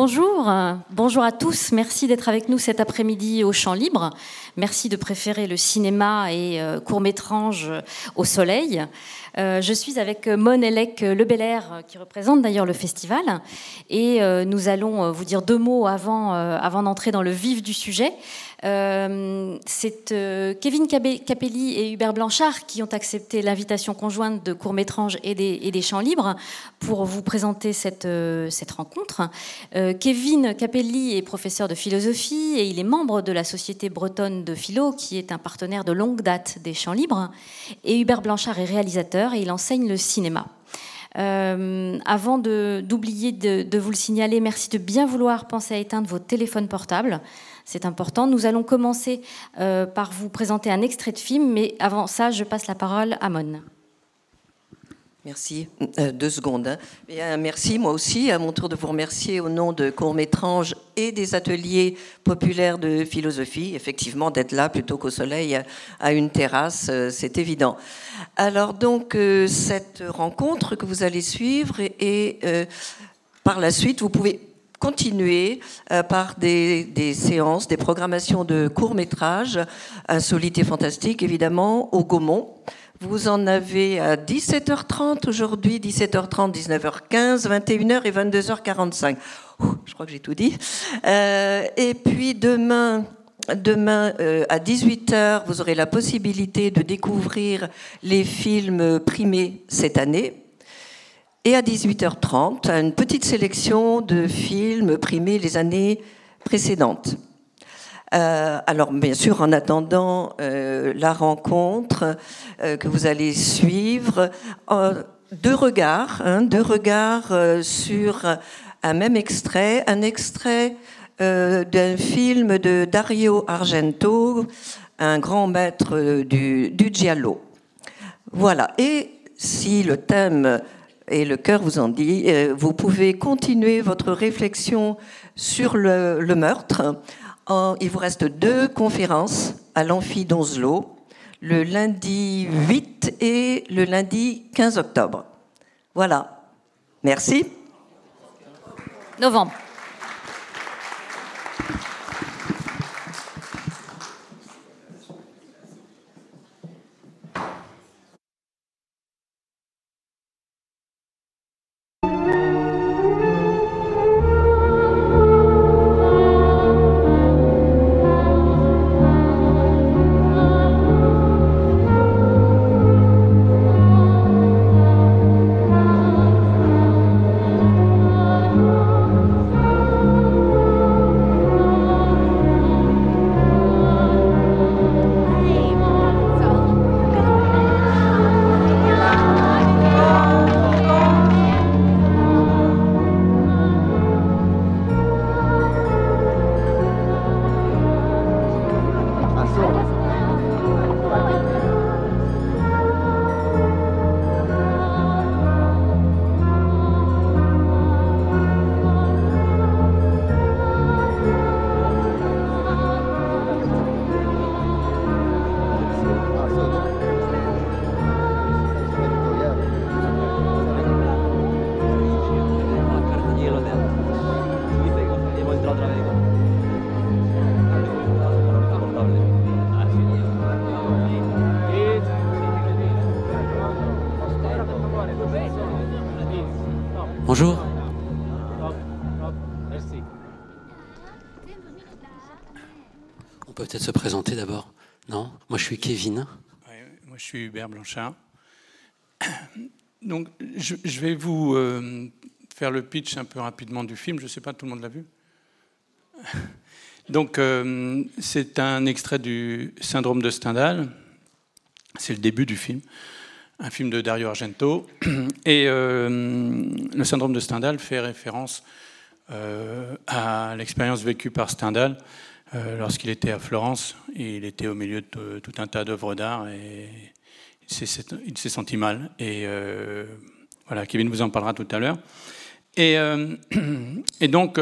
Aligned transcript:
Bonjour, 0.00 0.48
bonjour 0.90 1.24
à 1.24 1.32
tous. 1.32 1.72
Merci 1.72 2.06
d'être 2.06 2.28
avec 2.28 2.48
nous 2.48 2.58
cet 2.58 2.78
après-midi 2.78 3.42
au 3.42 3.52
Champ 3.52 3.74
Libre. 3.74 4.10
Merci 4.58 4.88
de 4.88 4.96
préférer 4.96 5.46
le 5.46 5.56
cinéma 5.56 6.32
et 6.32 6.60
euh, 6.60 6.80
court-métrange 6.80 7.70
au 8.16 8.24
soleil. 8.24 8.84
Euh, 9.38 9.62
je 9.62 9.72
suis 9.72 10.00
avec 10.00 10.26
Monelec 10.26 11.00
Lebelair, 11.00 11.82
qui 11.86 11.96
représente 11.96 12.42
d'ailleurs 12.42 12.66
le 12.66 12.72
festival. 12.72 13.22
Et 13.88 14.20
euh, 14.20 14.44
nous 14.44 14.66
allons 14.66 15.12
vous 15.12 15.24
dire 15.24 15.42
deux 15.42 15.58
mots 15.58 15.86
avant, 15.86 16.82
d'entrer 16.82 17.12
dans 17.12 17.22
le 17.22 17.30
vif 17.30 17.62
du 17.62 17.72
sujet. 17.72 18.12
Euh, 18.64 19.56
c'est 19.66 20.10
euh, 20.10 20.52
Kevin 20.60 20.88
Capelli 20.88 21.74
et 21.74 21.92
Hubert 21.92 22.12
Blanchard 22.12 22.66
qui 22.66 22.82
ont 22.82 22.88
accepté 22.90 23.40
l'invitation 23.40 23.94
conjointe 23.94 24.44
de 24.44 24.52
court 24.52 24.72
métrage 24.72 25.16
et 25.22 25.34
des, 25.36 25.82
Champs 25.82 26.00
Libres 26.00 26.34
pour 26.80 27.04
vous 27.04 27.22
présenter 27.22 27.72
cette, 27.72 28.04
euh, 28.04 28.50
cette 28.50 28.72
rencontre. 28.72 29.30
Kevin 30.00 30.54
Capelli 30.56 31.16
est 31.16 31.22
professeur 31.22 31.68
de 31.68 31.74
philosophie 31.74 32.54
et 32.56 32.66
il 32.66 32.78
est 32.80 32.84
membre 32.84 33.22
de 33.22 33.30
la 33.30 33.44
Société 33.44 33.90
bretonne 33.90 34.44
de 34.48 34.54
philo 34.54 34.92
qui 34.92 35.18
est 35.18 35.32
un 35.32 35.38
partenaire 35.38 35.84
de 35.84 35.92
longue 35.92 36.22
date 36.22 36.58
des 36.62 36.74
Champs 36.74 36.92
Libres. 36.92 37.30
Et 37.84 37.98
Hubert 38.00 38.22
Blanchard 38.22 38.58
est 38.58 38.64
réalisateur 38.64 39.34
et 39.34 39.40
il 39.40 39.50
enseigne 39.50 39.88
le 39.88 39.96
cinéma. 39.96 40.46
avant 41.14 42.38
d'oublier 42.38 43.32
de, 43.32 43.62
de, 43.62 43.78
vous 43.78 43.90
le 43.90 43.96
signaler, 43.96 44.40
merci 44.40 44.68
de 44.68 44.78
bien 44.78 45.06
vouloir 45.06 45.46
penser 45.46 45.74
à 45.74 45.78
éteindre 45.78 46.08
vos 46.08 46.18
téléphones 46.18 46.68
portables 46.68 47.20
c'est 47.68 47.84
important. 47.84 48.26
Nous 48.26 48.46
allons 48.46 48.62
commencer 48.62 49.20
euh, 49.60 49.84
par 49.84 50.10
vous 50.10 50.30
présenter 50.30 50.70
un 50.70 50.80
extrait 50.80 51.12
de 51.12 51.18
film, 51.18 51.52
mais 51.52 51.74
avant 51.80 52.06
ça, 52.06 52.30
je 52.30 52.42
passe 52.42 52.66
la 52.66 52.74
parole 52.74 53.18
à 53.20 53.28
Mon. 53.28 53.60
Merci. 55.28 55.68
Euh, 55.98 56.10
deux 56.10 56.30
secondes. 56.30 56.68
Hein. 56.68 56.78
Euh, 57.10 57.36
merci, 57.38 57.78
moi 57.78 57.92
aussi, 57.92 58.30
à 58.30 58.38
mon 58.38 58.50
tour 58.50 58.70
de 58.70 58.76
vous 58.76 58.86
remercier 58.86 59.40
au 59.40 59.50
nom 59.50 59.74
de 59.74 59.90
Court 59.90 60.14
Métrange 60.14 60.74
et 60.96 61.12
des 61.12 61.34
ateliers 61.34 61.98
populaires 62.24 62.78
de 62.78 63.04
philosophie. 63.04 63.74
Effectivement, 63.74 64.30
d'être 64.30 64.52
là 64.52 64.70
plutôt 64.70 64.96
qu'au 64.96 65.10
soleil 65.10 65.60
à 66.00 66.12
une 66.14 66.30
terrasse, 66.30 66.90
c'est 67.10 67.36
évident. 67.36 67.76
Alors, 68.36 68.72
donc, 68.72 69.14
cette 69.48 70.02
rencontre 70.08 70.76
que 70.76 70.86
vous 70.86 71.02
allez 71.02 71.20
suivre 71.20 71.78
et, 71.78 72.38
par 73.44 73.60
la 73.60 73.70
suite, 73.70 74.00
vous 74.00 74.08
pouvez 74.08 74.40
continuer 74.78 75.60
euh, 75.92 76.02
par 76.02 76.36
des, 76.38 77.14
séances, 77.14 77.68
des 77.68 77.76
programmations 77.76 78.44
de 78.44 78.68
courts 78.68 78.94
métrages, 78.94 79.58
insolites 80.08 80.58
et 80.58 80.64
fantastiques 80.64 81.22
évidemment, 81.22 81.94
au 81.94 82.04
Gaumont. 82.04 82.54
Vous 83.00 83.28
en 83.28 83.46
avez 83.46 84.00
à 84.00 84.16
17h30 84.16 85.28
aujourd'hui, 85.28 85.78
17h30, 85.78 86.52
19h15, 86.52 87.46
21h 87.46 88.00
et 88.04 88.10
22h45. 88.10 89.16
je 89.86 89.94
crois 89.94 90.04
que 90.04 90.10
j'ai 90.10 90.18
tout 90.18 90.34
dit. 90.34 90.56
Euh, 91.06 91.64
et 91.76 91.94
puis 91.94 92.34
demain, 92.34 93.04
Demain 93.54 94.12
euh, 94.20 94.44
à 94.50 94.58
18h, 94.58 95.44
vous 95.46 95.62
aurez 95.62 95.74
la 95.74 95.86
possibilité 95.86 96.70
de 96.70 96.82
découvrir 96.82 97.68
les 98.02 98.22
films 98.22 99.00
primés 99.00 99.64
cette 99.68 99.96
année. 99.96 100.44
Et 101.44 101.54
à 101.54 101.62
18h30, 101.62 102.68
une 102.68 102.92
petite 102.92 103.24
sélection 103.24 104.02
de 104.02 104.26
films 104.26 104.98
primés 104.98 105.38
les 105.38 105.56
années 105.56 106.02
précédentes. 106.44 107.16
Euh, 108.14 108.58
alors, 108.66 108.92
bien 108.92 109.14
sûr, 109.14 109.42
en 109.42 109.52
attendant 109.52 110.32
euh, 110.40 110.92
la 110.96 111.12
rencontre 111.12 112.16
euh, 112.62 112.76
que 112.76 112.88
vous 112.88 113.06
allez 113.06 113.34
suivre, 113.34 114.30
deux 115.32 115.54
regards, 115.54 116.22
hein, 116.24 116.48
sur 117.62 118.24
un 118.82 118.94
même 118.94 119.16
extrait, 119.16 119.84
un 119.86 120.02
extrait 120.02 120.76
d'un 121.18 121.96
film 121.96 122.58
de 122.58 122.84
Dario 122.84 123.44
Argento, 123.48 124.46
un 125.00 125.18
grand 125.18 125.48
maître 125.48 126.22
du, 126.22 126.72
giallo. 126.92 127.42
Voilà. 128.30 128.70
Et 128.78 129.10
si 129.36 129.82
le 129.82 129.96
thème 129.96 130.60
et 131.08 131.24
le 131.24 131.36
cœur 131.36 131.60
vous 131.60 131.80
en 131.80 131.88
dit, 131.88 132.26
vous 132.56 132.72
pouvez 132.72 133.18
continuer 133.18 133.80
votre 133.80 134.12
réflexion 134.12 134.96
sur 135.34 135.76
le, 135.76 136.34
meurtre. 136.36 137.00
Il 137.80 137.90
vous 137.90 137.98
reste 137.98 138.24
deux 138.24 138.68
conférences 138.68 139.54
à 139.74 139.84
l'amphi 139.84 140.24
d'Onslo, 140.24 140.96
le 141.40 141.62
lundi 141.62 142.46
8 142.68 143.16
et 143.20 143.64
le 143.70 143.84
lundi 143.84 144.46
15 144.54 144.78
octobre. 144.78 145.24
Voilà. 145.94 146.42
Merci. 147.02 147.46
Novembre. 149.20 149.52
Suis 245.68 245.78
Kevin. 245.78 246.26
moi, 247.06 247.18
je 247.18 247.22
suis 247.22 247.44
Hubert 247.44 247.68
Blanchard. 247.68 248.14
Donc, 250.02 250.28
je, 250.56 251.00
vais 251.00 251.14
vous 251.14 251.56
euh, 251.56 252.10
faire 252.56 252.70
le 252.70 252.80
pitch 252.80 253.18
un 253.18 253.26
peu 253.26 253.40
rapidement 253.40 253.84
du 253.84 253.94
film. 253.94 254.18
Je 254.18 254.22
ne 254.22 254.28
sais 254.28 254.40
pas, 254.40 254.54
tout 254.54 254.64
le 254.64 254.70
monde 254.70 254.80
l'a 254.80 254.88
vu 254.88 255.04
Donc, 257.10 257.36
euh, 257.36 258.02
c'est 258.18 258.58
un 258.58 258.86
extrait 258.86 259.18
du 259.18 259.74
Syndrome 259.78 260.22
de 260.22 260.30
Stendhal. 260.30 260.88
C'est 261.98 262.14
le 262.14 262.20
début 262.20 262.46
du 262.46 262.56
film, 262.56 262.80
un 263.58 263.68
film 263.68 263.90
de 263.90 264.00
Dario 264.00 264.28
Argento. 264.28 264.86
Et 265.44 265.66
euh, 265.66 266.08
le 266.94 267.04
Syndrome 267.04 267.34
de 267.34 267.40
Stendhal 267.40 267.78
fait 267.78 268.00
référence 268.00 268.64
à 270.06 270.54
l'expérience 270.56 271.02
vécue 271.02 271.30
par 271.30 271.50
Stendhal 271.50 271.98
euh, 272.54 272.78
lorsqu'il 272.78 273.10
était 273.10 273.30
à 273.30 273.38
Florence, 273.38 273.94
il 274.14 274.44
était 274.44 274.68
au 274.68 274.74
milieu 274.74 275.02
de 275.02 275.38
tout 275.40 275.52
un 275.58 275.66
tas 275.66 275.84
d'œuvres 275.84 276.14
d'art 276.14 276.48
et 276.48 276.88
il 277.68 278.38
s'est 278.38 278.48
senti 278.48 278.76
mal. 278.76 279.10
Et 279.18 279.42
euh, 279.44 280.06
voilà, 280.66 280.86
Kevin 280.86 281.10
vous 281.10 281.20
en 281.20 281.28
parlera 281.28 281.52
tout 281.52 281.68
à 281.70 281.78
l'heure. 281.78 281.98
Et, 282.76 282.96
euh, 282.96 283.36
donc, 284.28 284.58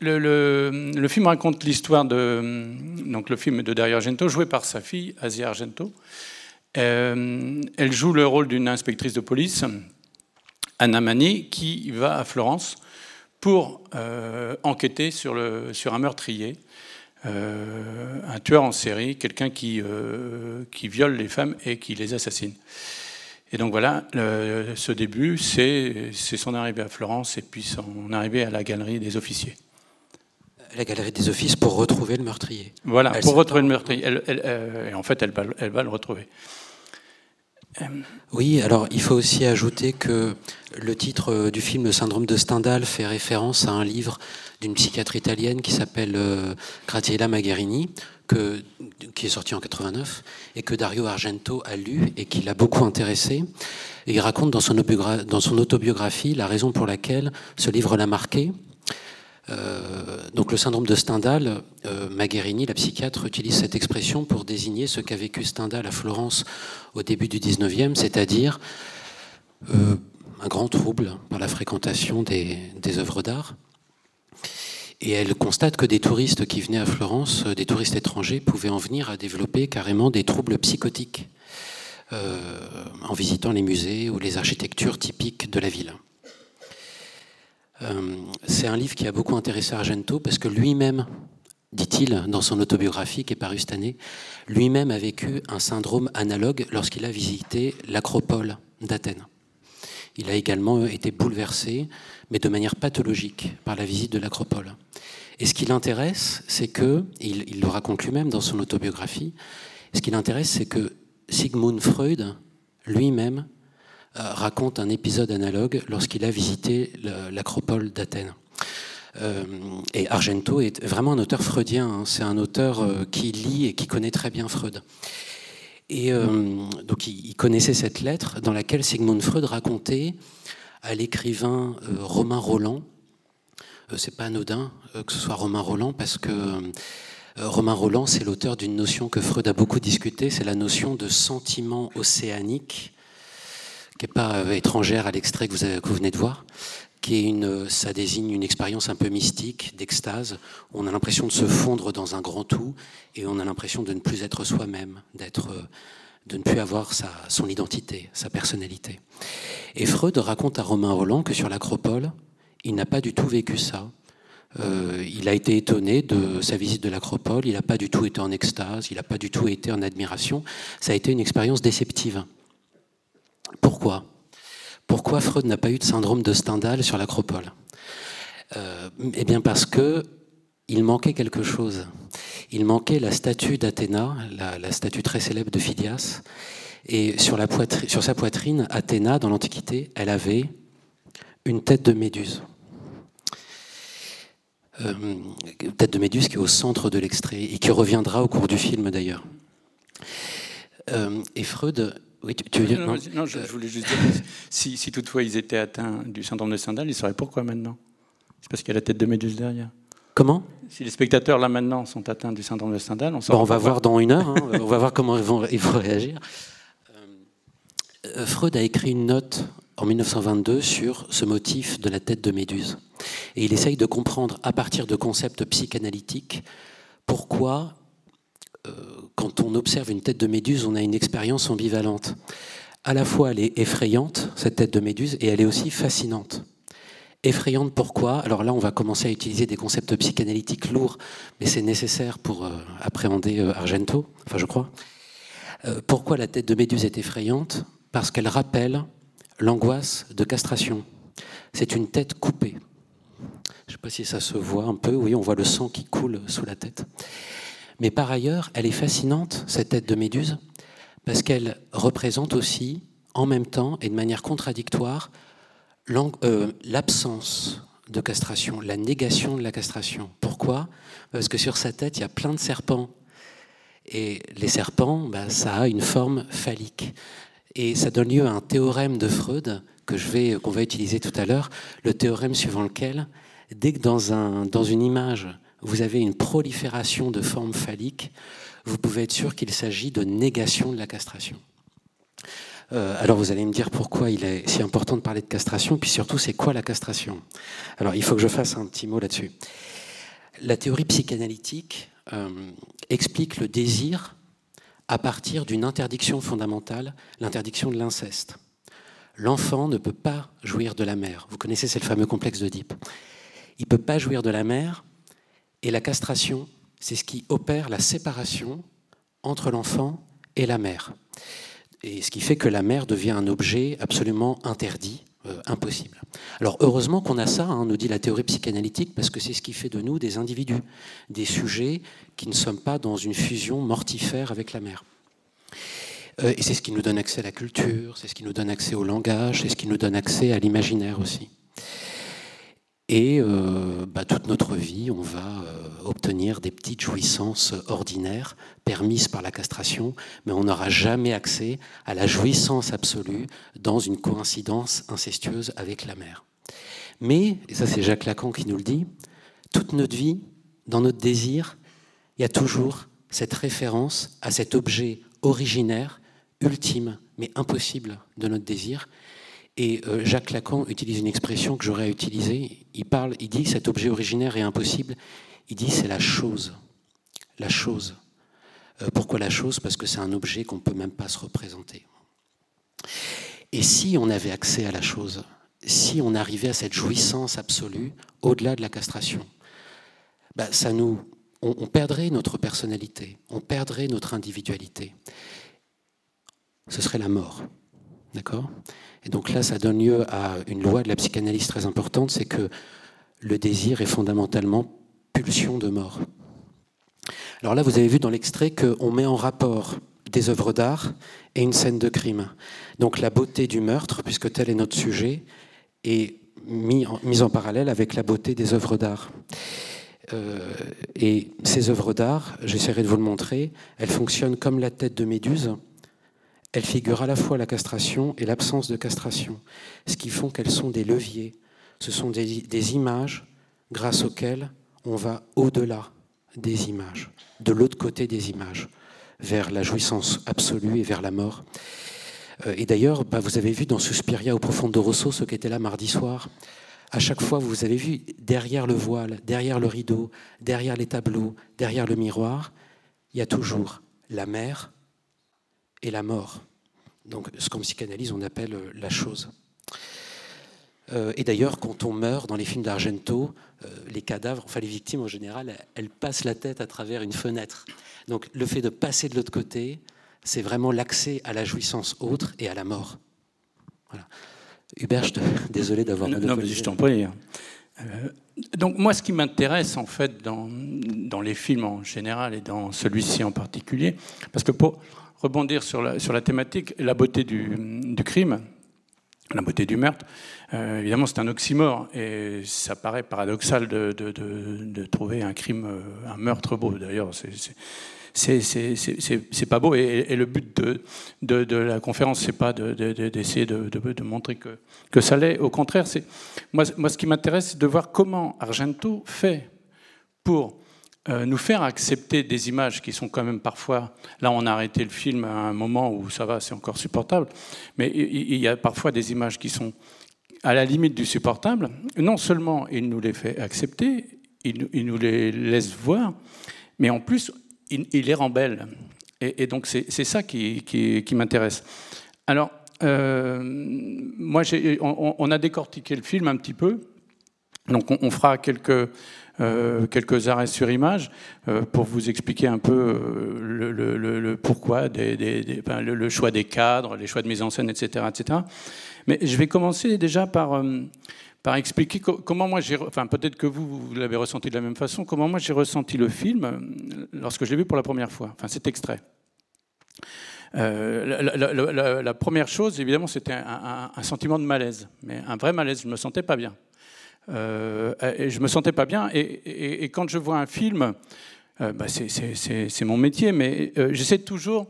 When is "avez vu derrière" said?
447.64-448.66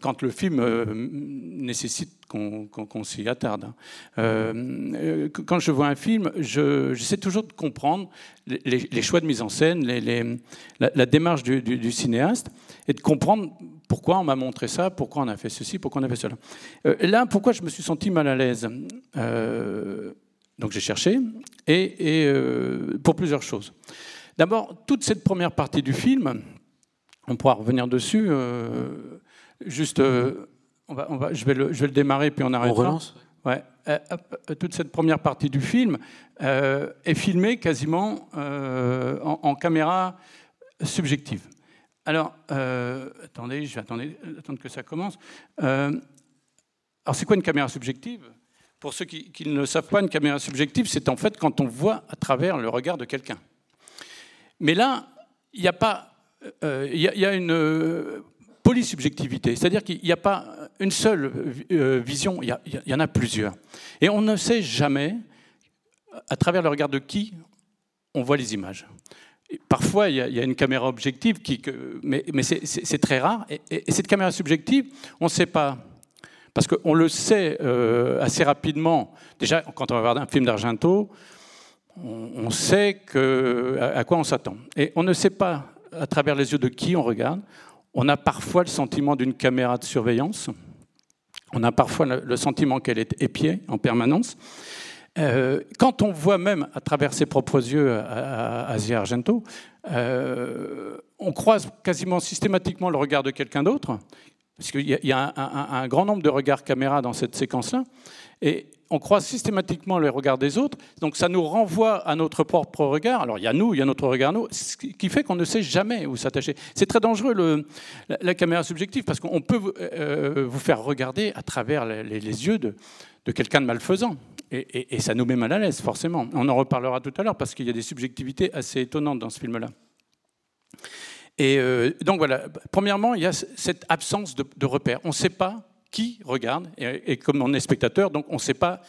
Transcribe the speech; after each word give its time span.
quand 0.00 0.22
le 0.22 0.30
film 0.30 0.64
nécessite 0.94 2.24
qu'on 2.28 3.02
s'y 3.02 3.28
attarde, 3.28 3.72
hein, 4.16 4.54
quand 5.32 5.58
je 5.58 5.72
vois 5.72 5.88
un 5.88 5.96
film, 5.96 6.30
j'essaie 6.36 7.16
toujours 7.16 7.42
de 7.42 7.52
comprendre 7.52 8.08
les, 8.46 9.02
choix 9.02 9.20
de 9.20 9.26
mise 9.26 9.42
en 9.42 9.48
scène, 9.48 9.84
la, 10.78 11.06
démarche 11.06 11.42
du, 11.42 11.90
cinéaste, 11.90 12.48
et 12.86 12.92
de 12.92 13.00
comprendre 13.00 13.50
pourquoi 13.88 14.20
on 14.20 14.24
m'a 14.24 14.36
montré 14.36 14.68
ça, 14.68 14.88
pourquoi 14.88 15.24
on 15.24 15.28
a 15.28 15.36
fait 15.36 15.48
ceci, 15.48 15.80
pourquoi 15.80 16.00
on 16.00 16.04
a 16.04 16.08
fait 16.08 16.14
cela. 16.14 16.36
là, 17.00 17.26
pourquoi 17.26 17.52
je 17.52 17.62
me 17.62 17.70
suis 17.70 17.82
senti 17.82 18.08
mal 18.08 18.28
à 18.28 18.36
l'aise? 18.36 18.68
Donc 20.60 20.72
j'ai 20.72 20.80
cherché, 20.80 21.18
et, 21.66 21.96
euh, 22.26 22.98
pour 23.02 23.16
plusieurs 23.16 23.42
choses. 23.42 23.72
D'abord, 24.36 24.84
toute 24.86 25.02
cette 25.02 25.24
première 25.24 25.52
partie 25.52 25.82
du 25.82 25.92
film, 25.92 26.42
on 27.26 27.36
pourra 27.36 27.54
revenir 27.54 27.88
dessus, 27.88 28.26
euh, 28.28 29.18
juste, 29.64 30.00
euh, 30.00 30.46
on 30.86 30.94
va, 30.94 31.06
on 31.10 31.16
va, 31.16 31.32
je, 31.32 31.44
vais 31.44 31.54
le, 31.54 31.72
je 31.72 31.80
vais 31.80 31.86
le 31.86 31.92
démarrer, 31.92 32.30
puis 32.30 32.44
on 32.44 32.52
arrêtera. 32.52 32.82
On 32.82 32.86
relance? 32.86 33.16
Ouais. 33.44 33.64
toute 34.58 34.74
cette 34.74 34.92
première 34.92 35.18
partie 35.18 35.48
du 35.48 35.62
film 35.62 35.96
est 36.38 37.14
filmée 37.14 37.56
quasiment 37.56 38.28
en, 38.34 39.54
caméra 39.54 40.18
subjective. 40.82 41.48
Alors, 42.04 42.34
attendez, 43.24 43.64
je 43.64 43.74
vais 43.74 43.80
attendre, 43.80 44.04
attendre, 44.38 44.58
que 44.58 44.68
ça 44.68 44.82
commence. 44.82 45.18
alors, 45.56 45.94
c'est 47.14 47.24
quoi 47.24 47.36
une 47.36 47.42
caméra 47.42 47.66
subjective? 47.68 48.30
Pour 48.80 48.94
ceux 48.94 49.04
qui, 49.04 49.30
ne 49.46 49.66
savent 49.66 49.88
pas, 49.88 50.00
une 50.00 50.08
caméra 50.08 50.38
subjective, 50.38 50.88
c'est 50.88 51.08
en 51.08 51.16
fait 51.16 51.36
quand 51.36 51.60
on 51.60 51.66
voit 51.66 52.02
à 52.08 52.16
travers 52.16 52.56
le 52.56 52.68
regard 52.68 52.96
de 52.96 53.04
quelqu'un. 53.04 53.38
Mais 54.58 54.74
là, 54.74 55.08
il 55.52 55.60
n'y 55.60 55.68
a 55.68 55.72
pas 55.72 56.10
euh, 56.64 56.88
il 56.90 56.98
y, 56.98 57.26
a 57.26 57.34
une 57.34 57.50
euh, 57.50 58.22
polysubjectivité, 58.62 59.54
c'est-à-dire 59.56 59.84
qu'il 59.84 60.00
n'y 60.02 60.12
a 60.12 60.16
pas 60.16 60.70
une 60.78 60.90
seule 60.90 61.30
euh, 61.70 62.00
vision, 62.04 62.40
il 62.42 62.56
y, 62.86 62.94
en 62.94 63.00
a 63.00 63.06
plusieurs. 63.06 63.54
Et 64.00 64.08
on 64.08 64.22
ne 64.22 64.36
sait 64.36 64.62
jamais 64.62 65.16
à 66.30 66.36
travers 66.36 66.62
le 66.62 66.70
regard 66.70 66.88
de 66.88 66.98
qui 66.98 67.34
on 68.14 68.22
voit 68.22 68.38
les 68.38 68.54
images. 68.54 68.86
Parfois, 69.68 70.08
il 70.08 70.16
y, 70.16 70.40
a 70.40 70.44
une 70.44 70.54
caméra 70.54 70.88
objective, 70.88 71.36
mais, 72.02 72.24
c'est 72.42 72.98
très 72.98 73.18
rare. 73.18 73.46
Et, 73.70 73.92
cette 73.92 74.06
caméra 74.06 74.32
subjective, 74.32 74.86
on 75.20 75.26
ne 75.26 75.30
sait 75.30 75.46
pas. 75.46 75.76
Parce 76.54 76.66
qu'on 76.66 76.94
le 76.94 77.08
sait 77.08 77.58
assez 78.20 78.42
rapidement. 78.44 79.12
Déjà, 79.38 79.62
quand 79.74 79.92
on 79.92 79.98
regarde 79.98 80.18
un 80.18 80.26
film 80.26 80.44
d'Argento, 80.44 81.10
on, 81.96 82.50
sait 82.50 83.00
à 83.80 84.04
quoi 84.04 84.18
on 84.18 84.24
s'attend. 84.24 84.56
Et 84.76 84.92
on 84.96 85.02
ne 85.02 85.12
sait 85.12 85.30
pas 85.30 85.66
à 85.92 86.06
travers 86.06 86.34
les 86.34 86.52
yeux 86.52 86.58
de 86.58 86.68
qui 86.68 86.96
on 86.96 87.02
regarde. 87.02 87.40
On 87.94 88.08
a 88.08 88.16
parfois 88.16 88.62
le 88.62 88.68
sentiment 88.68 89.16
d'une 89.16 89.34
caméra 89.34 89.78
de 89.78 89.84
surveillance. 89.84 90.50
On 91.52 91.62
a 91.64 91.72
parfois 91.72 92.06
le 92.06 92.36
sentiment 92.36 92.78
qu'elle 92.80 92.98
est 92.98 93.20
épiée 93.22 93.60
en 93.68 93.78
permanence. 93.78 94.36
Euh, 95.18 95.60
quand 95.78 96.02
on 96.02 96.12
voit 96.12 96.38
même 96.38 96.68
à 96.72 96.80
travers 96.80 97.12
ses 97.12 97.26
propres 97.26 97.58
yeux 97.58 97.98
Asia 97.98 99.00
Argento, 99.00 99.42
euh, 99.90 100.98
on 101.18 101.32
croise 101.32 101.68
quasiment 101.82 102.20
systématiquement 102.20 102.90
le 102.90 102.96
regard 102.96 103.22
de 103.22 103.30
quelqu'un 103.30 103.62
d'autre, 103.62 103.98
parce 104.60 104.72
qu'il 104.72 104.90
y 104.90 105.12
a, 105.12 105.32
un, 105.36 105.88
grand 105.88 106.04
nombre 106.04 106.22
de 106.22 106.28
regards 106.28 106.64
caméra 106.64 107.00
dans 107.00 107.14
cette 107.14 107.34
séquence-là, 107.34 107.82
et 108.42 108.66
on 108.90 108.98
croise 108.98 109.24
systématiquement 109.24 109.98
le 109.98 110.10
regard 110.10 110.36
des 110.36 110.58
autres, 110.58 110.76
donc 111.00 111.16
ça 111.16 111.30
nous 111.30 111.42
renvoie 111.42 112.06
à 112.06 112.14
notre 112.14 112.44
propre 112.44 112.84
regard. 112.84 113.22
Alors 113.22 113.38
il 113.38 113.44
y 113.44 113.46
a 113.46 113.54
nous, 113.54 113.72
il 113.72 113.78
y 113.78 113.82
a 113.82 113.86
notre 113.86 114.06
regard 114.06 114.34
nous, 114.34 114.48
ce 114.50 114.76
qui 114.76 115.08
fait 115.08 115.24
qu'on 115.24 115.34
ne 115.34 115.46
sait 115.46 115.62
jamais 115.62 116.04
où 116.04 116.14
s'attacher. 116.14 116.54
C'est 116.74 116.84
très 116.84 117.00
dangereux 117.00 117.64
la, 118.20 118.34
caméra 118.34 118.62
subjective 118.62 119.04
parce 119.04 119.18
qu'on 119.18 119.40
peut 119.40 119.72
euh, 119.80 120.44
vous 120.46 120.58
faire 120.58 120.82
regarder 120.82 121.32
à 121.34 121.42
travers 121.42 121.86
les, 121.86 122.20
yeux 122.20 122.58
de, 122.58 122.74
quelqu'un 123.32 123.62
de 123.62 123.66
malfaisant. 123.66 124.16
Et, 124.52 125.00
ça 125.00 125.14
nous 125.14 125.24
met 125.24 125.36
mal 125.36 125.52
à 125.52 125.58
l'aise, 125.58 125.80
forcément. 125.80 126.26
On 126.34 126.46
en 126.50 126.56
reparlera 126.56 127.00
tout 127.00 127.14
à 127.16 127.22
l'heure 127.22 127.36
parce 127.36 127.54
qu'il 127.54 127.66
y 127.66 127.70
a 127.70 127.72
des 127.72 127.80
subjectivités 127.80 128.52
assez 128.52 128.82
étonnantes 128.82 129.20
dans 129.20 129.30
ce 129.30 129.40
film-là. 129.40 129.68
Et 131.40 131.58
euh, 131.58 131.92
donc 132.02 132.18
voilà, 132.18 132.42
premièrement, 132.70 133.14
il 133.14 133.22
y 133.22 133.26
a 133.26 133.32
cette 133.32 133.86
absence 133.88 134.34
de, 134.34 134.44
de 134.58 134.66
repères. 134.66 135.00
On 135.04 135.08
ne 135.08 135.14
sait 135.14 135.30
pas 135.30 135.66
qui 135.90 136.20
regarde, 136.22 136.68
et, 136.76 137.16
comme 137.16 137.40
on 137.40 137.54
est 137.54 137.60
spectateur, 137.60 138.10
donc 138.10 138.26
on 138.28 138.34
ne 138.34 138.38
sait 138.38 138.52
pas 138.52 138.82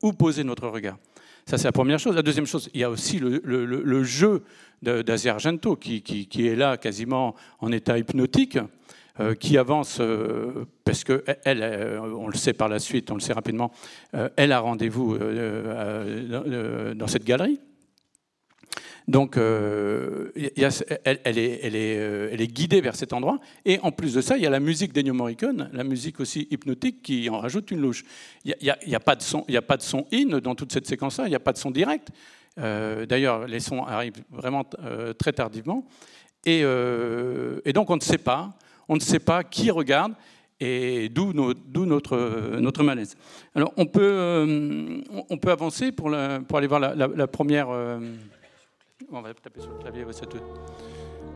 où 0.00 0.12
poser 0.12 0.44
notre 0.44 0.68
regard. 0.68 0.96
Ça, 1.44 1.58
c'est 1.58 1.66
la 1.66 1.72
première 1.72 1.98
chose. 1.98 2.14
La 2.14 2.22
deuxième 2.22 2.46
chose, 2.46 2.70
il 2.72 2.80
y 2.80 2.84
a 2.84 2.88
aussi 2.88 3.18
le, 3.18 4.04
jeu 4.04 4.44
d'Asia 4.80 5.32
Argento, 5.32 5.74
qui, 5.74 6.28
est 6.38 6.54
là 6.54 6.76
quasiment 6.76 7.34
en 7.58 7.72
état 7.72 7.98
hypnotique, 7.98 8.58
euh, 9.18 9.34
qui 9.34 9.58
avance, 9.58 9.98
euh, 9.98 10.66
parce 10.84 11.02
qu'elle, 11.02 11.24
elle, 11.44 11.62
euh, 11.64 12.00
on 12.00 12.28
le 12.28 12.36
sait 12.36 12.52
par 12.52 12.68
la 12.68 12.78
suite, 12.78 13.10
on 13.10 13.14
le 13.14 13.20
sait 13.20 13.32
rapidement, 13.32 13.72
elle 14.36 14.52
a 14.52 14.60
rendez-vous 14.60 15.18
dans 15.18 17.08
cette 17.08 17.24
galerie. 17.24 17.58
Donc, 19.08 19.36
euh, 19.36 20.32
elle, 20.34 21.38
est, 21.38 21.96
euh, 21.98 22.36
guidée 22.46 22.80
vers 22.80 22.96
cet 22.96 23.12
endroit. 23.12 23.38
Et 23.64 23.78
en 23.80 23.92
plus 23.92 24.14
de 24.14 24.20
ça, 24.20 24.36
il 24.36 24.42
y 24.42 24.46
a 24.46 24.50
la 24.50 24.58
musique 24.58 24.92
d'Ennio 24.92 25.14
Morricone, 25.14 25.70
la 25.72 25.84
musique 25.84 26.18
aussi 26.18 26.48
hypnotique, 26.50 27.02
qui 27.02 27.30
en 27.30 27.38
rajoute 27.38 27.70
une 27.70 27.80
louche. 27.80 28.04
Il 28.44 28.54
n'y 28.60 28.70
a, 28.70 28.78
il 28.84 28.94
a 28.94 29.00
pas 29.00 29.14
de 29.14 29.22
son 29.82 30.06
in 30.12 30.38
dans 30.40 30.56
toute 30.56 30.72
cette 30.72 30.86
séquence-là, 30.86 31.26
il 31.26 31.30
n'y 31.30 31.36
a 31.36 31.40
pas 31.40 31.52
de 31.52 31.58
son 31.58 31.70
direct. 31.70 32.08
Euh, 32.58 33.06
d'ailleurs, 33.06 33.46
les 33.46 33.60
sons 33.60 33.84
arrivent 33.84 34.24
vraiment 34.30 34.64
très 35.18 35.32
tardivement. 35.32 35.86
Et, 36.44 36.62
donc, 37.72 37.90
on 37.90 37.96
ne 37.96 38.00
sait 38.00 38.18
pas, 38.18 38.54
on 38.88 38.96
ne 38.96 39.00
sait 39.00 39.20
pas 39.20 39.44
qui 39.44 39.70
regarde 39.70 40.14
et 40.58 41.10
d'où 41.10 41.32
notre, 41.32 42.82
malaise. 42.82 43.16
Alors, 43.54 43.72
on 43.76 43.86
peut, 43.86 45.04
avancer 45.46 45.92
pour 45.92 46.12
aller 46.12 46.66
voir 46.66 46.80
la, 46.80 47.26
première. 47.28 47.68
On 49.12 49.20
va 49.20 49.34
taper 49.34 49.60
sur 49.60 49.70
le 49.70 49.78
clavier. 49.78 50.04
Donc, 50.04 50.42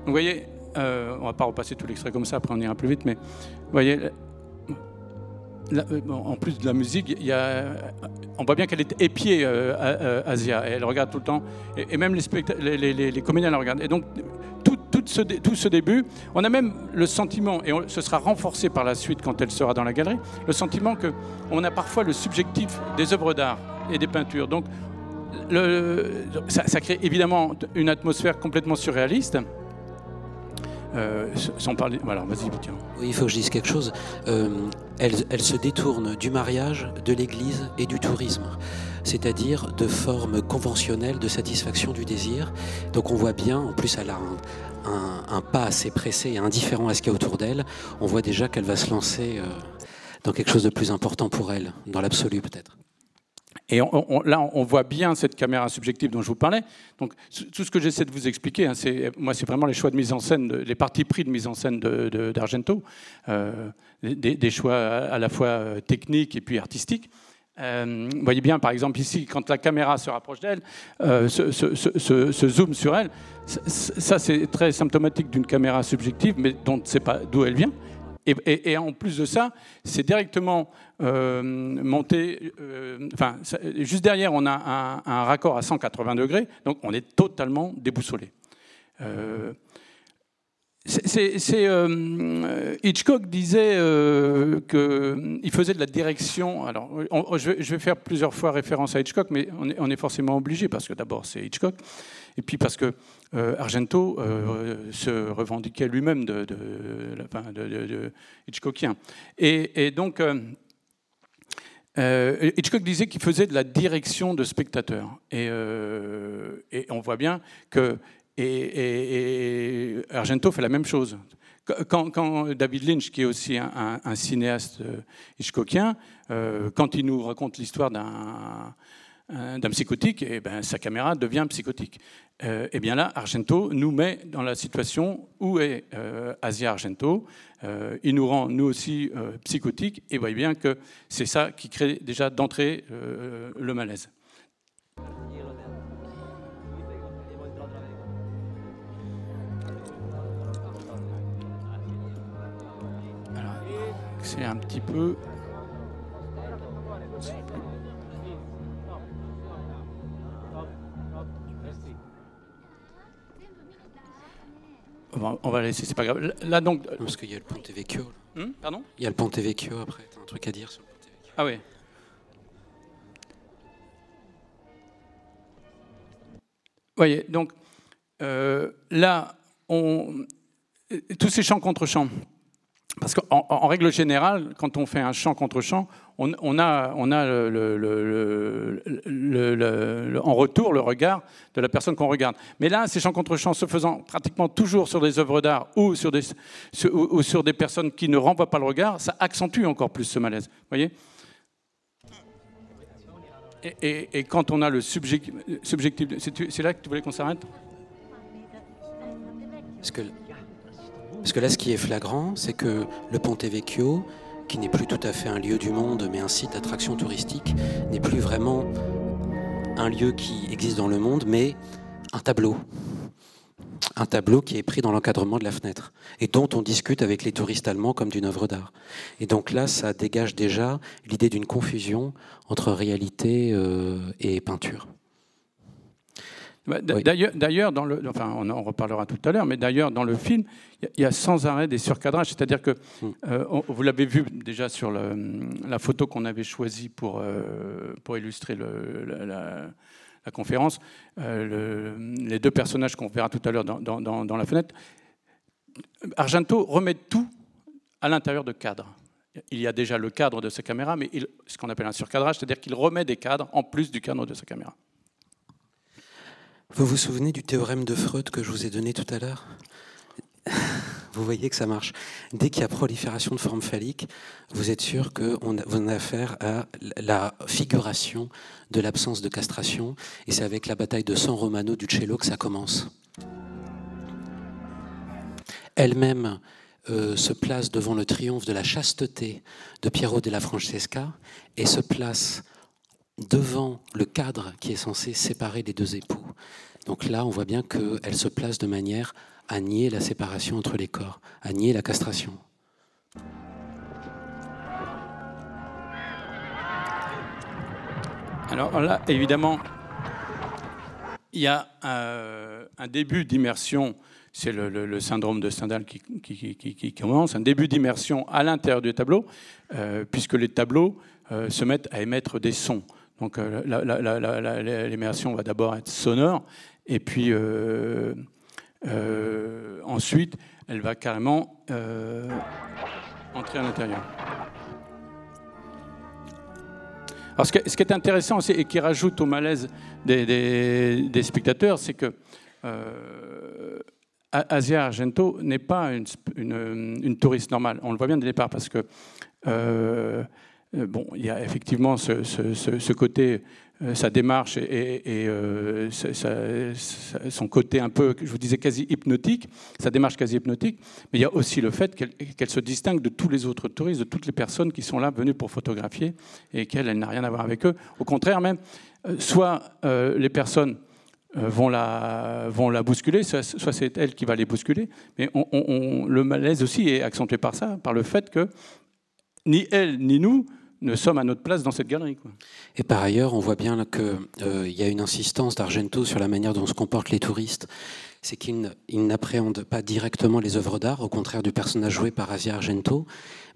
vous 0.07 0.13
voyez, 0.13 0.47
euh, 0.79 1.17
on 1.21 1.27
va 1.27 1.35
pas 1.35 1.45
repasser 1.45 1.75
tout 1.75 1.87
l'extrait 1.87 2.11
comme 2.11 2.25
ça, 2.25 2.37
après 2.37 2.55
on 2.55 2.61
ira 2.61 2.75
plus 2.75 2.89
vite, 2.89 3.05
mais 3.05 3.15
vous 3.15 3.73
voyez, 3.73 3.99
en 6.09 6.37
plus 6.37 6.59
de 6.59 6.65
la 6.65 6.73
musique, 6.73 7.15
on 8.39 8.45
voit 8.45 8.55
bien 8.55 8.67
qu'elle 8.67 8.81
est 8.81 9.01
épiée, 9.01 9.43
euh, 9.45 10.23
Asia, 10.25 10.67
et 10.69 10.73
elle 10.73 10.85
regarde 10.85 11.11
tout 11.11 11.19
le 11.19 11.25
temps, 11.25 11.43
et, 11.77 11.99
même 11.99 12.15
les, 12.15 13.23
comédiens 13.23 13.51
la 13.51 13.59
regardent. 13.59 13.83
Et 13.83 13.89
donc, 13.89 14.05
tout, 14.65 14.79
tout, 14.91 15.03
ce, 15.05 15.21
tout, 15.21 15.55
ce, 15.55 15.69
début, 15.69 16.05
on 16.35 16.43
a 16.45 16.49
même 16.49 16.73
le 16.95 17.05
sentiment, 17.05 17.63
et 17.63 17.73
ce 17.89 18.01
sera 18.01 18.19
renforcé 18.19 18.71
par 18.71 18.85
la 18.85 18.95
suite 18.95 19.21
quand 19.21 19.39
elle 19.43 19.51
sera 19.51 19.75
dans 19.75 19.85
la 19.85 19.93
galerie, 19.93 20.19
le 20.47 20.53
sentiment 20.55 20.97
qu'on 20.97 21.63
a 21.63 21.71
parfois 21.71 22.05
le 22.05 22.15
subjectif 22.15 22.81
des 22.97 23.13
œuvres 23.13 23.35
d'art 23.35 23.59
et 23.93 23.99
des 23.99 24.07
peintures. 24.07 24.49
Donc, 24.49 24.65
ça, 26.49 26.81
crée 26.81 26.99
évidemment 27.03 27.53
une 27.75 27.89
atmosphère 27.89 28.39
complètement 28.39 28.77
surréaliste. 28.77 29.39
Euh, 30.97 31.29
sans 31.59 31.77
parler. 31.77 32.01
Alors, 32.09 32.27
vas-y, 32.27 32.51
tiens. 32.61 32.75
Oui, 32.99 33.09
il 33.09 33.15
faut 33.15 33.27
que 33.27 33.31
je 33.31 33.37
dise 33.37 33.49
quelque 33.49 33.69
chose. 33.69 33.93
Euh, 34.27 34.49
elle, 34.99 35.41
se 35.41 35.57
détourne 35.57 36.17
du 36.17 36.31
mariage, 36.31 36.89
de 37.05 37.13
l'Église 37.13 37.71
et 37.79 37.87
du 37.87 38.01
tourisme, 38.01 38.43
c'est-à-dire 39.05 39.73
de 39.73 39.87
formes 39.87 40.43
conventionnelles 40.43 41.21
de 41.21 41.29
satisfaction 41.29 41.93
du 41.93 42.05
désir. 42.05 42.53
Donc, 42.93 43.13
on 43.13 43.15
voit 43.15 43.33
bien, 43.33 43.61
en 43.61 43.73
plus, 43.73 43.99
elle 43.99 44.11
a 44.11 44.19
un, 44.85 45.37
un, 45.37 45.41
pas 45.41 45.65
assez 45.65 45.93
pressé 45.93 46.31
et 46.31 46.39
indifférent 46.39 46.89
à 46.89 46.95
ce 46.95 47.03
qu'il 47.03 47.13
y 47.13 47.13
a 47.13 47.15
autour 47.15 47.39
d'elle. 47.39 47.65
On 48.01 48.07
voit 48.07 48.23
déjà 48.23 48.49
qu'elle 48.49 48.65
va 48.65 48.77
se 48.77 48.91
lancer 48.91 49.39
euh, 49.39 49.47
dans 50.25 50.33
quelque 50.33 50.51
chose 50.51 50.65
de 50.65 50.71
plus 50.71 50.91
important 50.91 51.29
pour 51.29 51.53
elle, 51.53 51.73
dans 51.87 52.01
l'absolu 52.01 52.41
peut-être. 52.41 52.77
Et 53.71 53.81
là, 54.25 54.49
on 54.53 54.65
voit 54.65 54.83
bien 54.83 55.15
cette 55.15 55.37
caméra 55.37 55.69
subjective 55.69 56.11
dont 56.11 56.23
je 56.23 56.27
vous 56.27 56.35
parlais. 56.35 56.63
Donc, 56.99 57.13
tout 57.53 57.65
ce 57.65 57.71
que 57.71 57.79
j'essaie 57.79 58.05
de 58.05 58.11
vous 58.11 58.27
expliquer, 58.27 58.67
hein, 58.67 58.75
c'est, 58.75 59.13
moi, 59.17 59.33
c'est 59.33 59.47
vraiment 59.47 59.67
les 59.67 59.75
choix 59.75 59.91
de 59.91 59.97
mise 59.97 60.13
en 60.13 60.19
scène, 60.19 60.53
les 60.53 60.75
parties 60.75 61.05
pris 61.05 61.25
de 61.25 61.31
mise 61.31 61.47
en 61.47 61.55
scène 61.55 61.79
d'Argento, 61.79 62.83
euh, 63.29 63.71
des, 64.03 64.51
choix 64.51 64.77
à 64.77 65.19
la 65.19 65.29
fois 65.29 65.47
euh, 65.47 65.81
techniques 65.81 66.35
et 66.35 66.41
puis 66.41 66.59
artistiques. 66.59 67.11
Euh, 67.61 68.09
vous 68.13 68.25
voyez 68.25 68.41
bien, 68.41 68.59
par 68.59 68.71
exemple, 68.73 68.99
ici, 68.99 69.27
quand 69.27 69.49
la 69.49 69.59
caméra 69.59 69.99
se 69.99 70.11
rapproche 70.11 70.41
d'elle, 70.41 70.63
ce, 71.01 72.49
zoom 72.49 72.75
sur 72.75 72.97
elle, 72.97 73.11
ça, 73.47 74.19
c'est 74.19 74.51
très 74.51 74.73
symptomatique 74.73 75.31
d'une 75.31 75.47
caméra 75.47 75.83
subjective, 75.83 76.35
mais 76.39 76.57
dont 76.65 76.75
on 76.75 76.79
ne 76.79 76.85
sait 76.85 77.01
pas 77.01 77.19
d'où 77.19 77.45
elle 77.45 77.55
vient. 77.55 77.73
Et, 78.27 78.77
en 78.77 78.93
plus 78.93 79.17
de 79.17 79.25
ça, 79.25 79.53
c'est 79.85 80.05
directement 80.05 80.71
euh, 81.03 81.43
monté. 81.43 82.53
Euh, 82.61 83.09
enfin, 83.15 83.39
juste 83.79 84.05
derrière, 84.05 84.33
on 84.33 84.45
a 84.47 85.03
un, 85.05 85.25
raccord 85.25 85.57
à 85.57 85.63
180 85.63 86.15
degrés, 86.15 86.47
donc 86.65 86.79
on 86.83 86.93
est 86.93 87.17
totalement 87.17 87.73
déboussolé. 87.77 88.31
Euh, 89.01 89.53
Hitchcock 92.83 93.27
disait 93.27 93.77
qu'il 94.69 95.51
faisait 95.51 95.75
de 95.75 95.81
la 95.81 95.87
direction. 95.87 96.67
Alors, 96.67 97.39
je, 97.39 97.51
vais, 97.51 97.79
faire 97.79 97.97
plusieurs 97.97 98.35
fois 98.35 98.53
référence 98.53 98.95
à 98.97 99.01
Hitchcock, 99.01 99.29
mais 99.31 99.49
on 99.79 99.91
est 99.91 99.97
forcément 99.99 100.37
obligé 100.37 100.69
parce 100.69 100.87
que 100.87 100.95
d'abord 100.95 101.25
c'est 101.25 101.41
Hitchcock, 101.41 101.75
et 102.37 102.43
puis 102.43 102.59
parce 102.59 102.77
que 102.77 102.95
euh, 103.33 103.55
Argento 103.59 104.19
euh, 104.19 104.91
se 104.91 105.31
revendiquait 105.31 105.87
lui-même 105.87 106.25
de, 106.25 106.45
de, 106.45 108.13
Hitchcockien. 108.49 108.97
Et, 109.39 109.93
donc, 109.93 110.21
euh, 111.99 112.51
Hitchcock 112.57 112.83
disait 112.83 113.07
qu'il 113.07 113.23
faisait 113.23 113.47
de 113.47 113.55
la 113.55 113.63
direction 113.63 114.35
de 114.35 114.43
spectateurs. 114.43 115.17
Et, 115.31 115.49
on 116.91 117.01
voit 117.01 117.17
bien 117.17 117.41
que 117.71 117.99
et, 118.37 120.03
Argento 120.11 120.51
fait 120.51 120.63
la 120.63 120.69
même 120.69 120.87
chose. 120.87 121.17
Quand, 121.89 122.49
David 122.49 122.89
Lynch, 122.89 123.11
qui 123.13 123.23
est 123.23 123.27
aussi 123.27 123.59
un, 123.59 124.15
cinéaste 124.17 124.83
hitchcockien, 125.39 125.97
quand 126.75 126.97
il 126.97 127.07
nous 127.07 127.23
raconte 127.23 127.59
l'histoire 127.59 127.93
d'un 127.93 128.75
d'un 129.31 129.71
psychotique, 129.71 130.23
et 130.23 130.41
ben, 130.41 130.63
sa 130.63 130.79
caméra 130.79 131.15
devient 131.15 131.47
psychotique. 131.49 132.01
et 132.43 132.69
eh 132.73 132.81
bien 132.81 132.95
là, 132.95 133.13
Argento 133.15 133.73
nous 133.73 133.91
met 133.91 134.21
dans 134.27 134.43
la 134.43 134.55
situation 134.55 135.29
où 135.39 135.59
est 135.59 135.85
Asia 136.43 136.73
Argento. 136.73 137.27
il 138.03 138.15
nous 138.15 138.27
rend, 138.27 138.49
nous 138.49 138.65
aussi, 138.65 139.11
psychotiques, 139.45 140.03
et 140.11 140.19
voyez 140.19 140.35
bien 140.35 140.55
que 140.55 140.79
c'est 141.09 141.27
ça 141.27 141.53
qui 141.53 141.69
crée 141.69 141.99
déjà 142.03 142.31
d'entrée 142.31 142.85
le 142.91 143.75
malaise. 143.75 144.09
c'est 154.31 154.45
un 154.45 154.57
petit 154.57 154.81
peu. 154.81 155.17
On 165.13 165.51
va, 165.51 165.63
laisser, 165.63 165.87
c'est 165.87 165.95
pas 165.95 166.05
grave. 166.05 166.33
Là 166.43 166.61
donc. 166.61 166.87
Parce 166.99 167.17
qu'il 167.17 167.31
y 167.31 167.35
a 167.35 167.39
le 167.39 167.45
Ponte 167.45 167.71
Vecchio. 167.71 168.13
Hmm, 168.37 168.53
pardon? 168.61 168.83
Il 168.99 169.05
y 169.05 169.07
a 169.07 169.11
le 169.11 169.17
Ponte 169.17 169.39
Vecchio 169.39 169.79
après. 169.81 170.05
T'as 170.15 170.21
un 170.21 170.25
truc 170.25 170.47
à 170.47 170.53
dire 170.53 170.71
sur 170.71 170.83
le 170.83 170.87
Ponte 170.87 171.05
Vecchio 171.05 171.35
Ah 171.37 171.45
oui. 171.45 171.59
Voyez, 176.97 177.25
donc 177.29 177.53
euh, 178.21 178.71
là, 178.91 179.35
on, 179.69 180.27
tous 181.19 181.31
ces 181.31 181.43
champs 181.43 181.61
contre 181.61 181.87
champs, 181.87 182.09
parce 182.99 183.15
qu'en 183.15 183.47
en 183.49 183.69
règle 183.69 183.93
générale, 183.93 184.53
quand 184.57 184.77
on 184.77 184.87
fait 184.87 185.01
un 185.01 185.13
chant 185.13 185.35
contre 185.35 185.61
chant, 185.61 185.87
on, 186.19 186.59
a, 186.59 186.93
en 186.93 187.05
retour 190.35 190.73
le 190.73 190.81
regard 190.81 191.23
de 191.55 191.61
la 191.61 191.69
personne 191.69 191.95
qu'on 191.95 192.09
regarde. 192.09 192.35
Mais 192.59 192.69
là, 192.69 192.89
ces 192.89 193.01
chants 193.01 193.13
contre 193.13 193.37
chants 193.37 193.55
se 193.55 193.67
faisant 193.67 194.01
pratiquement 194.01 194.49
toujours 194.49 194.89
sur 194.89 195.01
des 195.01 195.19
œuvres 195.19 195.41
d'art 195.41 195.69
ou 195.77 195.95
sur 195.95 196.11
des, 196.11 197.53
personnes 197.53 197.93
qui 197.93 198.09
ne 198.09 198.17
renvoient 198.17 198.51
pas 198.51 198.59
le 198.59 198.67
regard, 198.67 199.01
ça 199.01 199.15
accentue 199.19 199.65
encore 199.65 199.91
plus 199.91 200.05
ce 200.05 200.19
malaise. 200.19 200.51
Voyez? 200.69 200.91
Et, 203.63 204.19
et, 204.19 204.25
quand 204.25 204.51
on 204.51 204.63
a 204.63 204.71
le 204.71 204.81
subjectif, 204.81 205.35
c'est 205.63 206.63
là 206.63 206.75
que 206.75 206.83
tu 206.83 206.89
voulais 206.89 207.03
qu'on 207.03 207.13
s'arrête? 207.13 207.43
Parce 209.77 209.91
que 209.91 210.01
parce 211.21 211.33
que 211.33 211.41
là, 211.41 211.51
ce 211.51 211.59
qui 211.59 211.73
est 211.73 211.77
flagrant, 211.77 212.35
c'est 212.35 212.55
que 212.55 212.87
le 213.13 213.19
Ponte 213.19 213.45
Vecchio, 213.45 214.05
qui 214.49 214.59
n'est 214.59 214.71
plus 214.71 214.87
tout 214.87 214.99
à 215.03 215.13
fait 215.13 215.29
un 215.29 215.39
lieu 215.39 215.59
du 215.59 215.71
monde, 215.71 216.09
mais 216.11 216.19
un 216.19 216.29
site 216.29 216.55
d'attraction 216.55 216.97
touristique, 216.97 217.55
n'est 217.93 218.01
plus 218.01 218.19
vraiment 218.19 218.65
un 219.77 219.89
lieu 219.89 220.13
qui 220.13 220.49
existe 220.51 220.77
dans 220.77 220.89
le 220.89 220.99
monde, 220.99 221.25
mais 221.27 221.57
un 222.13 222.21
tableau. 222.21 222.57
Un 223.97 224.07
tableau 224.07 224.41
qui 224.41 224.57
est 224.57 224.63
pris 224.63 224.81
dans 224.81 224.93
l'encadrement 224.93 225.39
de 225.39 225.45
la 225.45 225.53
fenêtre 225.53 225.93
et 226.21 226.27
dont 226.27 226.49
on 226.55 226.63
discute 226.63 227.03
avec 227.03 227.23
les 227.23 227.33
touristes 227.33 227.69
allemands 227.69 227.93
comme 227.93 228.09
d'une 228.09 228.25
œuvre 228.25 228.47
d'art. 228.47 228.73
Et 229.21 229.27
donc 229.27 229.51
là, 229.51 229.67
ça 229.67 229.93
dégage 229.93 230.35
déjà 230.35 230.81
l'idée 231.07 231.29
d'une 231.29 231.47
confusion 231.47 232.15
entre 232.49 232.73
réalité 232.73 233.53
euh, 233.53 233.99
et 234.21 234.41
peinture. 234.41 234.89
Bah, 236.67 236.81
d'ailleurs, 236.83 237.73
dans 237.73 237.85
le, 237.85 238.03
enfin, 238.09 238.35
on 238.37 238.49
en 238.51 238.63
reparlera 238.63 239.07
tout 239.07 239.19
à 239.25 239.33
l'heure, 239.33 239.47
mais 239.47 239.57
d'ailleurs, 239.57 239.91
dans 239.91 240.05
le 240.05 240.15
film, 240.15 240.45
il 240.83 241.01
y, 241.01 241.05
a 241.05 241.11
sans 241.11 241.47
arrêt 241.47 241.67
des 241.69 241.79
surcadrages. 241.79 242.29
C'est-à-dire 242.29 242.61
que, 242.61 242.73
hmm. 243.03 243.13
euh, 243.29 243.45
vous 243.67 243.83
l'avez 243.83 244.05
vu 244.05 244.25
déjà 244.31 244.69
sur 244.69 244.91
la 244.91 245.79
photo 245.79 246.07
qu'on 246.07 246.25
avait 246.27 246.45
choisie 246.45 246.89
pour, 246.89 247.21
euh, 247.21 247.95
pour 248.05 248.19
illustrer 248.19 248.55
le, 248.55 249.05
la, 249.07 249.71
conférence, 250.33 250.79
euh, 251.19 251.97
les 252.19 252.39
deux 252.39 252.51
personnages 252.51 252.95
qu'on 252.95 253.09
verra 253.09 253.29
tout 253.29 253.41
à 253.45 253.51
l'heure 253.51 253.65
dans, 253.65 253.81
dans, 253.81 254.25
dans, 254.25 254.37
la 254.37 254.47
fenêtre, 254.47 254.75
Argento 256.17 256.65
remet 256.65 256.95
tout 256.95 257.29
à 258.01 258.09
l'intérieur 258.09 258.45
de 258.45 258.53
cadres. 258.53 258.95
Il 259.51 259.61
y 259.61 259.67
a 259.67 259.73
déjà 259.73 259.97
le 259.97 260.11
cadre 260.11 260.41
de 260.41 260.49
sa 260.49 260.63
caméra, 260.63 260.95
mais 260.95 261.09
il, 261.13 261.27
ce 261.47 261.57
qu'on 261.57 261.69
appelle 261.69 261.87
un 261.87 261.93
surcadrage, 261.93 262.39
c'est-à-dire 262.39 262.61
qu'il 262.61 262.75
remet 262.75 263.05
des 263.05 263.17
cadres 263.17 263.49
en 263.53 263.63
plus 263.63 263.91
du 263.91 264.01
cadre 264.01 264.27
de 264.27 264.35
sa 264.35 264.45
caméra. 264.45 264.77
Vous 266.73 266.87
vous 266.87 266.97
souvenez 266.97 267.33
du 267.33 267.43
théorème 267.43 267.85
de 267.85 267.97
Freud 267.97 268.31
que 268.31 268.45
je 268.45 268.51
vous 268.51 268.65
ai 268.65 268.71
donné 268.71 268.93
tout 268.93 269.05
à 269.13 269.19
l'heure? 269.19 269.45
Vous 271.13 271.25
voyez 271.25 271.51
que 271.51 271.57
ça 271.57 271.67
marche. 271.67 271.93
Dès 272.33 272.49
qu'il 272.49 272.61
y 272.61 272.65
a 272.65 272.69
prolifération 272.69 273.35
de 273.35 273.41
formes 273.41 273.61
phalliques, 273.61 274.07
vous 274.53 274.71
êtes 274.71 274.81
sûr 274.81 275.13
que 275.13 275.37
vous 275.43 275.77
avez 275.77 275.93
affaire 275.93 276.37
à 276.39 276.67
la 276.97 277.35
figuration 277.47 278.29
de 278.71 278.81
l'absence 278.81 279.21
de 279.21 279.29
castration, 279.29 279.97
et 280.29 280.33
c'est 280.33 280.45
avec 280.45 280.67
la 280.67 280.77
bataille 280.77 281.03
de 281.03 281.17
San 281.17 281.35
Romano 281.35 281.75
du 281.75 281.87
Cello 281.87 282.17
que 282.17 282.27
ça 282.27 282.37
commence. 282.37 282.87
Elle-même 285.75 286.39
euh, 286.89 287.17
se 287.17 287.33
place 287.33 287.73
devant 287.73 287.95
le 287.95 288.05
triomphe 288.05 288.45
de 288.45 288.53
la 288.53 288.63
chasteté 288.63 289.43
de 289.83 289.89
Piero 289.89 290.21
della 290.21 290.39
Francesca 290.39 291.13
et 291.57 291.67
se 291.67 291.81
place 291.81 292.45
devant 293.29 293.83
le 293.93 294.05
cadre 294.05 294.53
qui 294.61 294.73
est 294.73 294.77
censé 294.77 295.13
séparer 295.13 295.63
les 295.63 295.73
deux 295.73 295.97
époux. 295.97 296.30
Donc 296.87 297.05
là, 297.05 297.25
on 297.25 297.31
voit 297.31 297.45
bien 297.45 297.63
qu'elle 297.63 298.17
se 298.17 298.29
place 298.29 298.59
de 298.59 298.67
manière 298.67 299.15
à 299.49 299.61
nier 299.61 299.91
la 299.91 300.01
séparation 300.01 300.57
entre 300.57 300.77
les 300.77 300.89
corps, 300.89 301.21
à 301.43 301.53
nier 301.53 301.73
la 301.73 301.83
castration. 301.83 302.39
Alors 308.51 308.81
là, 308.81 309.01
évidemment, 309.07 309.61
il 311.33 311.43
y 311.43 311.47
a 311.47 311.69
euh, 311.85 312.65
un, 312.79 312.89
début 312.89 313.25
d'immersion, 313.25 313.95
c'est 314.33 314.53
le, 314.53 315.01
syndrome 315.01 315.41
de 315.41 315.51
Stendhal 315.51 315.85
qui, 315.85 316.95
commence, 316.99 317.37
un 317.37 317.41
début 317.41 317.69
d'immersion 317.69 318.27
à 318.29 318.43
l'intérieur 318.43 318.83
du 318.83 318.93
tableau, 318.93 319.27
euh, 319.75 320.05
puisque 320.05 320.35
les 320.35 320.49
tableaux 320.49 320.99
euh, 321.31 321.49
se 321.51 321.65
mettent 321.65 321.89
à 321.93 322.03
émettre 322.03 322.41
des 322.41 322.53
sons. 322.53 322.83
Donc 323.21 323.39
euh, 323.39 324.89
l'immersion 324.89 325.35
va 325.35 325.43
d'abord 325.43 325.77
être 325.77 325.89
sonore, 325.89 326.45
et 326.87 326.99
puis 326.99 327.33
euh, 327.33 328.15
euh, 328.87 329.81
ensuite, 329.85 330.37
elle 330.69 330.81
va 330.81 330.95
carrément 330.95 331.65
entrer 333.35 333.59
à 333.59 333.63
l'intérieur. 333.63 334.03
Alors, 337.35 337.47
ce, 337.47 337.53
qui 337.53 337.83
est 337.83 337.93
intéressant 337.93 338.39
aussi, 338.39 338.53
et 338.53 338.65
qui 338.65 338.81
rajoute 338.81 339.21
au 339.21 339.27
malaise 339.27 339.69
des, 340.05 341.23
spectateurs, 341.23 341.79
c'est 341.79 341.95
que 341.95 342.15
Asia 344.33 344.87
Argento 344.87 345.39
n'est 345.43 345.59
pas 345.59 345.93
une, 346.37 347.17
touriste 347.19 347.51
normale. 347.51 347.81
On 347.83 347.93
le 347.93 347.99
voit 347.99 348.07
bien 348.07 348.17
dès 348.17 348.27
le 348.27 348.33
départ 348.33 348.49
parce 348.49 348.69
que 348.69 348.85
bon, 350.73 351.07
il 351.17 351.25
y 351.25 351.31
a 351.31 351.43
effectivement 351.43 351.97
ce, 351.97 352.93
côté, 352.93 353.43
euh, 353.83 353.95
sa 353.95 354.11
démarche 354.11 354.57
et, 354.57 355.27
euh, 355.27 355.91
son 355.91 357.49
côté 357.49 357.81
un 357.81 357.89
peu, 357.89 358.15
je 358.21 358.31
vous 358.31 358.39
disais, 358.39 358.59
quasi 358.59 358.87
hypnotique, 358.89 359.49
sa 359.79 359.91
démarche 359.91 360.17
quasi 360.17 360.37
hypnotique, 360.37 360.81
mais 361.13 361.19
il 361.19 361.23
y 361.23 361.25
a 361.25 361.35
aussi 361.35 361.61
le 361.61 361.71
fait 361.71 361.95
qu'elle 361.97 362.51
se 362.51 362.61
distingue 362.61 363.01
de 363.01 363.09
tous 363.09 363.29
les 363.29 363.47
autres 363.47 363.69
touristes, 363.69 364.01
de 364.01 364.05
toutes 364.05 364.27
les 364.27 364.33
personnes 364.33 364.73
qui 364.73 364.83
sont 364.83 364.99
là 364.99 365.11
venues 365.11 365.35
pour 365.35 365.51
photographier 365.51 366.15
et 366.53 366.67
qu'elle 366.67 366.89
elle, 366.89 366.99
n'a 366.99 367.09
rien 367.09 367.25
à 367.25 367.31
voir 367.31 367.43
avec 367.43 367.67
eux. 367.67 367.75
Au 367.99 368.05
contraire, 368.05 368.41
même, 368.41 368.59
soit 369.19 369.63
les 369.83 370.29
personnes 370.29 370.77
vont 371.35 371.69
la 371.69 372.83
bousculer, 372.85 373.25
soit, 373.25 373.43
c'est 373.43 373.99
elle 373.99 374.15
qui 374.15 374.25
va 374.25 374.37
les 374.37 374.45
bousculer, 374.45 374.89
mais 375.19 375.31
le 375.35 376.23
malaise 376.23 376.63
aussi 376.63 376.89
est 376.89 377.03
accentué 377.03 377.39
par 377.39 377.57
ça, 377.57 377.79
par 377.83 377.93
le 377.93 378.05
fait 378.05 378.31
que 378.31 378.49
ni 379.47 379.67
elle 379.73 379.99
ni 379.99 380.21
nous 380.21 380.47
ne 380.83 380.95
sommes 380.95 381.19
à 381.19 381.25
notre 381.25 381.43
place 381.43 381.63
dans 381.63 381.71
cette 381.71 381.89
galerie. 381.89 382.17
Et 382.77 382.83
par 382.83 383.03
ailleurs, 383.03 383.35
on 383.35 383.41
voit 383.41 383.57
bien 383.57 383.85
qu'il 383.85 384.19
euh, 384.43 384.69
y 384.69 384.83
a 384.83 384.89
une 384.89 385.01
insistance 385.01 385.55
d'Argento 385.55 386.05
sur 386.05 386.19
la 386.19 386.29
manière 386.29 386.55
dont 386.55 386.67
se 386.67 386.75
comportent 386.75 387.11
les 387.11 387.21
touristes. 387.21 387.67
C'est 388.23 388.37
qu'il 388.37 388.71
n'appréhende 388.91 389.65
pas 389.65 389.83
directement 389.83 390.41
les 390.41 390.57
œuvres 390.57 390.79
d'art, 390.79 391.01
au 391.01 391.09
contraire 391.09 391.43
du 391.43 391.53
personnage 391.53 391.93
joué 391.93 392.11
par 392.11 392.31
Asia 392.31 392.55
Argento, 392.55 393.07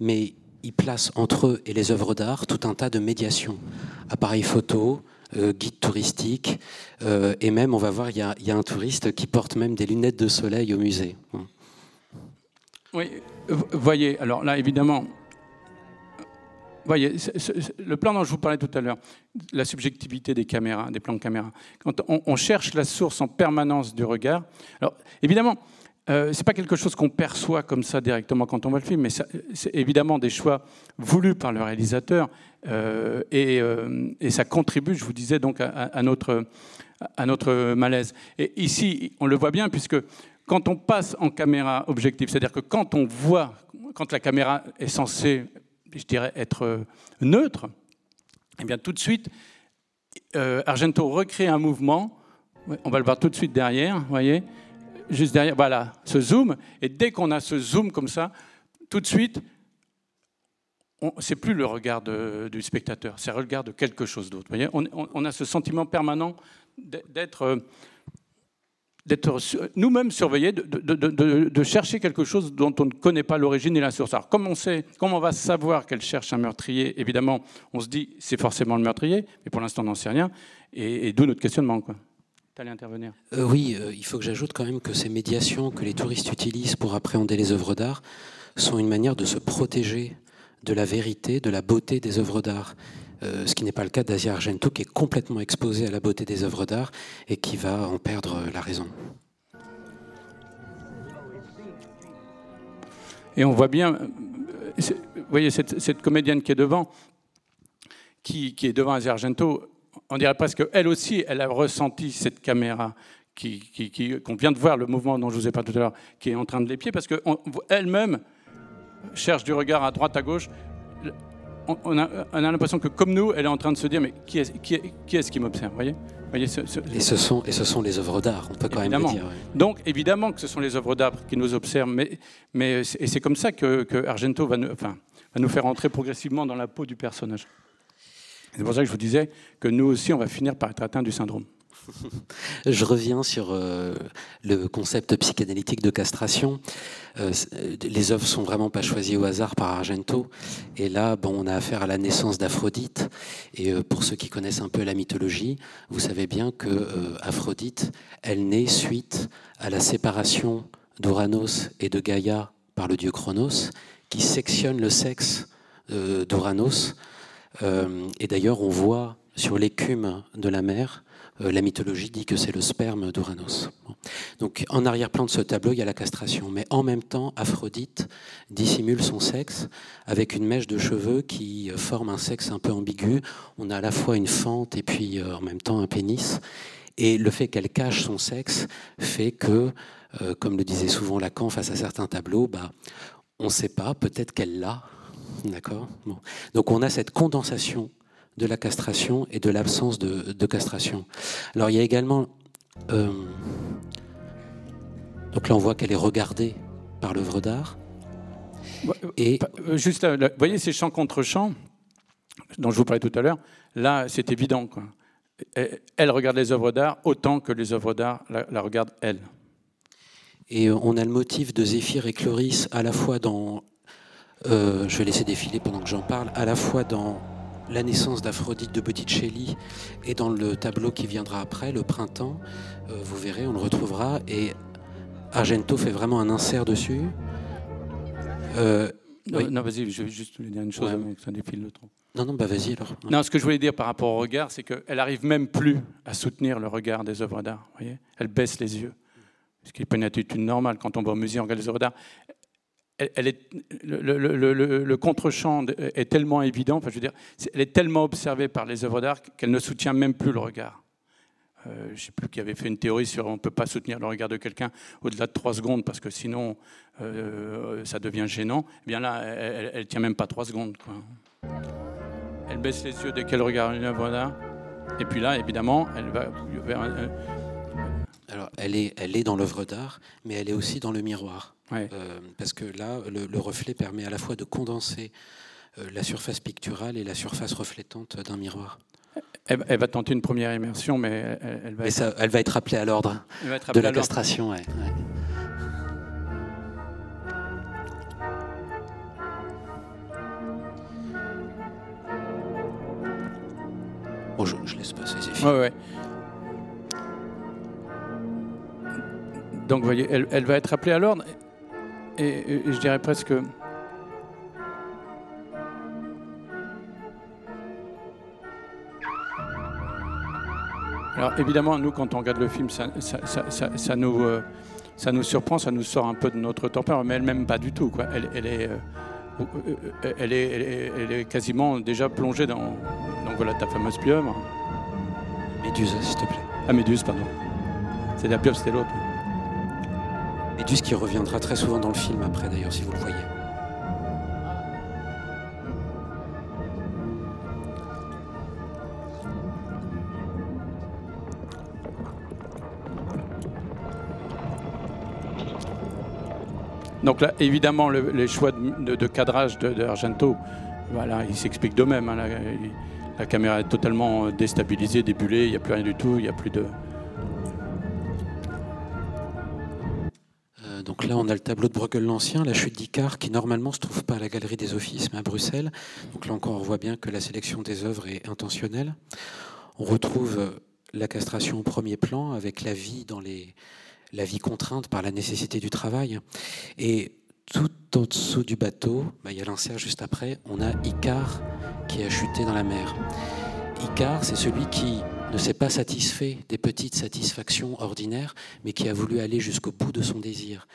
mais 0.00 0.34
il 0.62 0.72
place 0.72 1.12
entre 1.14 1.46
eux 1.48 1.62
et 1.66 1.74
les 1.74 1.90
œuvres 1.90 2.14
d'art 2.14 2.46
tout 2.46 2.66
un 2.66 2.74
tas 2.74 2.88
de 2.88 2.98
médiations. 2.98 3.58
Appareils 4.08 4.42
photo, 4.42 5.02
euh, 5.36 5.52
guide 5.52 5.80
touristique, 5.80 6.60
euh, 7.02 7.34
et 7.40 7.50
même, 7.50 7.74
on 7.74 7.78
va 7.78 7.90
voir, 7.90 8.10
il 8.10 8.16
y, 8.16 8.46
y, 8.46 8.50
a 8.50 8.56
un 8.56 8.62
touriste 8.62 9.12
qui 9.12 9.26
porte 9.26 9.56
même 9.56 9.74
des 9.74 9.84
lunettes 9.84 10.18
de 10.18 10.28
soleil 10.28 10.72
au 10.72 10.78
musée. 10.78 11.16
Oui, 12.94 13.10
voyez, 13.72 14.18
alors 14.20 14.44
là, 14.44 14.56
évidemment, 14.56 15.04
voyez, 16.86 17.14
le 17.78 17.96
plan 17.96 18.12
dont 18.14 18.24
je 18.24 18.30
vous 18.30 18.38
parlais 18.38 18.58
tout 18.58 18.70
à 18.74 18.80
l'heure, 18.80 18.98
la 19.52 19.64
subjectivité 19.64 20.34
des 20.34 20.44
caméras, 20.44 20.90
des 20.90 21.00
plans 21.00 21.14
de 21.14 21.18
caméra, 21.18 21.52
quand 21.78 22.02
on, 22.08 22.36
cherche 22.36 22.74
la 22.74 22.84
source 22.84 23.20
en 23.20 23.28
permanence 23.28 23.94
du 23.94 24.04
regard, 24.04 24.44
alors 24.80 24.94
évidemment, 25.22 25.56
euh, 26.10 26.32
c'est 26.34 26.44
pas 26.44 26.52
quelque 26.52 26.76
chose 26.76 26.94
qu'on 26.94 27.08
perçoit 27.08 27.62
comme 27.62 27.82
ça 27.82 28.00
directement 28.00 28.44
quand 28.44 28.66
on 28.66 28.70
voit 28.70 28.78
le 28.78 28.84
film, 28.84 29.00
mais 29.00 29.08
c'est 29.10 29.74
évidemment 29.74 30.18
des 30.18 30.28
choix 30.28 30.62
voulus 30.98 31.34
par 31.34 31.52
le 31.52 31.62
réalisateur 31.62 32.28
euh, 32.66 33.22
et, 33.30 33.60
euh, 33.60 34.10
et, 34.20 34.30
ça 34.30 34.44
contribue, 34.44 34.94
je 34.94 35.04
vous 35.04 35.14
disais, 35.14 35.38
donc 35.38 35.60
à, 35.60 36.02
notre, 36.02 36.44
à 37.16 37.26
notre 37.26 37.74
malaise. 37.74 38.12
Et 38.38 38.52
ici, 38.62 39.12
on 39.18 39.26
le 39.26 39.36
voit 39.36 39.50
bien 39.50 39.70
puisque 39.70 39.96
quand 40.46 40.68
on 40.68 40.76
passe 40.76 41.16
en 41.20 41.30
caméra 41.30 41.84
objective, 41.88 42.28
c'est-à-dire 42.28 42.52
que 42.52 42.60
quand 42.60 42.94
on 42.94 43.06
voit, 43.06 43.54
quand 43.94 44.12
la 44.12 44.20
caméra 44.20 44.62
est 44.78 44.88
censée, 44.88 45.44
je 45.94 46.04
dirais, 46.04 46.32
être 46.36 46.84
neutre, 47.20 47.68
eh 48.60 48.64
bien 48.64 48.78
tout 48.78 48.92
de 48.92 48.98
suite, 48.98 49.28
Argento 50.34 51.08
recrée 51.08 51.46
un 51.46 51.58
mouvement. 51.58 52.18
On 52.84 52.90
va 52.90 52.98
le 52.98 53.04
voir 53.04 53.18
tout 53.18 53.28
de 53.28 53.34
suite 53.34 53.52
derrière, 53.52 53.98
vous 54.00 54.06
voyez 54.06 54.42
juste 55.10 55.34
derrière, 55.34 55.54
voilà, 55.54 55.92
ce 56.04 56.20
zoom. 56.20 56.56
Et 56.82 56.88
dès 56.88 57.10
qu'on 57.10 57.30
a 57.30 57.40
ce 57.40 57.58
zoom 57.58 57.92
comme 57.92 58.08
ça, 58.08 58.32
tout 58.90 59.00
de 59.00 59.06
suite, 59.06 59.40
c'est 61.18 61.36
plus 61.36 61.54
le 61.54 61.66
regard 61.66 62.00
du 62.02 62.62
spectateur, 62.62 63.18
c'est 63.18 63.30
le 63.30 63.36
regard 63.36 63.64
de 63.64 63.72
quelque 63.72 64.06
chose 64.06 64.30
d'autre. 64.30 64.50
On, 64.72 64.84
on, 64.92 65.24
a 65.24 65.32
ce 65.32 65.44
sentiment 65.44 65.84
permanent 65.84 66.36
d'être 66.78 67.62
d'être 69.06 69.38
nous-mêmes 69.76 70.10
surveillés, 70.10 70.52
de, 70.52 71.62
chercher 71.62 72.00
quelque 72.00 72.24
chose 72.24 72.52
dont 72.52 72.74
on 72.78 72.86
ne 72.86 72.90
connaît 72.90 73.22
pas 73.22 73.36
l'origine 73.36 73.76
et 73.76 73.80
la 73.80 73.90
source. 73.90 74.14
Alors, 74.14 74.28
comme 74.28 74.46
on 74.46 74.54
sait, 74.54 74.84
comme 74.98 75.12
on 75.12 75.20
va 75.20 75.32
savoir 75.32 75.86
qu'elle 75.86 76.00
cherche 76.00 76.32
un 76.32 76.38
meurtrier, 76.38 76.98
évidemment, 77.00 77.44
on 77.72 77.80
se 77.80 77.88
dit 77.88 78.16
c'est 78.18 78.40
forcément 78.40 78.76
le 78.76 78.82
meurtrier, 78.82 79.26
mais 79.44 79.50
pour 79.50 79.60
l'instant 79.60 79.82
on 79.82 79.86
n'en 79.86 79.94
sait 79.94 80.08
rien, 80.08 80.30
et, 80.72 81.12
d'où 81.12 81.26
notre 81.26 81.40
questionnement. 81.40 81.80
Quoi 81.80 81.96
intervenir. 82.60 83.12
Euh, 83.32 83.44
oui, 83.44 83.76
euh, 83.78 83.92
il 83.92 84.04
faut 84.04 84.16
que 84.16 84.24
j'ajoute 84.24 84.52
quand 84.52 84.64
même 84.64 84.80
que 84.80 84.92
ces 84.92 85.08
médiations 85.08 85.72
que 85.72 85.84
les 85.84 85.92
touristes 85.92 86.30
utilisent 86.32 86.76
pour 86.76 86.94
appréhender 86.94 87.36
les 87.36 87.50
œuvres 87.50 87.74
d'art 87.74 88.00
sont 88.56 88.78
une 88.78 88.86
manière 88.86 89.16
de 89.16 89.24
se 89.24 89.38
protéger 89.38 90.16
de 90.62 90.72
la 90.72 90.84
vérité, 90.84 91.40
de 91.40 91.50
la 91.50 91.62
beauté 91.62 91.98
des 91.98 92.18
œuvres 92.18 92.40
d'art. 92.40 92.76
Euh, 93.24 93.46
ce 93.46 93.54
qui 93.54 93.64
n'est 93.64 93.72
pas 93.72 93.84
le 93.84 93.90
cas 93.90 94.02
d'Asia 94.02 94.34
Argento, 94.34 94.70
qui 94.70 94.82
est 94.82 94.92
complètement 94.92 95.40
exposé 95.40 95.86
à 95.86 95.90
la 95.90 96.00
beauté 96.00 96.24
des 96.24 96.44
œuvres 96.44 96.66
d'art 96.66 96.90
et 97.28 97.36
qui 97.36 97.56
va 97.56 97.88
en 97.88 97.98
perdre 97.98 98.42
la 98.52 98.60
raison. 98.60 98.86
Et 103.36 103.44
on 103.44 103.52
voit 103.52 103.68
bien, 103.68 103.98
vous 104.76 105.24
voyez, 105.30 105.50
cette, 105.50 106.02
comédienne 106.02 106.42
qui 106.42 106.52
est 106.52 106.56
devant, 106.56 106.90
qui, 108.22 108.54
est 108.62 108.72
devant 108.72 108.92
Asia 108.92 109.12
Argento, 109.12 109.64
on 110.10 110.18
dirait 110.18 110.34
presque 110.34 110.70
qu'elle 110.70 110.86
aussi, 110.86 111.24
elle 111.26 111.40
a 111.40 111.48
ressenti 111.48 112.12
cette 112.12 112.40
caméra 112.40 112.94
qu'on 113.34 113.48
qui, 113.72 114.20
vient 114.38 114.52
de 114.52 114.58
voir, 114.58 114.76
le 114.76 114.86
mouvement 114.86 115.18
dont 115.18 115.30
je 115.30 115.36
vous 115.36 115.48
ai 115.48 115.50
parlé 115.50 115.72
tout 115.72 115.78
à 115.78 115.80
l'heure, 115.80 115.92
qui 116.20 116.30
est 116.30 116.34
en 116.36 116.44
train 116.44 116.60
de 116.60 116.68
l'épier, 116.68 116.92
parce 116.92 117.08
qu'elle-même 117.08 118.20
cherche 119.14 119.42
du 119.42 119.52
regard 119.52 119.82
à 119.82 119.90
droite, 119.90 120.16
à 120.16 120.22
gauche. 120.22 120.48
On 121.66 121.98
a, 121.98 122.40
l'impression 122.40 122.78
que, 122.78 122.88
comme 122.88 123.14
nous, 123.14 123.32
elle 123.32 123.46
est 123.46 123.48
en 123.48 123.56
train 123.56 123.72
de 123.72 123.78
se 123.78 123.86
dire, 123.86 124.00
mais 124.00 124.12
qui 124.26 124.38
est-ce 124.38 124.52
qui, 124.52 124.74
est, 124.74 125.30
qui 125.30 125.40
m'observe 125.40 125.72
voyez, 125.72 125.94
voyez 126.28 126.46
ce, 126.46 126.60
et, 126.60 127.00
ce 127.00 127.16
sont, 127.16 127.42
et 127.44 127.52
ce 127.52 127.64
sont 127.64 127.80
les 127.80 127.98
œuvres 127.98 128.20
d'art, 128.20 128.48
on 128.50 128.54
peut 128.54 128.68
quand 128.68 128.86
même 128.86 129.02
le 129.02 129.08
dire. 129.08 129.30
Donc, 129.54 129.78
évidemment 129.86 130.32
que 130.32 130.40
ce 130.40 130.46
sont 130.46 130.60
les 130.60 130.76
œuvres 130.76 130.94
d'art 130.94 131.26
qui 131.26 131.36
nous 131.36 131.54
observent, 131.54 131.88
mais, 131.88 132.18
mais 132.52 132.82
et 132.98 133.06
c'est 133.06 133.20
comme 133.20 133.36
ça 133.36 133.52
que, 133.52 134.06
Argento 134.06 134.46
va 134.46 134.58
nous, 134.58 134.70
enfin, 134.70 134.96
va 135.34 135.40
nous 135.40 135.48
faire 135.48 135.64
entrer 135.64 135.88
progressivement 135.88 136.44
dans 136.44 136.56
la 136.56 136.68
peau 136.68 136.84
du 136.84 136.96
personnage. 136.96 137.46
C'est 138.56 138.62
pour 138.62 138.74
ça 138.74 138.80
que 138.80 138.86
je 138.86 138.92
vous 138.92 138.98
disais 138.98 139.30
que 139.58 139.68
nous 139.68 139.86
aussi, 139.86 140.12
on 140.12 140.18
va 140.18 140.26
finir 140.26 140.56
par 140.56 140.70
être 140.70 140.82
atteints 140.82 141.02
du 141.02 141.12
syndrome. 141.12 141.44
Je 142.66 142.84
reviens 142.84 143.22
sur 143.22 143.48
euh, 143.50 143.94
le 144.42 144.68
concept 144.68 145.16
psychanalytique 145.16 145.82
de 145.82 145.90
castration. 145.90 146.60
Euh, 147.18 147.32
les 147.82 148.12
œuvres 148.12 148.26
sont 148.26 148.42
vraiment 148.42 148.70
pas 148.70 148.82
choisies 148.82 149.16
au 149.16 149.24
hasard 149.24 149.54
par 149.56 149.68
Argento. 149.68 150.28
Et 150.76 150.88
là, 150.88 151.16
bon, 151.16 151.34
on 151.36 151.46
a 151.46 151.54
affaire 151.54 151.82
à 151.82 151.86
la 151.86 151.98
naissance 151.98 152.38
d'Aphrodite. 152.38 153.08
Et 153.54 153.72
euh, 153.72 153.82
pour 153.82 154.04
ceux 154.04 154.16
qui 154.16 154.28
connaissent 154.28 154.60
un 154.60 154.68
peu 154.68 154.82
la 154.82 154.94
mythologie, 154.94 155.56
vous 155.90 156.00
savez 156.00 156.26
bien 156.26 156.50
que 156.50 157.16
Aphrodite, 157.20 157.92
elle 158.22 158.48
naît 158.48 158.66
suite 158.66 159.28
à 159.58 159.70
la 159.70 159.80
séparation 159.80 160.64
d'Uranos 161.00 161.70
et 161.80 161.88
de 161.88 162.00
Gaïa 162.00 162.52
par 162.74 162.88
le 162.88 162.96
dieu 162.96 163.10
Chronos, 163.10 163.70
qui 164.08 164.20
sectionne 164.20 164.80
le 164.80 164.90
sexe 164.90 165.48
d'Uranos 165.88 166.94
euh, 167.62 168.08
et 168.20 168.26
d'ailleurs, 168.26 168.62
on 168.62 168.68
voit 168.68 169.16
sur 169.36 169.58
l'écume 169.58 170.22
de 170.34 170.48
la 170.48 170.62
mer, 170.62 171.03
euh, 171.03 171.03
la 171.40 171.62
mythologie 171.62 172.10
dit 172.10 172.24
que 172.24 172.36
c'est 172.36 172.54
le 172.54 172.60
sperme 172.60 173.10
d'Uranos. 173.10 173.70
Donc 174.38 174.64
en 174.68 174.86
arrière-plan 174.86 175.24
de 175.24 175.30
ce 175.30 175.40
tableau, 175.40 175.72
il 175.72 175.78
y 175.78 175.82
a 175.82 175.84
la 175.84 175.94
castration, 175.94 176.50
mais 176.50 176.64
en 176.70 176.82
même 176.82 177.02
temps, 177.02 177.32
Aphrodite 177.36 178.08
dissimule 178.50 179.02
son 179.02 179.20
sexe 179.20 179.68
avec 180.06 180.34
une 180.34 180.46
mèche 180.46 180.66
de 180.66 180.78
cheveux 180.78 181.22
qui 181.22 181.70
euh, 181.70 181.76
forme 181.76 182.08
un 182.08 182.18
sexe 182.18 182.50
un 182.50 182.58
peu 182.58 182.72
ambigu. 182.72 183.20
On 183.58 183.70
a 183.70 183.78
à 183.78 183.80
la 183.80 183.90
fois 183.90 184.16
une 184.16 184.26
fente 184.26 184.76
et 184.76 184.82
puis 184.82 185.22
en 185.22 185.40
même 185.40 185.60
temps 185.60 185.80
un 185.80 185.86
pénis. 185.86 186.40
Et 186.96 187.18
le 187.18 187.30
fait 187.30 187.48
qu'elle 187.48 187.68
cache 187.68 188.04
son 188.04 188.18
sexe 188.18 188.68
fait 189.00 189.32
que, 189.32 189.72
comme 190.38 190.56
le 190.56 190.62
disait 190.62 190.86
souvent 190.86 191.18
Lacan 191.18 191.50
face 191.50 191.72
à 191.72 191.76
certains 191.76 192.06
tableaux, 192.06 192.46
bah, 192.46 192.70
on 193.40 193.46
ne 193.46 193.50
sait 193.50 193.68
pas, 193.68 193.94
peut-être 193.94 194.32
qu'elle 194.32 194.60
l'a, 194.60 194.84
D'accord? 195.44 195.88
Donc 196.54 196.70
on 196.70 196.80
a 196.82 196.88
cette 196.88 197.10
condensation 197.10 197.90
de 198.36 198.46
la 198.46 198.56
castration 198.56 199.26
et 199.30 199.38
de 199.40 199.50
l'absence 199.50 199.98
de, 199.98 200.46
castration. 200.46 201.04
Alors 201.54 201.70
il 201.70 201.76
y 201.76 201.78
a 201.78 201.82
également... 201.82 202.26
Euh, 202.90 203.10
donc 205.32 205.48
là 205.48 205.54
on 205.54 205.58
voit 205.58 205.74
qu'elle 205.74 205.92
est 205.92 205.96
regardée 205.96 206.54
par 207.00 207.14
l'œuvre 207.14 207.40
d'art. 207.40 207.78
Et 209.16 209.38
euh, 209.68 209.76
juste, 209.76 210.04
vous 210.06 210.28
voyez 210.38 210.58
ces 210.58 210.72
champs 210.72 210.90
contre 210.90 211.22
champs 211.22 211.52
dont 212.58 212.70
je 212.70 212.76
vous 212.76 212.84
parlais 212.84 213.00
tout 213.00 213.12
à 213.14 213.22
l'heure. 213.22 213.38
Là, 213.74 214.06
c'est 214.08 214.30
évident. 214.30 214.66
Quoi. 214.66 214.84
Elle 215.96 216.10
regarde 216.10 216.36
les 216.36 216.52
œuvres 216.52 216.72
d'art 216.72 216.98
autant 217.04 217.40
que 217.40 217.52
les 217.52 217.72
œuvres 217.72 217.94
d'art 217.94 218.24
la, 218.28 218.46
la 218.50 218.60
regardent 218.60 218.94
elle. 219.00 219.20
Et 220.48 220.70
on 220.70 220.96
a 220.96 221.04
le 221.04 221.10
motif 221.10 221.54
de 221.54 221.64
Zéphyr 221.64 222.06
et 222.06 222.12
Chloris 222.12 222.68
à 222.70 222.82
la 222.82 222.92
fois 222.92 223.18
dans 223.18 223.64
euh, 224.46 224.86
je 224.88 224.98
vais 224.98 225.04
laisser 225.04 225.24
défiler 225.24 225.58
pendant 225.58 225.80
que 225.80 225.88
j'en 225.88 226.02
parle, 226.02 226.30
à 226.34 226.44
la 226.44 226.54
fois 226.54 226.84
dans 226.84 227.18
la 227.74 227.82
naissance 227.82 228.22
d'Aphrodite 228.22 228.72
de 228.72 228.80
Botticelli 228.80 229.56
et 230.04 230.14
dans 230.14 230.30
le 230.30 230.54
tableau 230.54 230.92
qui 230.92 231.08
viendra 231.08 231.40
après, 231.40 231.72
le 231.72 231.82
printemps. 231.82 232.38
Euh, 232.88 232.94
vous 233.02 233.16
verrez, 233.16 233.48
on 233.48 233.52
le 233.52 233.58
retrouvera. 233.58 234.20
Et 234.28 234.52
Argento 235.32 235.76
fait 235.76 235.90
vraiment 235.90 236.20
un 236.20 236.30
insert 236.30 236.64
dessus. 236.64 237.00
Euh, 238.56 238.92
non, 239.26 239.62
vas-y, 239.62 239.90
je 239.90 240.04
vais 240.04 240.08
juste 240.08 240.40
dire 240.40 240.62
une 240.62 240.70
chose 240.70 240.88
avant 240.88 241.12
que 241.12 241.20
ça 241.20 241.32
défile 241.32 241.62
le 241.62 241.72
trop. 241.72 241.88
Non, 242.14 242.24
non, 242.24 242.34
bah 242.34 242.46
vas-y 242.46 242.74
alors. 242.74 242.94
Non, 243.10 243.24
ce 243.24 243.30
que 243.30 243.40
je 243.40 243.42
voulais 243.42 243.58
dire 243.58 243.74
par 243.74 243.86
rapport 243.86 244.14
au 244.14 244.18
regard, 244.18 244.52
c'est 244.52 244.62
qu'elle 244.62 245.00
arrive 245.00 245.24
même 245.24 245.48
plus 245.48 245.78
à 246.04 246.14
soutenir 246.14 246.60
le 246.60 246.68
regard 246.68 247.02
des 247.02 247.22
œuvres 247.22 247.42
d'art. 247.42 247.68
Elle 248.18 248.28
baisse 248.28 248.60
les 248.60 248.80
yeux. 248.80 248.92
Ce 249.64 249.72
qui 249.72 249.82
est 249.82 249.94
une 249.94 250.04
attitude 250.04 250.40
normale 250.40 250.78
quand 250.78 250.96
on 250.96 251.02
va 251.02 251.12
au 251.12 251.16
musée, 251.16 251.40
on 251.40 251.42
regarde 251.42 251.58
les 251.58 251.68
œuvres 251.68 251.80
d'art 251.80 251.94
elle 252.98 253.26
est, 253.26 253.40
le, 253.82 254.94
contre-champ 254.96 255.66
est 255.66 256.10
tellement 256.10 256.42
évident, 256.42 256.76
enfin, 256.76 256.90
je 256.90 256.94
veux 256.94 257.00
dire, 257.00 257.12
elle 257.52 257.60
est 257.60 257.72
tellement 257.72 258.04
observée 258.04 258.48
par 258.48 258.66
les 258.66 258.84
œuvres 258.84 259.00
d'art 259.00 259.20
qu'elle 259.36 259.50
ne 259.50 259.58
soutient 259.58 259.92
même 259.92 260.14
plus 260.14 260.32
le 260.32 260.38
regard. 260.38 260.84
Euh, 261.66 261.88
je 261.88 261.92
ne 261.92 261.98
sais 261.98 262.12
plus 262.12 262.28
qui 262.28 262.40
avait 262.40 262.54
fait 262.54 262.68
une 262.68 262.76
théorie 262.76 263.06
sur 263.06 263.26
on 263.26 263.32
ne 263.32 263.38
peut 263.38 263.50
pas 263.50 263.66
soutenir 263.66 263.98
le 263.98 264.06
regard 264.06 264.28
de 264.28 264.36
quelqu'un 264.36 264.70
au-delà 265.00 265.26
de 265.26 265.32
trois 265.32 265.54
secondes 265.54 265.82
parce 265.82 265.98
que 265.98 266.10
sinon 266.10 266.56
euh, 267.00 267.84
ça 267.84 267.98
devient 267.98 268.26
gênant. 268.26 268.66
Eh 268.82 268.88
bien 268.88 269.00
là, 269.00 269.22
elle 269.22 269.78
ne 269.78 269.82
tient 269.84 270.00
même 270.00 270.14
pas 270.14 270.26
trois 270.26 270.44
secondes. 270.44 270.76
Elle 272.50 272.58
baisse 272.58 272.84
les 272.84 272.92
yeux 273.02 273.12
dès 273.12 273.24
qu'elle 273.24 273.42
regarde 273.42 273.74
une 273.76 273.84
œuvre 273.84 274.10
d'art. 274.10 274.34
Et 275.00 275.04
puis 275.06 275.20
là, 275.20 275.38
évidemment, 275.38 275.88
elle 275.96 276.10
va 276.10 276.30
vers 276.66 276.82
Alors, 278.28 278.50
elle 278.58 278.76
est, 278.76 278.92
elle 278.98 279.16
est 279.16 279.24
dans 279.24 279.36
l'œuvre 279.36 279.64
d'art, 279.64 280.00
mais 280.24 280.34
elle 280.34 280.50
est 280.50 280.54
aussi 280.54 280.80
dans 280.80 280.92
le 280.92 281.00
miroir. 281.00 281.53
Euh, 281.72 282.20
parce 282.36 282.52
que 282.52 282.64
là, 282.64 282.98
le, 283.08 283.38
reflet 283.38 283.74
permet 283.74 284.04
à 284.04 284.10
la 284.10 284.18
fois 284.18 284.36
de 284.36 284.44
condenser 284.44 285.10
euh, 285.78 285.88
la 285.92 286.02
surface 286.02 286.40
picturale 286.40 286.96
et 286.96 287.04
la 287.04 287.14
surface 287.14 287.52
reflétante 287.52 288.16
d'un 288.20 288.36
miroir. 288.36 288.78
Elle, 289.46 289.78
va 289.78 289.88
tenter 289.88 290.14
une 290.14 290.22
première 290.22 290.54
immersion, 290.54 290.96
mais 290.96 291.38
elle, 291.42 291.74
va, 291.74 291.86
être... 291.86 292.14
elle 292.18 292.30
va 292.30 292.40
être 292.40 292.56
appelée 292.56 292.78
à 292.78 292.84
l'ordre 292.86 293.24
de 293.74 293.80
la 293.80 293.92
castration. 293.92 294.54
Bon, 304.38 304.46
je, 304.46 304.76
laisse 304.76 304.92
passer 304.94 305.16
ces 305.20 305.30
films. 305.32 305.70
Donc, 309.68 309.84
voyez, 309.84 310.06
elle, 310.10 310.26
elle 310.30 310.44
va 310.46 310.56
être 310.56 310.72
appelée 310.72 310.92
à 310.92 310.98
l'ordre 310.98 311.24
et, 312.18 312.62
je 312.66 312.78
dirais 312.78 312.98
presque... 312.98 313.32
Alors 321.16 321.32
évidemment, 321.38 321.78
nous, 321.78 321.92
quand 321.92 322.12
on 322.14 322.18
regarde 322.18 322.38
le 322.38 322.48
film, 322.48 322.68
ça, 322.68 322.86
nous, 323.96 324.22
euh, 324.24 324.42
ça 324.96 325.12
nous 325.12 325.22
surprend, 325.22 325.58
ça 325.58 325.70
nous 325.70 325.84
sort 325.84 326.06
un 326.06 326.14
peu 326.14 326.28
de 326.30 326.36
notre 326.36 326.68
torpeur, 326.68 327.04
mais 327.04 327.14
elle-même 327.14 327.46
pas 327.46 327.56
du 327.56 327.72
tout. 327.72 327.88
Quoi. 327.88 328.06
Elle, 328.12 328.28
elle, 328.34 328.46
est, 328.46 328.68
euh, 328.68 328.76
euh, 329.40 330.12
elle, 330.18 330.32
est, 330.32 330.90
elle, 330.98 331.12
est, 331.12 331.24
quasiment 331.24 331.78
déjà 331.78 332.08
plongée 332.08 332.46
dans. 332.46 332.76
Donc 333.24 333.36
voilà 333.36 333.54
ta 333.54 333.66
fameuse 333.68 333.96
pieuvre. 333.98 334.34
Méduse, 335.62 335.94
s'il 336.00 336.16
te 336.16 336.26
plaît. 336.26 336.42
Ah, 336.68 336.72
Méduse, 336.72 337.02
pardon. 337.04 337.22
C'est 338.16 338.28
la 338.28 338.38
pieuvre, 338.38 338.56
c'était 338.56 338.72
l'autre. 338.72 338.90
Méduse 340.56 340.82
qui 340.82 340.94
reviendra 340.94 341.40
très 341.40 341.56
souvent 341.56 341.78
dans 341.78 341.88
le 341.88 341.94
film 341.94 342.22
après, 342.22 342.48
d'ailleurs, 342.48 342.72
si 342.72 342.82
vous 342.82 342.92
le 342.92 342.98
voyez. 342.98 343.14
Donc 357.04 357.20
là, 357.20 357.34
évidemment, 357.38 357.90
les 357.90 358.26
choix 358.26 358.50
de, 358.50 359.06
cadrage 359.06 359.58
de, 359.58 359.84
Argento, 359.84 360.36
voilà, 360.90 361.24
ils 361.28 361.36
s'expliquent 361.36 361.74
d'eux-mêmes. 361.74 362.08
Hein. 362.08 362.16
la, 363.18 363.26
caméra 363.26 363.60
est 363.60 363.68
totalement 363.68 364.30
déstabilisée, 364.30 365.02
débulée, 365.02 365.44
il 365.44 365.50
n'y 365.50 365.56
a 365.56 365.60
plus 365.60 365.74
rien 365.74 365.82
du 365.82 365.94
tout, 365.94 366.14
il 366.16 366.22
n'y 366.22 366.28
a 366.28 366.32
plus 366.32 366.50
de... 366.50 366.64
donc 370.84 371.04
là, 371.04 371.16
on 371.16 371.28
a 371.28 371.34
le 371.34 371.40
tableau 371.40 371.68
de 371.68 371.72
Bruegel 371.72 372.04
l'Ancien, 372.04 372.44
la 372.44 372.54
chute 372.54 372.76
d'Icare, 372.76 373.18
qui 373.18 373.30
normalement 373.30 373.72
se 373.72 373.78
trouve 373.78 374.04
pas 374.04 374.16
à 374.16 374.18
la 374.18 374.28
Galerie 374.28 374.56
des 374.56 374.74
Offices, 374.74 375.12
mais 375.12 375.18
à 375.18 375.22
Bruxelles. 375.22 375.72
Donc 376.12 376.26
là 376.26 376.34
encore, 376.34 376.54
on 376.54 376.62
voit 376.62 376.78
bien 376.78 376.96
que 376.96 377.10
la 377.10 377.20
sélection 377.20 377.62
des 377.62 377.84
œuvres 377.84 378.06
est 378.08 378.28
intentionnelle. 378.28 378.94
On 379.78 379.84
retrouve 379.84 380.60
la 380.92 381.08
castration 381.08 381.58
au 381.58 381.62
premier 381.62 381.96
plan, 381.96 382.32
avec 382.32 382.62
la 382.62 382.74
vie 382.74 383.04
dans 383.04 383.20
la 384.12 384.24
vie 384.24 384.38
contrainte 384.38 384.88
par 384.88 385.02
la 385.02 385.10
nécessité 385.10 385.58
du 385.58 385.70
travail. 385.70 386.20
Et 386.78 387.12
tout 387.46 387.70
en 387.96 388.02
dessous 388.02 388.44
du 388.44 388.56
bateau, 388.56 389.06
bah, 389.24 389.32
il 389.32 389.38
y 389.38 389.42
a 389.42 389.44
l'insert 389.44 389.78
juste 389.78 390.02
après, 390.02 390.38
on 390.44 390.60
a 390.60 390.70
Icare 390.84 391.42
qui 391.88 392.02
a 392.02 392.10
chuté 392.10 392.44
dans 392.44 392.54
la 392.54 392.62
mer. 392.62 392.94
Icare, 393.82 394.24
c'est 394.24 394.36
celui 394.36 394.66
qui 394.66 395.00
ne 395.34 395.38
s'est 395.38 395.52
pas 395.52 395.68
satisfait 395.68 396.38
des 396.48 396.58
petites 396.58 396.94
satisfactions 396.94 397.80
ordinaires, 397.80 398.36
mais 398.64 398.72
qui 398.72 398.88
a 398.88 398.92
voulu 398.92 399.18
aller 399.18 399.40
jusqu'au 399.40 399.72
bout 399.72 399.90
de 399.90 400.00
son 400.00 400.20
désir. 400.20 400.68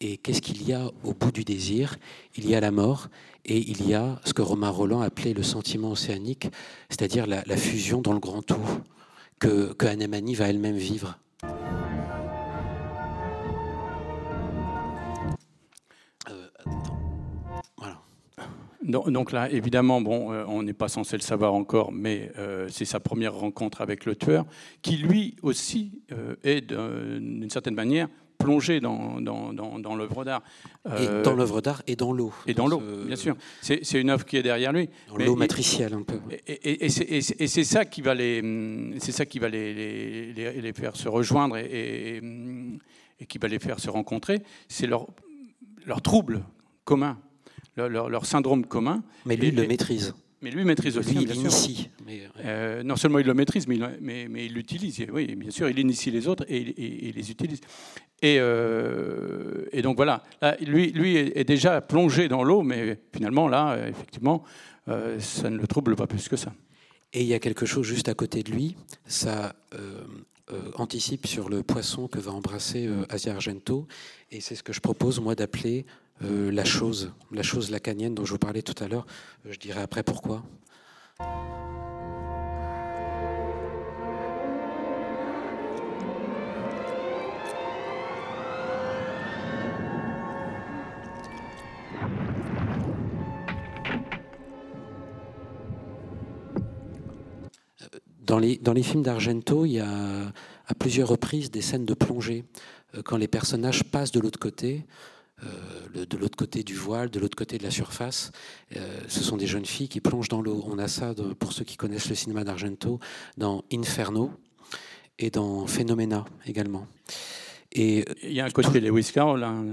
Et 0.00 0.16
qu'est-ce 0.16 0.40
qu'il 0.40 0.66
y 0.66 0.72
a 0.72 0.90
au 1.04 1.12
bout 1.12 1.30
du 1.30 1.44
désir? 1.44 1.96
Il 2.34 2.48
y 2.48 2.54
a 2.54 2.60
la 2.60 2.70
mort 2.70 3.08
et 3.44 3.58
il 3.58 3.86
y 3.86 3.92
a 3.92 4.18
ce 4.24 4.32
que 4.32 4.40
Romain 4.40 4.70
Roland 4.70 5.02
appelait 5.02 5.34
le 5.34 5.42
sentiment 5.42 5.90
océanique, 5.90 6.48
c'est-à-dire 6.88 7.26
la, 7.26 7.56
fusion 7.58 8.00
dans 8.00 8.14
le 8.14 8.18
grand 8.18 8.40
tout 8.40 8.56
que, 9.38 9.74
que 9.74 10.36
va 10.36 10.48
elle-même 10.48 10.78
vivre. 10.78 11.18
Donc 18.88 19.32
là, 19.32 19.50
évidemment, 19.50 20.00
bon, 20.00 20.32
euh, 20.32 20.44
on 20.48 20.62
n'est 20.62 20.72
pas 20.72 20.88
censé 20.88 21.16
le 21.16 21.22
savoir 21.22 21.52
encore, 21.52 21.92
mais 21.92 22.32
euh, 22.38 22.68
c'est 22.70 22.86
sa 22.86 23.00
première 23.00 23.34
rencontre 23.34 23.82
avec 23.82 24.06
le 24.06 24.16
tueur, 24.16 24.46
qui 24.80 24.96
lui 24.96 25.36
aussi 25.42 26.00
euh, 26.10 26.36
est 26.42 26.62
d'une 26.62 27.50
certaine 27.50 27.74
manière 27.74 28.08
plongé 28.38 28.80
dans, 28.80 29.20
dans, 29.20 29.52
dans, 29.52 29.96
l'œuvre 29.96 30.24
d'art. 30.24 30.42
dans 30.84 31.34
l'œuvre 31.34 31.60
d'art 31.60 31.82
et 31.86 31.96
dans 31.96 32.12
l'eau. 32.12 32.32
Et 32.46 32.54
dans 32.54 32.68
l'eau, 32.68 32.80
bien 33.04 33.16
sûr. 33.16 33.36
C'est 33.60 34.00
une 34.00 34.10
œuvre 34.10 34.24
qui 34.24 34.36
est 34.36 34.42
derrière 34.42 34.72
lui. 34.72 34.88
Dans 35.08 35.16
l'eau 35.16 35.36
matricielle 35.36 35.92
un 35.92 36.02
peu. 36.02 36.20
Et, 36.46 36.86
et 36.86 36.88
c'est 36.88 37.64
ça 37.64 37.84
qui 37.84 38.00
va 38.00 38.14
les, 38.14 38.94
c'est 39.00 39.12
ça 39.12 39.26
qui 39.26 39.38
va 39.38 39.48
les, 39.48 40.32
les, 40.32 40.52
les, 40.62 40.72
faire 40.72 40.96
se 40.96 41.08
rejoindre 41.08 41.56
et, 41.56 42.22
et, 43.18 43.26
qui 43.26 43.38
va 43.38 43.48
les 43.48 43.58
faire 43.58 43.80
se 43.80 43.90
rencontrer. 43.90 44.40
C'est 44.68 44.86
leur, 44.86 45.08
leur 45.84 46.00
trouble 46.00 46.44
commun 46.84 47.18
leur, 47.86 48.26
syndrome 48.26 48.66
commun. 48.66 49.02
Mais 49.26 49.36
lui, 49.36 49.48
il 49.48 49.56
le 49.56 49.66
maîtrise. 49.66 50.14
Mais 50.40 50.50
lui 50.50 50.64
maîtrise 50.64 50.96
aussi. 50.96 51.14
Lui, 51.14 51.22
il 51.24 51.34
initie. 51.34 51.90
Euh, 52.44 52.82
non 52.84 52.96
seulement 52.96 53.18
il 53.18 53.26
le 53.26 53.34
maîtrise, 53.34 53.66
mais 53.66 53.76
il, 53.76 54.28
mais, 54.30 54.46
il 54.46 54.52
l'utilise. 54.52 55.04
Oui, 55.12 55.34
bien 55.34 55.50
sûr, 55.50 55.68
il 55.68 55.78
initie 55.78 56.10
les 56.10 56.28
autres 56.28 56.44
et, 56.48 57.08
il 57.08 57.14
les 57.14 57.30
utilise. 57.30 57.60
Et, 58.22 58.36
euh, 58.38 59.66
et, 59.72 59.82
donc 59.82 59.96
voilà, 59.96 60.22
lui, 60.60 60.92
lui 60.92 61.16
est 61.16 61.44
déjà 61.44 61.80
plongé 61.80 62.28
dans 62.28 62.44
l'eau, 62.44 62.62
mais 62.62 62.98
finalement, 63.12 63.48
là, 63.48 63.88
effectivement, 63.88 64.44
euh, 64.88 65.18
ça 65.18 65.50
ne 65.50 65.56
le 65.56 65.66
trouble 65.66 65.96
pas 65.96 66.06
plus 66.06 66.28
que 66.28 66.36
ça. 66.36 66.52
Et 67.12 67.22
il 67.22 67.26
y 67.26 67.34
a 67.34 67.40
quelque 67.40 67.66
chose 67.66 67.86
juste 67.86 68.08
à 68.08 68.14
côté 68.14 68.42
de 68.42 68.52
lui, 68.52 68.76
ça 69.06 69.54
anticipe 70.76 71.26
sur 71.26 71.50
le 71.50 71.62
poisson 71.62 72.08
que 72.08 72.18
va 72.18 72.32
embrasser 72.32 72.88
Asia 73.10 73.34
Argento, 73.34 73.86
et 74.30 74.40
c'est 74.40 74.54
ce 74.54 74.62
que 74.62 74.72
je 74.72 74.80
propose, 74.80 75.20
moi, 75.20 75.34
d'appeler 75.34 75.84
euh, 76.24 76.50
la 76.50 76.64
chose, 76.64 77.12
la 77.30 77.42
chose 77.42 77.70
lacanienne 77.70 78.14
dont 78.14 78.24
je 78.24 78.32
vous 78.32 78.38
parlais 78.38 78.62
tout 78.62 78.82
à 78.82 78.88
l'heure. 78.88 79.06
Euh, 79.46 79.52
je 79.52 79.58
dirai 79.58 79.80
après 79.80 80.02
pourquoi. 80.02 80.42
Dans 98.28 98.74
les, 98.74 98.82
films 98.82 99.02
d'Argento, 99.02 99.64
il 99.64 99.72
y 99.72 99.80
a 99.80 99.88
à 100.66 100.74
plusieurs 100.74 101.08
reprises 101.08 101.50
des 101.50 101.62
scènes 101.62 101.86
de 101.86 101.94
plongée. 101.94 102.44
Euh, 102.94 103.02
quand 103.02 103.16
les 103.16 103.26
personnages 103.26 103.84
passent 103.84 104.12
de 104.12 104.20
l'autre 104.20 104.38
côté, 104.38 104.84
euh, 105.44 106.04
de 106.06 106.16
l'autre 106.16 106.36
côté 106.36 106.62
du 106.62 106.74
voile, 106.74 107.10
de 107.10 107.20
l'autre 107.20 107.36
côté 107.36 107.58
de 107.58 107.62
la 107.62 107.70
surface. 107.70 108.32
Euh, 108.76 109.00
ce 109.08 109.22
sont 109.22 109.36
des 109.36 109.46
jeunes 109.46 109.66
filles 109.66 109.88
qui 109.88 110.00
plongent 110.00 110.28
dans 110.28 110.42
l'eau. 110.42 110.64
On 110.66 110.78
a 110.78 110.88
ça, 110.88 111.14
pour 111.38 111.52
ceux 111.52 111.64
qui 111.64 111.76
connaissent 111.76 112.08
le 112.08 112.14
cinéma 112.14 112.44
d'Argento, 112.44 112.98
dans 113.36 113.64
Inferno 113.72 114.32
et 115.18 115.30
dans 115.30 115.66
Phenomena 115.66 116.24
également. 116.46 116.86
Et 117.72 118.04
il 118.22 118.32
y 118.32 118.40
a 118.40 118.46
un 118.46 118.50
côté 118.50 118.80
Lewis 118.80 119.10
Carroll. 119.12 119.44
Hein. 119.44 119.66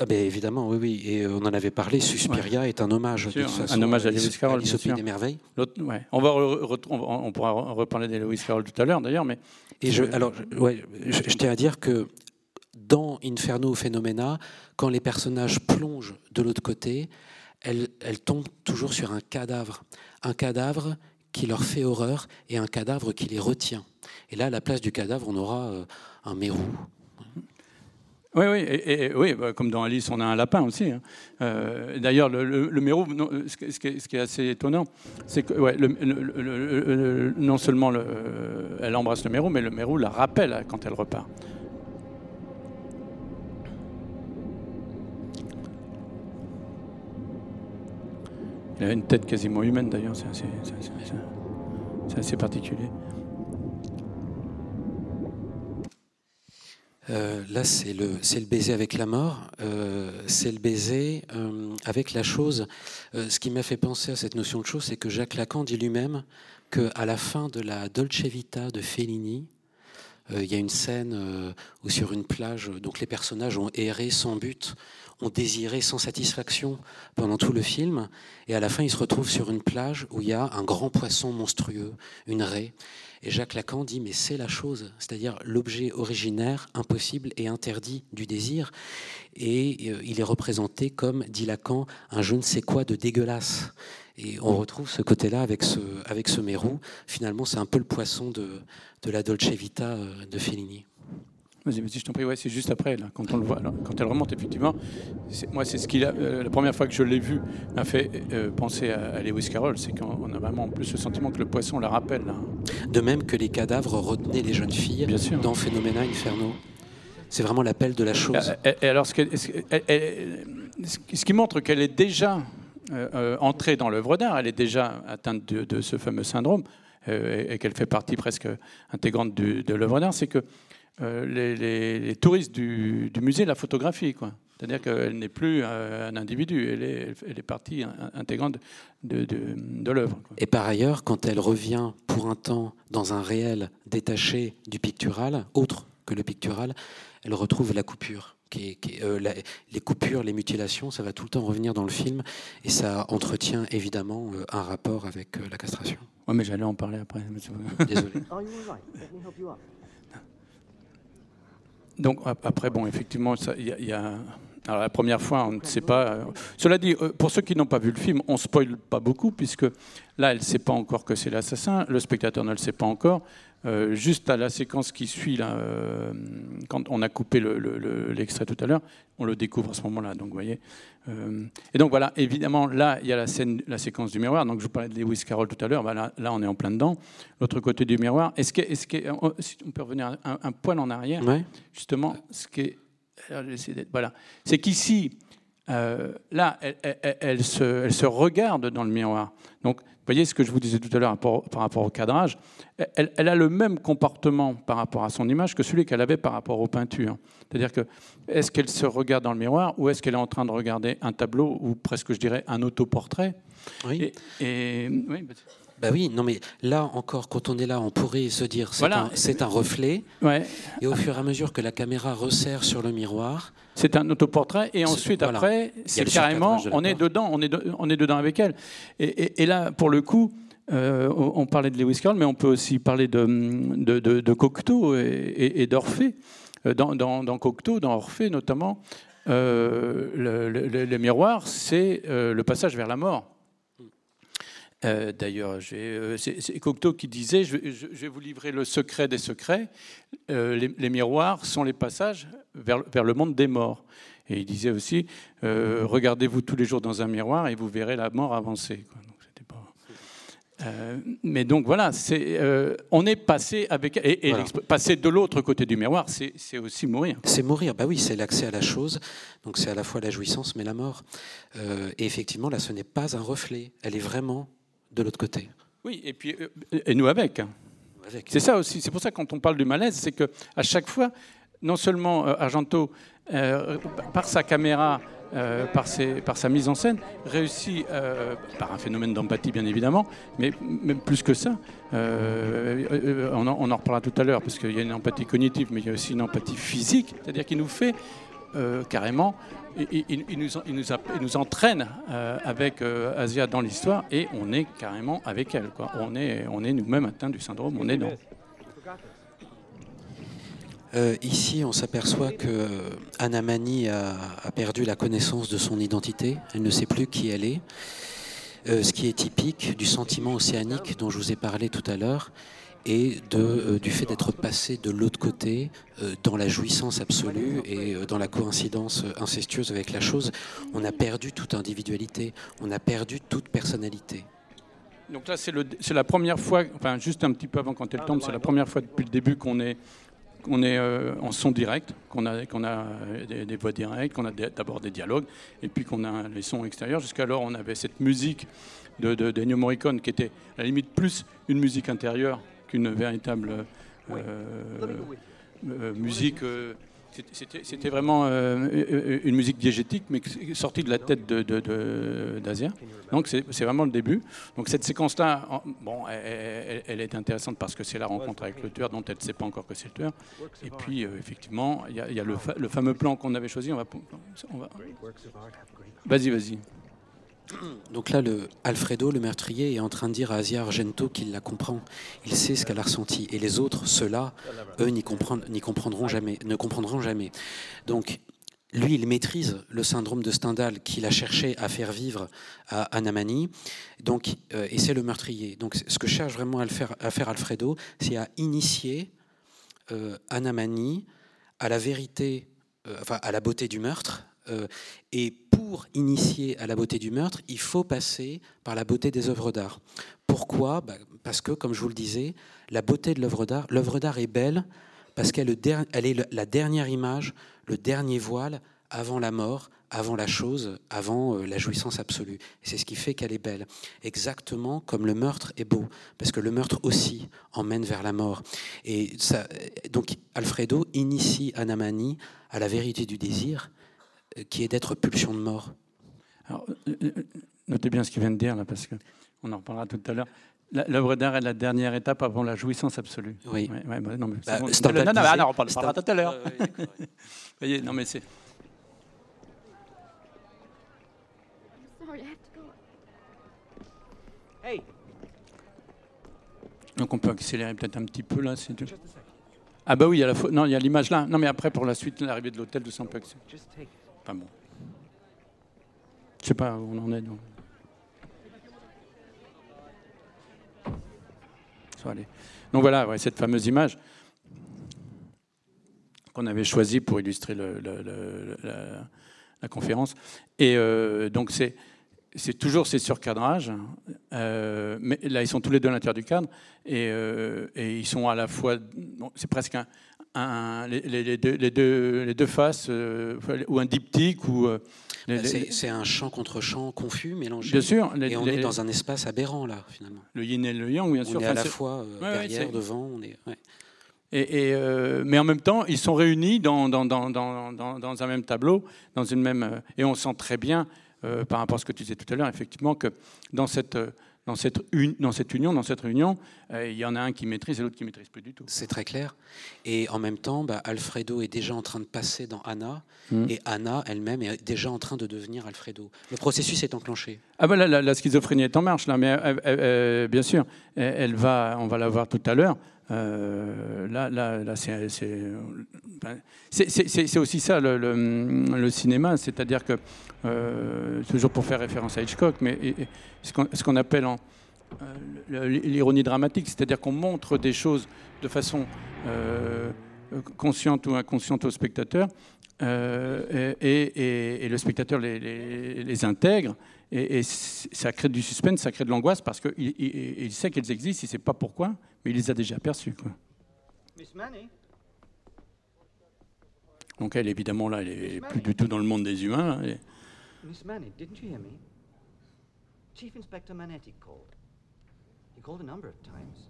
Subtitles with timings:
[0.00, 1.02] Ah ben évidemment, oui, oui.
[1.04, 2.00] Et on en avait parlé.
[2.00, 3.28] Suspiria est un hommage.
[3.68, 4.60] un hommage à Lewis Carroll.
[4.60, 5.38] Alice des merveilles.
[5.78, 6.06] Ouais.
[6.10, 9.24] On, va on pourra reparler de Lewis Carroll tout à l'heure, d'ailleurs.
[9.24, 9.38] Mais
[9.80, 12.08] et je, alors, ouais, je, je, tiens à dire que
[12.76, 14.38] dans Inferno Phenomena,
[14.76, 17.08] quand les personnages plongent de l'autre côté,
[17.60, 17.88] elles,
[18.24, 19.84] tombent toujours sur un cadavre.
[20.22, 20.96] Un cadavre
[21.32, 23.84] qui leur fait horreur et un cadavre qui les retient.
[24.30, 25.84] Et là, à la place du cadavre, on aura euh,
[26.24, 26.58] un mérou.
[28.36, 30.92] Oui, oui, et, oui bah, comme dans Alice, on a un lapin aussi.
[30.92, 31.00] Hein.
[31.42, 33.04] Euh, d'ailleurs, le, mérou,
[33.48, 34.84] ce, qui est, assez étonnant,
[35.26, 35.54] c'est que
[37.38, 37.92] non seulement
[38.80, 41.28] elle embrasse le mérou, mais le mérou la rappelle quand elle repart.
[48.80, 50.26] Il a une tête quasiment humaine d'ailleurs, c'est
[52.18, 52.88] assez, particulier.
[57.10, 62.22] Euh, là, c'est le, baiser avec la mort, euh, c'est le baiser euh, avec la
[62.22, 62.66] chose.
[63.12, 65.76] ce qui m'a fait penser à cette notion de chose, c'est que Jacques Lacan dit
[65.76, 66.24] lui-même
[66.70, 69.46] qu'à la fin de la Dolce Vita de Fellini,
[70.34, 71.54] il y a une scène
[71.84, 74.74] où sur une plage, donc les personnages ont erré sans but
[75.22, 76.78] ont désiré sans satisfaction
[77.14, 78.08] pendant tout le film.
[78.48, 80.62] Et à la fin, ils se retrouvent sur une plage où il y a un
[80.62, 81.92] grand poisson monstrueux,
[82.26, 82.72] une raie.
[83.22, 88.26] Et Jacques Lacan dit, mais c'est la chose, c'est-à-dire l'objet originaire, impossible et interdit du
[88.26, 88.72] désir.
[89.36, 93.72] Et euh, il est représenté comme, dit Lacan, un je ne sais quoi de dégueulasse.
[94.18, 96.78] Et on retrouve ce côté-là avec ce, avec ce mérou.
[97.06, 98.48] Finalement, c'est un peu le poisson de,
[99.02, 100.84] de la Dolce Vita euh, de Fellini.
[101.66, 102.24] Vas-y, vas-y, je t'en prie.
[102.24, 104.74] Ouais, c'est juste après, là, quand on le voit, quand elle remonte, effectivement.
[105.52, 106.14] Moi, c'est ce qu'il a.
[106.14, 107.38] euh, la première fois que je l'ai vu,
[107.76, 109.76] m'a fait euh, penser à, à Lewis Carroll.
[109.76, 112.22] C'est qu'on a vraiment en plus le sentiment que le poisson la rappelle.
[112.26, 112.34] là.
[112.88, 115.38] De même que les cadavres retenaient les jeunes filles Bien sûr.
[115.38, 116.52] dans Phenomena Inferno.
[117.28, 118.54] C'est vraiment l'appel de la chose.
[118.80, 119.14] Et, alors, ce
[121.24, 122.40] qui montre qu'elle est déjà
[122.92, 126.64] euh, euh, entrée dans l'œuvre d'art, elle est déjà atteinte de, ce fameux syndrome,
[127.08, 128.48] euh, et, qu'elle fait partie presque
[128.92, 130.44] intégrante de l'œuvre d'art, c'est que
[131.00, 134.12] les, touristes du, musée la photographient.
[134.12, 134.32] quoi.
[134.58, 138.58] C'est-à-dire qu'elle n'est plus un individu, elle est, est partie in- intégrante
[139.02, 140.20] de, de- l'œuvre.
[140.36, 145.46] Et par ailleurs, quand elle revient pour un temps dans un réel détaché du pictural,
[145.54, 146.74] autre que le pictural,
[147.24, 148.36] elle retrouve la coupure.
[148.50, 149.34] Qui est- qui est, euh, la-
[149.72, 152.22] les coupures, les mutilations, ça va tout le temps revenir dans le film
[152.64, 155.98] et ça entretient évidemment euh, un rapport avec euh, la castration.
[156.26, 157.20] Ouais, mais j'allais en parler après.
[157.86, 158.20] Désolé.
[161.98, 164.14] Donc ap- après, bon, effectivement, il y a, il y a-
[164.68, 166.18] alors, la première fois, on ne sait pas.
[166.56, 169.62] Cela dit, pour ceux qui n'ont pas vu le film, on spoile pas beaucoup puisque
[170.18, 172.86] là, elle ne sait pas encore que c'est l'assassin, le spectateur ne le sait pas
[172.86, 173.22] encore.
[173.66, 176.12] Euh, juste à la séquence qui suit, là, euh,
[176.68, 178.80] quand on a coupé le- le- le- l'extrait tout à l'heure,
[179.18, 180.14] on le découvre à ce moment-là.
[180.14, 180.60] Donc, vous voyez.
[181.10, 181.44] Euh,
[181.74, 184.46] et donc voilà, évidemment, là, il y a la scène, la séquence du miroir.
[184.46, 185.82] Donc, je vous parlais de Lewis Carroll tout à l'heure.
[185.82, 186.96] Bah, là, là, on est en plein dedans.
[187.38, 188.32] L'autre côté du miroir.
[188.38, 191.44] Est-ce que, on, si on peut revenir un, un poil en arrière Ouais.
[191.74, 192.78] justement, ce qui est,
[193.92, 195.18] voilà, c'est qu'ici,
[195.68, 199.32] là, elle, elle- elle- elle se, elle se regarde dans le miroir.
[199.62, 199.80] Donc,
[200.10, 202.36] voyez ce que je vous disais tout à l'heure par, rapport- au cadrage.
[202.96, 206.16] Elle, elle a le même comportement par rapport à son image que celui qu'elle avait
[206.16, 207.16] par rapport aux peintures.
[207.48, 207.82] C'est-à-dire que
[208.26, 210.98] est-ce qu'elle se regarde dans le miroir ou est-ce qu'elle est en train de regarder
[211.00, 213.34] un tableau ou presque, je dirais, un autoportrait?
[213.86, 214.10] Oui.
[214.40, 215.34] et, et- oui, bah,
[215.80, 218.80] Bah oui, non mais là encore, quand on est là, on pourrait se dire c'est
[218.80, 219.08] Voilà.
[219.40, 220.04] un, reflet.
[220.22, 220.46] ouais,
[220.82, 224.08] Et au fur et à mesure que la caméra resserre sur le miroir, C'est un
[224.10, 225.38] autoportrait et ensuite voilà.
[225.38, 228.54] après, c'est carrément, on est dedans, on est, de- on est dedans avec elle.
[228.98, 230.32] Et, et- et là, pour le coup,
[230.72, 233.24] euh, on parlait de Lewis Carroll, mais on peut aussi parler de,
[233.76, 236.14] de, de- de Cocteau et, d'Orphée.
[236.66, 238.82] Euh, Dans, dans, dans Cocteau, dans Orphée notamment,
[239.28, 243.24] euh, le, le- le- le miroir, c'est euh, le passage vers la mort.
[244.84, 248.64] Euh, D'ailleurs, euh, c'est Cocteau qui disait je, vais- je- je vais vous livrer le
[248.64, 249.68] secret des secrets.
[250.30, 253.84] Euh, les, les miroirs sont les passages vers, vers le monde des morts.
[254.30, 255.06] Et il disait aussi
[255.42, 258.84] regardez-vous tous les jours dans un miroir et vous verrez la mort avancer.
[258.90, 259.00] quoi.
[259.06, 259.74] Donc, c'était pas-
[261.24, 261.90] mais donc voilà,
[262.90, 264.44] on est passé avec et, et Voilà.
[264.44, 267.18] l'exp- passer de l'autre côté du miroir, c'est aussi mourir.
[267.24, 267.74] c'est mourir.
[267.74, 269.00] Bah oui, c'est l'accès à la chose.
[269.42, 271.02] Donc c'est à la fois la jouissance, mais la mort.
[271.98, 273.72] Et effectivement, là, ce n'est pas un reflet.
[273.82, 274.48] Elle est vraiment
[274.90, 275.50] de l'autre côté.
[275.84, 276.48] Oui, et puis euh,
[276.86, 277.40] et nous avec.
[278.06, 278.26] Avec.
[278.28, 278.80] C'est ça aussi.
[278.80, 281.10] C'est pour ça que quand on parle du malaise, c'est que à chaque fois,
[281.62, 282.90] non seulement euh, Argento,
[283.32, 283.78] euh,
[284.12, 285.00] par sa caméra,
[285.32, 289.64] euh, par, ses- par sa mise en scène, réussit euh, par un phénomène d'empathie bien
[289.64, 290.06] évidemment,
[290.38, 291.56] mais même plus que ça.
[291.94, 295.26] euh, on, en, on en reparlera tout à l'heure parce qu'il y a une empathie
[295.26, 297.94] cognitive, mais il y a aussi une empathie physique, c'est-à-dire qu'il nous fait
[298.88, 299.36] carrément,
[299.76, 300.38] il,
[301.20, 305.70] nous, entraîne euh, avec euh, Asia dans l'histoire et on est carrément avec elle.
[305.98, 308.12] On est, on est nous-mêmes atteints du syndrome, on est dans.
[310.94, 312.90] Euh, ici, on s'aperçoit que euh,
[313.20, 316.36] Anna Mani a, a perdu la connaissance de son identité.
[316.52, 317.60] Elle ne sait plus qui elle est.
[318.66, 322.30] Ce qui est typique du sentiment océanique dont je vous ai parlé tout à l'heure
[322.86, 325.70] et de, euh, du fait d'être passé de l'autre côté
[326.02, 330.32] euh, dans la jouissance absolue et euh, dans la coïncidence incestueuse avec la chose.
[330.72, 334.24] On a perdu toute individualité, on a perdu toute personnalité.
[335.10, 338.22] Donc là, c'est la première fois, enfin juste un petit peu avant quand elle tombe,
[338.22, 339.76] c'est la première fois depuis le début qu'on est,
[340.40, 342.84] qu'on est en son direct, qu'on a, qu'on a
[343.28, 345.24] des, voix directes, qu'on a d'abord des dialogues,
[345.64, 347.00] et puis qu'on a les sons extérieurs.
[347.00, 348.46] Jusqu'alors, on avait cette musique
[349.00, 352.40] de, de, d'Ennio Morricone qui était à la limite plus une musique intérieure
[352.70, 353.50] qu'une véritable
[354.10, 354.14] euh,
[355.68, 356.42] euh, musique.
[356.42, 356.74] euh,
[357.32, 360.20] c'était- vraiment euh, une musique diégétique, mais
[360.54, 362.68] sortie de la tête de, de- de- d'Asia.
[363.10, 364.22] Donc c'est c'est vraiment le début.
[364.56, 368.70] Donc cette séquence-là, en- bon, elle, est intéressante parce que c'est la rencontre avec le
[368.70, 370.12] tueur dont elle ne sait pas encore que c'est le tueur.
[370.64, 373.16] Et puis euh, effectivement, il y a, il y a le, fa- le fameux plan
[373.16, 373.72] qu'on avait choisi.
[373.72, 373.84] On va,
[374.54, 374.70] on va-
[376.06, 376.58] Vas-y, vas-y.
[377.92, 381.32] Donc là, le Alfredo, le meurtrier, est en train de dire à Asia Argento qu'il
[381.32, 381.80] la comprend.
[382.26, 383.26] Il sait ce qu'elle a ressenti.
[383.30, 384.32] Et les autres, ceux-là,
[384.80, 387.32] eux, n'y comprendront jamais, ne comprendront jamais.
[387.86, 388.20] Donc,
[388.72, 392.28] lui, il maîtrise le syndrome de Stendhal qu'il a cherché à faire vivre
[392.68, 393.50] à Anamani.
[394.02, 395.56] Donc, euh, et c'est le meurtrier.
[395.56, 399.10] Donc, ce que cherche vraiment à, faire, Alfredo, c'est à initier
[399.90, 401.04] euh, Anamani
[401.58, 402.46] à la vérité,
[403.00, 404.24] enfin à la beauté du meurtre.
[405.12, 409.28] Et pour initier à la beauté du meurtre, il faut passer par la beauté des
[409.28, 409.80] œuvres d'art.
[410.26, 410.80] Pourquoi?
[410.80, 412.34] Bah, Parce que, comme je vous le disais,
[412.70, 414.64] la beauté de l'œuvre d'art, l'œuvre d'art est belle
[415.14, 417.34] parce qu'elle est la dernière image,
[417.66, 418.60] le dernier voile
[418.90, 422.38] avant la mort, avant la chose, avant euh, la jouissance absolue.
[422.62, 423.66] C'est ce qui fait qu'elle est belle.
[424.02, 428.42] Exactement comme le meurtre est beau, parce que le meurtre aussi emmène vers la mort.
[428.84, 429.16] Et
[429.92, 432.18] donc Alfredo initie Anamani
[432.50, 433.79] à la vérité du désir, euh,
[434.48, 435.74] qui est d'être pulsion de mort.
[436.46, 437.10] Alors, euh,
[437.68, 440.26] notez bien ce qu'il vient de dire là, parce qu'on en reparlera tout à l'heure.
[440.72, 443.36] L'œuvre d'art est la dernière étape avant la jouissance absolue.
[443.46, 443.68] Oui.
[443.72, 444.66] Ouais, ouais, non, mais bah, bon.
[444.66, 446.38] Non, non, disait- non, on parlera tout à l'heure.
[446.44, 446.68] Ouais.
[446.98, 447.06] Vous
[447.60, 448.22] voyez, non, mais c'est.
[456.96, 458.56] Donc on peut accélérer peut-être un petit peu là.
[458.56, 458.84] c'est tout.
[459.86, 461.26] Ah bah oui, il y a la non, il y a l'image là.
[461.26, 463.36] Non, mais après pour la suite, l'arrivée de l'hôtel de Saint-Pax.
[463.50, 463.99] just take it.
[464.30, 464.46] Enfin bon.
[466.40, 467.20] Je sais pas où on en est.
[467.20, 467.40] Donc.
[472.72, 473.98] Donc voilà, cette fameuse image
[476.32, 480.14] qu'on avait choisie pour illustrer la conférence.
[480.58, 481.76] Et euh, donc c'est
[482.36, 483.72] c'est toujours ces surcadrages,
[484.32, 486.48] euh, mais là ils sont tous les deux à l'intérieur du cadre
[486.86, 488.76] et, euh, et ils sont à la fois,
[489.18, 489.86] bon, c'est presque un,
[490.34, 494.68] un- les, deux, les, deux, les deux faces euh, ou un diptyque ou
[495.28, 497.72] Bah, C'est un champ contre champ confus, mélangé.
[497.72, 500.22] bien sûr les- Et on est dans un espace aberrant, là, finalement.
[500.32, 501.42] le yin et le yang bien On sûr.
[501.42, 503.10] est à la fois Ouais, derrière, devant.
[503.12, 503.56] On est, ouais.
[504.32, 507.02] Et, et, euh, mais en même temps, ils sont réunis dans, dans,
[508.22, 508.84] un même tableau,
[509.16, 510.86] dans une même, et on sent très bien,
[511.24, 513.08] euh, par rapport à ce que tu disais tout à l'heure, effectivement, que
[513.52, 514.10] dans cette, euh,
[514.46, 516.38] dans cette, une- dans cette union, dans cette réunion,
[516.72, 518.64] euh, il y en a un qui maîtrise et l'autre qui maîtrise plus du tout.
[518.66, 519.36] C'est très clair.
[519.84, 523.46] Et en même temps, bah, Alfredo est déjà en train de passer dans Anna, Mm.
[523.48, 526.10] et Anna elle-même est déjà en train de devenir Alfredo.
[526.32, 527.38] Le processus est enclenché.
[527.62, 530.64] Ah ben la, schizophrénie est en marche là, mais euh, euh, euh, bien sûr,
[530.96, 532.78] elle, va, on va la voir tout à l'heure.
[533.10, 535.08] Là, là, là, c'est,
[537.38, 539.98] aussi ça le, cinéma, c'est-à-dire que
[541.30, 542.94] toujours pour faire référence à Hitchcock, mais et-
[543.42, 543.52] ce
[543.84, 544.26] qu'on, appelle
[545.50, 548.08] l'ironie dramatique, c'est-à-dire qu'on montre des choses
[548.42, 548.86] de façon
[550.56, 552.26] consciente ou inconsciente au spectateur,
[552.80, 556.74] et, et- le spectateur les- les intègre.
[557.12, 560.70] Et, et ça crée du suspense, ça crée de l'angoisse parce qu'il il, il sait
[560.70, 561.88] qu'elles existent, il ne sait pas pourquoi,
[562.24, 563.14] mais il les a déjà aperçues.
[563.14, 563.32] Quoi.
[564.16, 564.68] Miss Manny?
[567.18, 569.80] Donc elle, évidemment, là, elle est plus du tout dans le monde des humains.
[569.82, 569.88] là.
[569.88, 570.00] Est-
[570.64, 571.70] Miss Manny, didn't you hear me?
[573.14, 574.54] Chief Inspector Manetti called.
[575.56, 576.68] He called a number of times.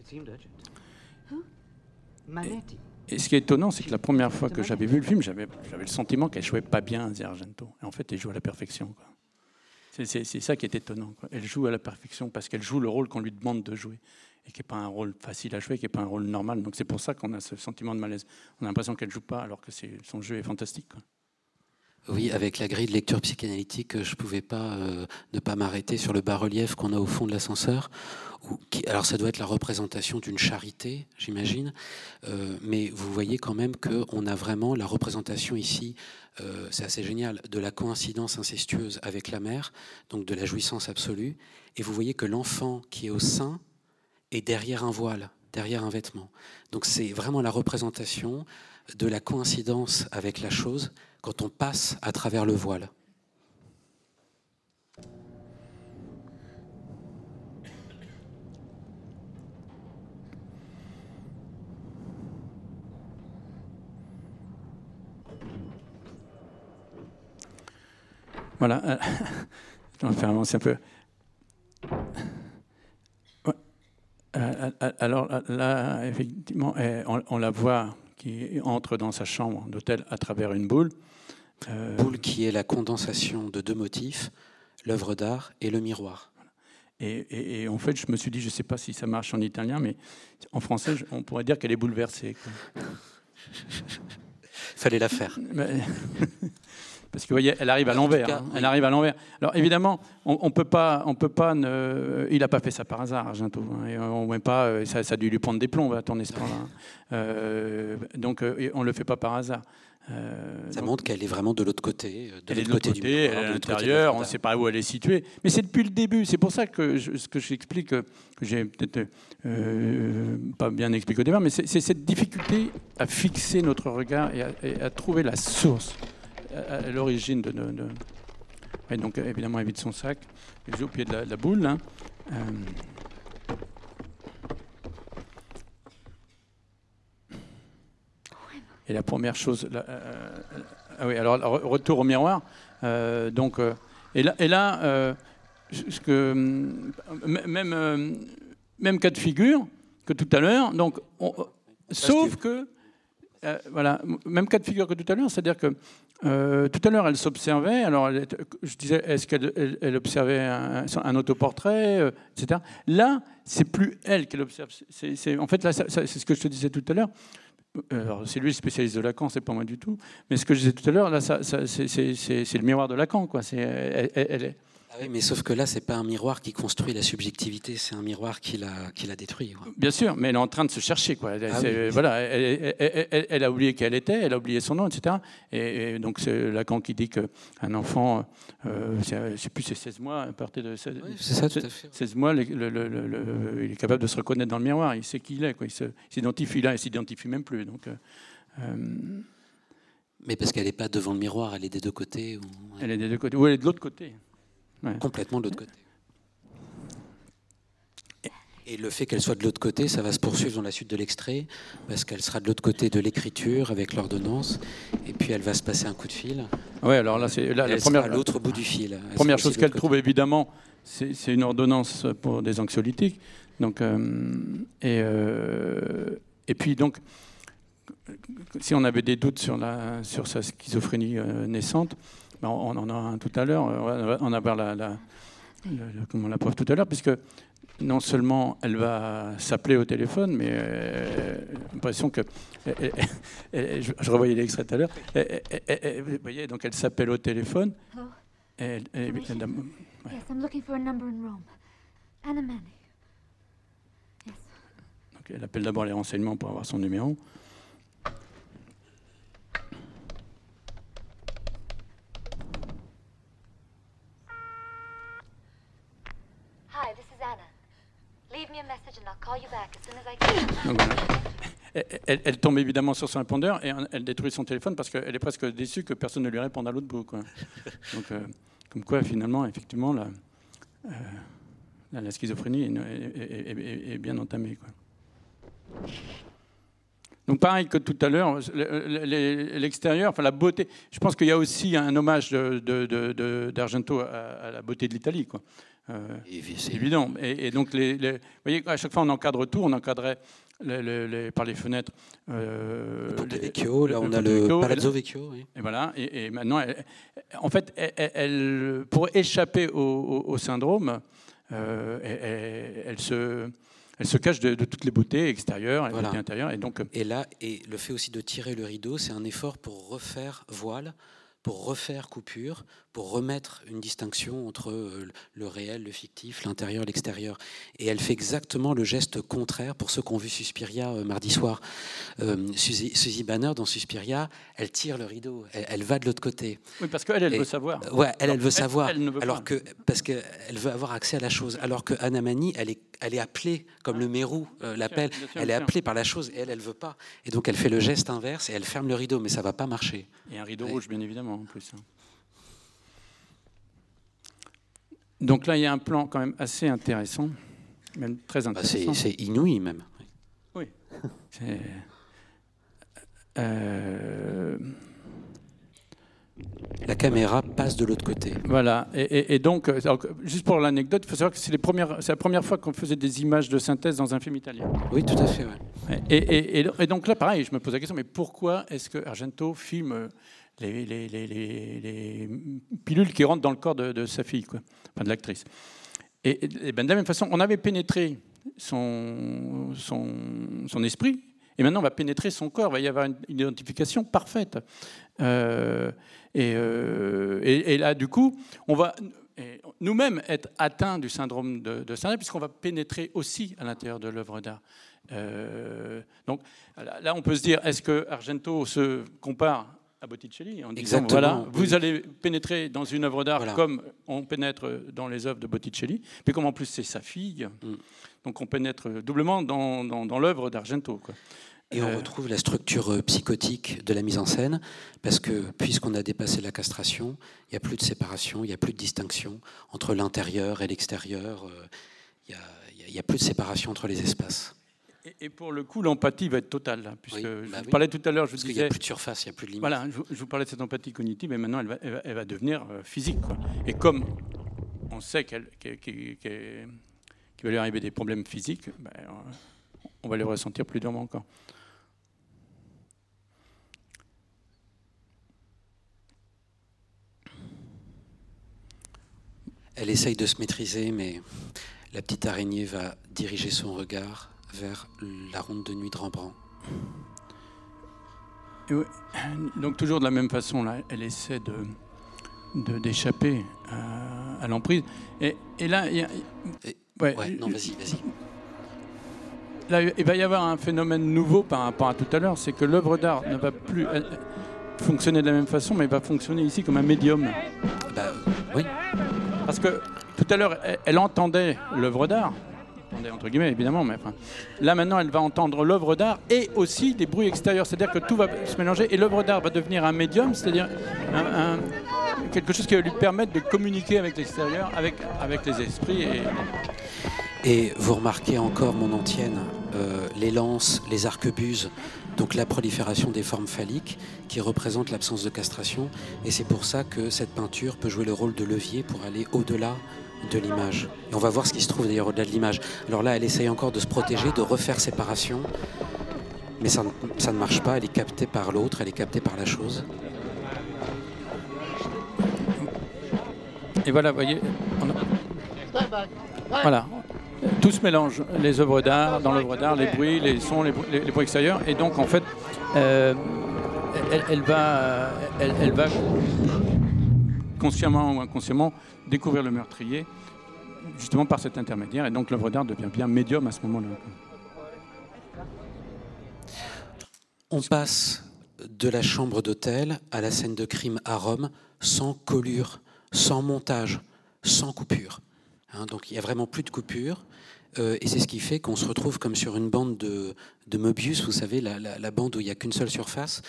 [0.00, 0.48] It seemed urgent.
[1.30, 1.42] Who?
[3.08, 5.22] Et ce qui est étonnant, c'est que la première fois que j'avais vu le film,
[5.22, 5.46] j'avais
[5.78, 7.70] le sentiment qu'elle jouait pas bien, Zia Argento.
[7.82, 8.94] Et en fait, elle joue à la perfection.
[9.92, 11.14] C'est- ça qui est étonnant.
[11.18, 11.28] quoi.
[11.32, 13.98] Elle joue à la perfection parce qu'elle joue le rôle qu'on lui demande de jouer.
[14.46, 16.62] Et qui n'est pas un rôle facile à jouer, qui n'est pas un rôle normal.
[16.62, 18.24] Donc c'est pour ça qu'on a ce sentiment de malaise.
[18.60, 19.70] On a l'impression qu'elle joue pas alors que
[20.04, 20.86] son jeu est fantastique.
[20.88, 21.00] quoi.
[22.08, 25.98] Oui, avec la grille de lecture psychanalytique, je ne pouvais pas euh, ne pas m'arrêter
[25.98, 27.90] sur le bas-relief qu'on a au fond de l'ascenseur.
[28.86, 31.74] Alors ça doit être la représentation d'une charité, j'imagine,
[32.26, 35.96] euh, mais vous voyez quand même qu'on a vraiment la représentation ici,
[36.40, 39.72] euh, c'est assez génial, de la coïncidence incestueuse avec la mère,
[40.08, 41.36] donc de la jouissance absolue,
[41.76, 43.60] et vous voyez que l'enfant qui est au sein
[44.30, 46.30] est derrière un voile, derrière un vêtement.
[46.72, 48.46] Donc c'est vraiment la représentation
[48.96, 50.92] de la coïncidence avec la chose
[51.28, 52.88] quand on passe à travers le voile.
[68.58, 68.82] Voilà.
[68.86, 68.96] euh,
[70.02, 70.76] On faire avancer un peu.
[74.34, 80.06] Euh, euh, Alors là, effectivement, eh, on la voit qui entre dans sa chambre d'hôtel
[80.08, 80.88] à travers une boule.
[81.68, 84.30] Euh, Boule qui est la condensation de deux motifs,
[84.86, 86.30] l'œuvre d'art et le miroir.
[87.00, 89.06] Et, et- et en fait, je me suis dit, je ne sais pas si ça
[89.06, 89.96] marche en italien, mais
[90.52, 92.36] en français, on pourrait dire qu'elle est bouleversée.
[94.76, 95.38] Fallait la faire.
[97.10, 98.28] Parce que vous voyez, elle arrive à l'envers.
[98.30, 98.44] hein.
[98.54, 99.14] Elle arrive à l'envers.
[99.40, 101.54] Alors évidemment, on, on peut pas, on peut pas.
[101.54, 102.26] Ne...
[102.30, 103.62] Il n'a pas fait ça par hasard, Argento.
[103.62, 103.86] hein.
[103.88, 104.66] Et on pas.
[104.66, 106.50] euh, Ça, ça a dû lui prendre des plombs à ce plan-là.
[106.54, 106.68] hein.
[107.12, 109.62] Euh, donc euh, on le fait pas par hasard.
[110.10, 112.70] Euh, Ça donc, montre qu'elle est vraiment de l'autre côté, euh, de elle est de
[112.70, 115.22] l'autre côté, elle est à l'intérieur, on ne sait pas où elle est située.
[115.44, 116.24] Mais c'est depuis le début.
[116.24, 118.04] C'est pour ça que je- ce que j'explique, que
[118.40, 119.06] j'ai peut-être
[119.44, 124.34] euh, pas bien expliqué au départ, mais c'est c'est cette difficulté à fixer notre regard
[124.34, 125.94] et à, et à trouver la source,
[126.54, 127.50] à, à l'origine de.
[127.50, 127.88] de, de-
[128.90, 130.18] Ouais, donc évidemment, elle vide son sac,
[130.66, 131.66] elle joue au pied de la, de la boule.
[131.66, 131.76] hein.
[132.32, 132.34] Euh,
[138.88, 140.00] Et la première chose, là, euh,
[140.98, 142.42] ah oui, alors re- retour au miroir.
[142.84, 143.74] euh, donc, euh,
[144.14, 145.14] et là, et là euh,
[145.72, 146.92] ce que, hum,
[147.26, 148.12] même, euh,
[148.78, 149.66] même cas de figure
[150.06, 150.72] que tout à l'heure.
[150.72, 151.34] Donc, on-
[151.90, 152.66] sauf que,
[153.44, 155.74] euh, voilà, même cas de figure que tout à l'heure, c'est-à-dire que
[156.24, 157.84] euh, tout à l'heure, elle s'observait.
[157.84, 158.26] Alors, elle
[158.62, 162.60] je disais, est-ce qu'elle elle- elle observait un, un autoportrait, euh, etc.
[162.88, 164.68] Là, c'est plus elle qu'elle observe.
[165.38, 167.08] En fait, là, c'est ce que je te disais tout à l'heure.
[168.26, 169.96] C'est lui le spécialiste de Lacan, c'est pas moi du tout.
[170.30, 171.42] Mais ce que je disais tout à l'heure, là, c'est-
[172.58, 173.42] le miroir de Lacan, quoi.
[173.42, 174.54] C'est, elle, elle- elle
[174.90, 177.94] Ah oui, mais sauf que là, c'est pas un miroir qui construit la subjectivité, c'est
[177.94, 179.54] un miroir qui la, qui la détruit.
[179.76, 181.32] Bien sûr, mais elle est en train de se chercher, quoi.
[181.32, 181.90] Elle, Ah oui.
[181.90, 184.74] Voilà, elle, elle- elle- elle- elle a oublié qui elle était, elle a oublié son
[184.76, 185.16] nom, etc.
[185.52, 188.26] Et, et donc c'est Lacan qui dit qu'un enfant,
[188.64, 191.58] euh, je sais plus, c'est 16 mois, à partir de 16, Oui, c'est ça, tout
[191.58, 191.88] à fait.
[191.92, 194.64] 16 mois, le- le- le- le- le- il est capable de se reconnaître dans le
[194.64, 195.66] miroir, il sait qui il est, quoi.
[195.66, 197.66] il s'identifie là, il s'identifie même plus.
[197.66, 197.94] Donc, euh,
[198.60, 199.20] euh,
[200.26, 202.40] Mais parce qu'elle n'est pas devant le miroir, elle est des deux côtés, ou
[202.80, 204.14] elle est des deux côtés, ou elle est de l'autre côté.
[205.00, 205.72] Complètement de l'autre côté.
[208.70, 210.90] Et le fait qu'elle soit de l'autre côté, ça va se poursuivre dans la suite
[210.90, 211.46] de l'extrait,
[211.88, 214.60] parce qu'elle sera de l'autre côté de l'écriture avec l'ordonnance,
[215.06, 216.44] et puis elle va se passer un coup de fil.
[216.82, 218.92] Ouais, alors là, c'est la sera première, à l'autre bout du fil.
[218.92, 220.52] Elle Première chose qu'elle trouve, évidemment,
[220.84, 223.18] c'est c'est une ordonnance pour des anxiolytiques.
[223.58, 223.98] Donc, euh,
[224.82, 226.10] et, euh,
[226.46, 226.98] et puis, donc,
[228.60, 231.96] si on avait des doutes sur, la, sur sa schizophrénie euh, naissante,
[232.42, 234.88] ben, on en a un tout à l'heure, on va- on va avoir la, la,
[235.66, 237.10] le- le- comment, la preuve tout à l'heure, puisque
[237.80, 242.22] non seulement elle va s'appeler au téléphone, mais euh, j'ai l'impression que.
[242.66, 244.90] je, je revoyais l'extrait tout à l'heure.
[245.14, 247.72] Vous voyez, donc elle s'appelle au téléphone.
[247.94, 248.04] Hello?
[248.58, 249.36] et elle- elle- Permission?
[249.40, 251.42] elle- Yes, I'm looking for a number in Rome.
[252.24, 252.62] Anna Manning.
[254.26, 254.34] Yes.
[255.14, 257.16] donc elle appelle d'abord les renseignements pour avoir son numéro.
[272.06, 275.44] Elle, tombe évidemment sur son répondeur et elle détruit son téléphone parce qu'elle est presque
[275.46, 277.04] déçue que personne ne lui réponde à l'autre bout.
[277.94, 278.20] Donc, euh,
[278.70, 280.08] comme quoi, finalement, effectivement, la,
[280.86, 280.90] euh,
[281.92, 284.58] la, schizophrénie est, bien entamée.
[287.26, 290.66] Donc pareil que tout à l'heure, le- le- l'extérieur, enfin la beauté.
[290.90, 295.28] Je pense qu'il y a aussi un hommage d'Argento à la beauté de l'Italie.
[295.90, 297.12] Euh, Et c'est c'est- évident.
[297.20, 299.60] Et, et donc, les, les- vous voyez, à chaque fois, on encadre tout.
[299.62, 300.18] On encadrait
[300.60, 301.92] les- par les fenêtres.
[302.28, 304.60] euh, Le Vecchio, là on a le Vecchio.
[304.60, 305.28] Palazzo Vecchio.
[305.32, 305.46] oui.
[305.56, 305.92] Et voilà.
[305.96, 306.84] Et, et maintenant, elle-
[307.40, 311.00] en fait, elle, elle- elle- pour échapper au, au- au syndrome,
[311.52, 313.48] euh, elle, se,
[313.98, 316.08] elle se cache de, de toutes les beautés extérieures et Voilà.
[316.08, 316.50] beautés intérieures.
[316.50, 319.24] Et donc, euh, Et là, et le fait aussi de tirer le rideau, c'est un
[319.24, 320.92] effort pour refaire voile,
[321.48, 327.38] pour refaire coupure, pour remettre une distinction entre euh, le réel, le fictif, l'intérieur, l'extérieur.
[327.78, 331.30] Et elle fait exactement le geste contraire pour ceux qui ont vu Suspiria euh, mardi
[331.30, 331.62] soir.
[332.20, 336.20] Euh, Suzy, Suzy Banner, dans Suspiria, elle tire le rideau, elle, elle va de l'autre
[336.20, 336.58] côté.
[336.82, 337.80] oui, parce qu'elle, elle veut savoir.
[337.94, 338.90] Ouais, elle, elle veut savoir.
[338.90, 339.42] elle ne veut alors pas.
[339.44, 340.22] que parce qu'elle
[340.52, 341.58] veut avoir accès à la chose.
[341.62, 345.08] Alors que Anna Mani, elle est, elle est appelée comme le mérou euh, l'appelle.
[345.34, 346.98] Elle est appelée par la chose et elle, elle veut pas.
[347.24, 349.54] Et donc elle fait le geste inverse et elle ferme le rideau, mais ça va
[349.54, 350.08] pas marcher.
[350.30, 350.72] Et un rideau Ouais.
[350.72, 351.70] rouge, bien évidemment, en plus.
[351.74, 351.80] hein.
[355.20, 357.28] Donc là, il y a un plan quand même assez intéressant,
[357.96, 358.94] même très Bah, intéressant.
[358.94, 359.82] c'est c'est inouï même.
[361.30, 361.60] C'est-
[363.38, 364.56] Euh,
[366.86, 368.32] La caméra passe de l'autre côté.
[368.44, 368.88] Voilà.
[368.94, 372.16] Et, et- et donc, euh, alors, juste pour l'anecdote, il faut savoir que c'est la
[372.16, 374.72] première fois qu'on faisait des images de synthèse dans un film italien.
[374.92, 375.44] Oui, tout à fait.
[375.44, 376.00] ouais.
[376.10, 378.88] Et, et- et- et donc là, pareil, je me pose la question, mais pourquoi est-ce
[378.90, 380.08] que Argento filme euh,
[380.60, 382.30] les, les- les- les- les
[382.84, 384.60] pilules qui rentrent dans le corps de, sa fille, quoi,
[384.94, 385.44] enfin de l'actrice
[386.24, 388.18] Et, ben, de la même façon, on avait pénétré
[388.56, 389.70] son,
[390.82, 391.20] esprit,
[391.56, 394.58] et maintenant on va pénétrer son corps, il va y avoir une identification parfaite.
[395.20, 395.90] Euh,
[396.34, 398.36] et, euh, et- là, du coup,
[398.66, 398.94] on va
[399.80, 404.40] nous-mêmes être atteints du syndrome de, de puisqu'on va pénétrer aussi à l'intérieur de l'œuvre
[404.40, 404.60] d'art.
[405.12, 406.42] Euh, donc
[406.76, 411.08] là, on peut se dire, est-ce que Argento se compare à Botticelli en disant Exactement,
[411.20, 413.54] voilà, vous allez pénétrer dans une œuvre d'art Voilà.
[413.54, 417.48] comme on pénètre dans les œuvres de Botticelli, puis comme en plus c'est sa fille,
[417.62, 417.74] Mm.
[418.24, 420.98] donc on pénètre doublement dans, dans, dans l'œuvre d'Argento.
[420.98, 421.14] quoi.
[421.70, 424.60] Et on Euh, retrouve la structure euh, psychotique de la mise en scène,
[425.02, 427.18] parce que puisqu'on a dépassé la castration,
[427.48, 429.40] il n'y a plus de séparation, il n'y a plus de distinction
[429.72, 432.34] entre l'intérieur et l'extérieur, euh,
[432.86, 434.54] il n'y a plus de séparation entre les espaces.
[435.20, 437.70] Et, pour le coup, l'empathie va être totale, là, puisque Oui, je bah vous oui.
[437.70, 439.28] parlais tout à l'heure, je vous Parce qu'il n'y disais, a plus de surface, il
[439.28, 439.60] n'y a plus de limite.
[439.60, 442.66] voilà, je, vous- vous parlais de cette empathie cognitive, et maintenant elle va, elle devenir
[442.70, 443.20] euh, physique.
[443.20, 443.36] quoi.
[443.66, 444.04] Et comme
[444.90, 446.68] on sait qu'elle- qu'elle- qu'elle- qu'elle-
[447.36, 448.90] qu'il va lui arriver des problèmes physiques, ben,
[450.02, 451.24] on va les ressentir plus durement encore.
[459.76, 461.20] Elle essaye de se maîtriser, mais
[461.92, 464.86] la petite araignée va diriger son regard vers
[465.32, 466.34] la ronde de nuit de Rembrandt.
[468.70, 468.84] Et oui,
[469.56, 471.54] Donc toujours de la même façon, là, elle essaie de
[472.54, 474.82] de- d'échapper à, à l'emprise.
[475.20, 476.08] Et, et là, il y a-
[476.64, 477.98] Et- ouais, Ouais, non, vas-y, vas-y.
[479.68, 482.52] Là, il va y avoir un phénomène nouveau par rapport à tout à l'heure, c'est
[482.52, 484.00] que l'œuvre d'art ne va plus euh,
[484.78, 487.28] fonctionner de la même façon, mais va fonctionner ici comme un médium.
[487.94, 488.12] Bah,
[488.54, 488.64] oui,
[489.44, 489.80] Parce que
[490.16, 492.32] tout à l'heure, elle, elle entendait l'œuvre d'art,
[493.12, 493.96] entre guillemets évidemment, mais
[494.60, 498.16] là maintenant, elle va entendre l'œuvre d'art et aussi des bruits extérieurs, c'est-à-dire que tout
[498.16, 500.68] va se mélanger et l'œuvre d'art va devenir un médium, c'est-à-dire
[502.32, 506.06] quelque chose qui va lui permettre de communiquer avec l'extérieur, avec, les esprits.
[507.44, 509.38] Et, vous remarquez encore, mon antienne,
[510.18, 511.70] les lances, les arquebuses,
[512.16, 513.98] donc la prolifération des formes phalliques
[514.28, 515.88] qui représentent l'absence de castration.
[516.24, 519.26] Et c'est pour ça que cette peinture peut jouer le rôle de levier pour aller
[519.32, 519.74] au-delà
[520.32, 520.88] de l'image.
[521.12, 522.60] Et on va voir ce qui se trouve d'ailleurs au-delà de l'image.
[522.88, 525.40] Alors là, elle essaye encore de se protéger, de refaire séparation.
[526.60, 529.44] Mais ça, ne- marche pas, elle est captée par l'autre, elle est captée par la
[529.44, 529.84] chose.
[533.86, 534.40] et voilà, vous voyez,
[536.62, 536.86] voilà.
[537.60, 541.22] Tout se mélange, les œuvres d'art, dans l'œuvre d'art, les bruits, les sons, les, bruits-
[541.22, 541.60] extérieurs.
[541.68, 542.22] Et donc, en fait,
[542.76, 543.14] euh,
[544.28, 545.10] elle, va,
[545.40, 545.86] elle, elle va
[547.58, 548.72] consciemment ou inconsciemment
[549.06, 550.06] découvrir le meurtrier,
[550.98, 552.06] justement par cet intermédiaire.
[552.06, 553.88] Et donc, l'œuvre d'art devient bien médium à ce moment-là.
[557.50, 558.24] On passe
[558.68, 562.80] de la chambre d'hôtel à la scène de crime à Rome sans collure,
[563.12, 564.00] sans montage,
[564.42, 565.20] sans coupure.
[565.72, 567.24] Hein, donc il n'y a vraiment plus de coupure.
[567.78, 570.34] Euh, et c'est ce qui fait qu'on se retrouve comme sur une bande de,
[570.68, 573.42] de Mobius, vous savez, la, la- la bande où il n'y a qu'une seule surface.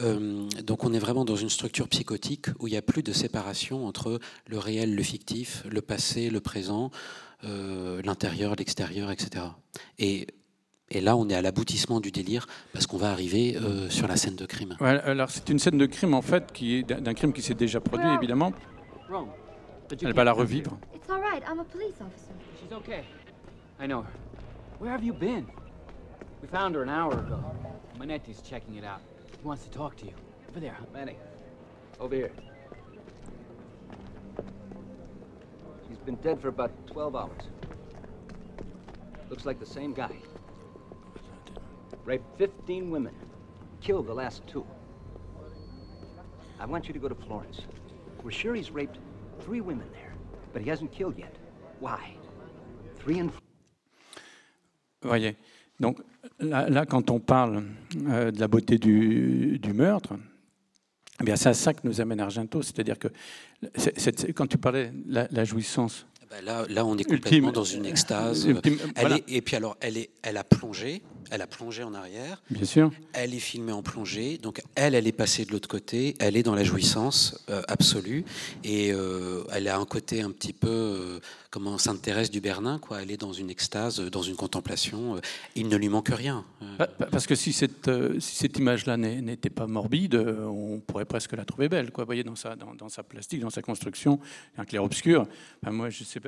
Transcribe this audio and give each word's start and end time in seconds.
Euh, 0.00 0.48
donc 0.64 0.84
on 0.84 0.92
est 0.92 0.98
vraiment 0.98 1.24
dans 1.24 1.36
une 1.36 1.50
structure 1.50 1.88
psychotique 1.88 2.46
où 2.58 2.66
il 2.68 2.70
n'y 2.70 2.76
a 2.76 2.82
plus 2.82 3.02
de 3.02 3.12
séparation 3.12 3.86
entre 3.86 4.18
le 4.48 4.58
réel, 4.58 4.94
le 4.94 5.02
fictif, 5.02 5.62
le 5.70 5.82
passé, 5.82 6.30
le 6.30 6.40
présent, 6.40 6.90
euh, 7.44 8.00
l'intérieur, 8.04 8.54
l'extérieur, 8.56 9.10
etc. 9.10 9.44
Et, 9.98 10.26
et 10.90 11.00
là, 11.00 11.16
on 11.16 11.28
est 11.28 11.34
à 11.34 11.42
l'aboutissement 11.42 12.00
du 12.00 12.10
délire 12.10 12.46
parce 12.72 12.86
qu'on 12.86 12.96
va 12.98 13.10
arriver 13.12 13.56
euh, 13.56 13.88
sur 13.90 14.08
la 14.08 14.16
scène 14.16 14.36
de 14.36 14.46
crime. 14.46 14.76
Ouais, 14.80 15.00
alors, 15.04 15.30
c'est 15.30 15.48
une 15.48 15.58
scène 15.58 15.78
de 15.78 15.86
crime, 15.86 16.14
en 16.14 16.22
fait, 16.22 16.50
qui 16.52 16.76
est 16.78 16.82
d'un 16.82 17.14
crime 17.14 17.32
qui 17.32 17.42
s'est 17.42 17.54
déjà 17.54 17.80
produit, 17.80 18.08
évidemment. 18.16 18.52
Elle 20.02 20.12
va 20.14 20.24
la 20.24 20.32
revivre. 20.32 20.78
It's 20.94 21.08
all 21.10 21.20
right. 21.20 21.42
I'm 21.50 21.58
a 21.60 21.64
police 21.64 21.94
officer. 22.00 22.32
She's 22.60 22.72
okay. 22.72 23.02
I 23.80 23.86
know 23.86 24.02
her. 24.02 24.12
Where 24.78 24.90
have 24.90 25.02
you 25.02 25.14
been? 25.14 25.50
We 26.42 26.48
found 26.48 26.74
her 26.74 26.82
an 26.82 26.90
hour 26.90 27.12
ago. 27.12 27.42
Manetti's 27.98 28.42
checking 28.42 28.74
it 28.74 28.84
out. 28.84 29.00
He 29.40 29.46
wants 29.46 29.64
to 29.64 29.70
talk 29.70 29.96
to 29.96 30.04
you. 30.04 30.12
Over 30.50 30.60
there? 30.60 30.76
Manny. 30.92 31.16
Over 31.98 32.14
here. 32.14 32.32
He's 35.88 35.96
been 35.98 36.16
dead 36.16 36.42
for 36.42 36.48
about 36.48 36.72
12 36.88 37.16
hours. 37.16 37.42
Looks 39.30 39.46
like 39.46 39.58
the 39.58 39.66
same 39.66 39.94
guy. 39.94 40.14
Raped 42.04 42.36
15 42.36 42.90
women. 42.90 43.14
Killed 43.80 44.06
the 44.06 44.14
last 44.14 44.46
two. 44.46 44.66
I 46.58 46.66
want 46.66 46.86
you 46.86 46.92
to 46.92 47.00
go 47.00 47.08
to 47.08 47.14
Florence. 47.14 47.62
We're 48.22 48.30
sure 48.30 48.54
he's 48.54 48.70
raped 48.70 48.98
three 49.40 49.62
women 49.62 49.88
there, 49.94 50.12
but 50.52 50.60
he 50.60 50.68
hasn't 50.68 50.92
killed 50.92 51.18
yet. 51.18 51.34
Why? 51.78 52.12
Three 52.98 53.22
Vous 53.22 53.49
voyez. 55.08 55.36
Donc 55.78 55.98
là, 56.38 56.86
quand 56.86 57.10
on 57.10 57.20
parle 57.20 57.64
euh, 58.06 58.30
de 58.30 58.40
la 58.40 58.48
beauté 58.48 58.78
du, 58.78 59.60
meurtre, 59.74 60.14
eh 61.26 61.36
c'est 61.36 61.48
à 61.48 61.54
ça 61.54 61.74
que 61.74 61.80
nous 61.84 62.00
amène 62.00 62.20
Argento. 62.20 62.62
C'est-à-dire 62.62 62.98
que 62.98 63.08
quand 64.34 64.46
tu 64.46 64.58
parlais 64.58 64.90
de 64.92 65.26
la 65.30 65.44
jouissance, 65.44 66.06
Ben 66.30 66.44
là, 66.44 66.64
là, 66.68 66.86
on 66.86 66.96
est 66.96 67.00
Ultime. 67.00 67.16
complètement 67.18 67.50
dans 67.52 67.64
une 67.64 67.84
extase. 67.86 68.44
Ultime, 68.46 68.78
Elle 68.94 69.12
est- 69.14 69.24
et 69.28 69.40
puis 69.40 69.56
alors, 69.56 69.76
elle, 69.80 69.96
est, 69.96 70.10
elle 70.22 70.36
a 70.36 70.44
plongé, 70.44 71.02
elle 71.32 71.42
a 71.42 71.48
plongé 71.48 71.82
en 71.82 71.92
arrière. 71.92 72.40
bien 72.50 72.64
sûr, 72.64 72.92
Elle 73.12 73.34
est 73.34 73.40
filmée 73.40 73.72
en 73.72 73.82
plongée, 73.82 74.38
donc 74.38 74.62
elle, 74.76 74.94
elle 74.94 75.08
est 75.08 75.12
passée 75.12 75.44
de 75.44 75.50
l'autre 75.50 75.68
côté, 75.68 76.14
elle 76.20 76.36
est 76.36 76.44
dans 76.44 76.54
la 76.54 76.62
jouissance 76.62 77.36
euh, 77.50 77.62
absolue, 77.66 78.24
et 78.62 78.92
euh, 78.92 79.42
elle 79.52 79.66
a 79.66 79.76
un 79.76 79.84
côté 79.84 80.22
un 80.22 80.30
petit 80.30 80.52
peu, 80.52 80.68
euh, 80.68 81.18
comment 81.50 81.78
Sainte 81.78 82.00
Thérèse 82.00 82.30
du 82.30 82.40
Bernin, 82.40 82.78
quoi. 82.78 83.02
Elle 83.02 83.10
est 83.10 83.16
dans 83.20 83.32
une 83.32 83.50
extase, 83.50 83.98
dans 84.00 84.22
une 84.22 84.36
contemplation. 84.36 85.16
euh, 85.16 85.20
il 85.56 85.66
ne 85.66 85.76
lui 85.76 85.88
manque 85.88 86.10
rien. 86.10 86.44
Pa- 86.78 86.86
pa- 86.86 87.06
parce 87.06 87.26
que 87.26 87.34
si 87.34 87.52
cette, 87.52 87.90
si 88.20 88.36
cette 88.36 88.56
image-là 88.56 88.96
n'était 88.96 89.50
pas 89.50 89.66
morbide, 89.66 90.14
on 90.14 90.78
pourrait 90.78 91.06
presque 91.06 91.32
la 91.32 91.44
trouver 91.44 91.68
belle. 91.68 91.90
Quoi. 91.90 92.04
Vous 92.04 92.08
voyez, 92.08 92.22
dans 92.22 92.36
sa, 92.36 92.54
dans, 92.54 92.72
dans 92.74 92.88
sa 92.88 93.02
plastique, 93.02 93.40
dans 93.40 93.50
sa 93.50 93.62
construction, 93.62 94.20
un 94.56 94.64
clair-obscur. 94.64 95.26
Enfin, 95.62 95.72
moi, 95.72 95.90
je 95.90 96.04
sais 96.04 96.19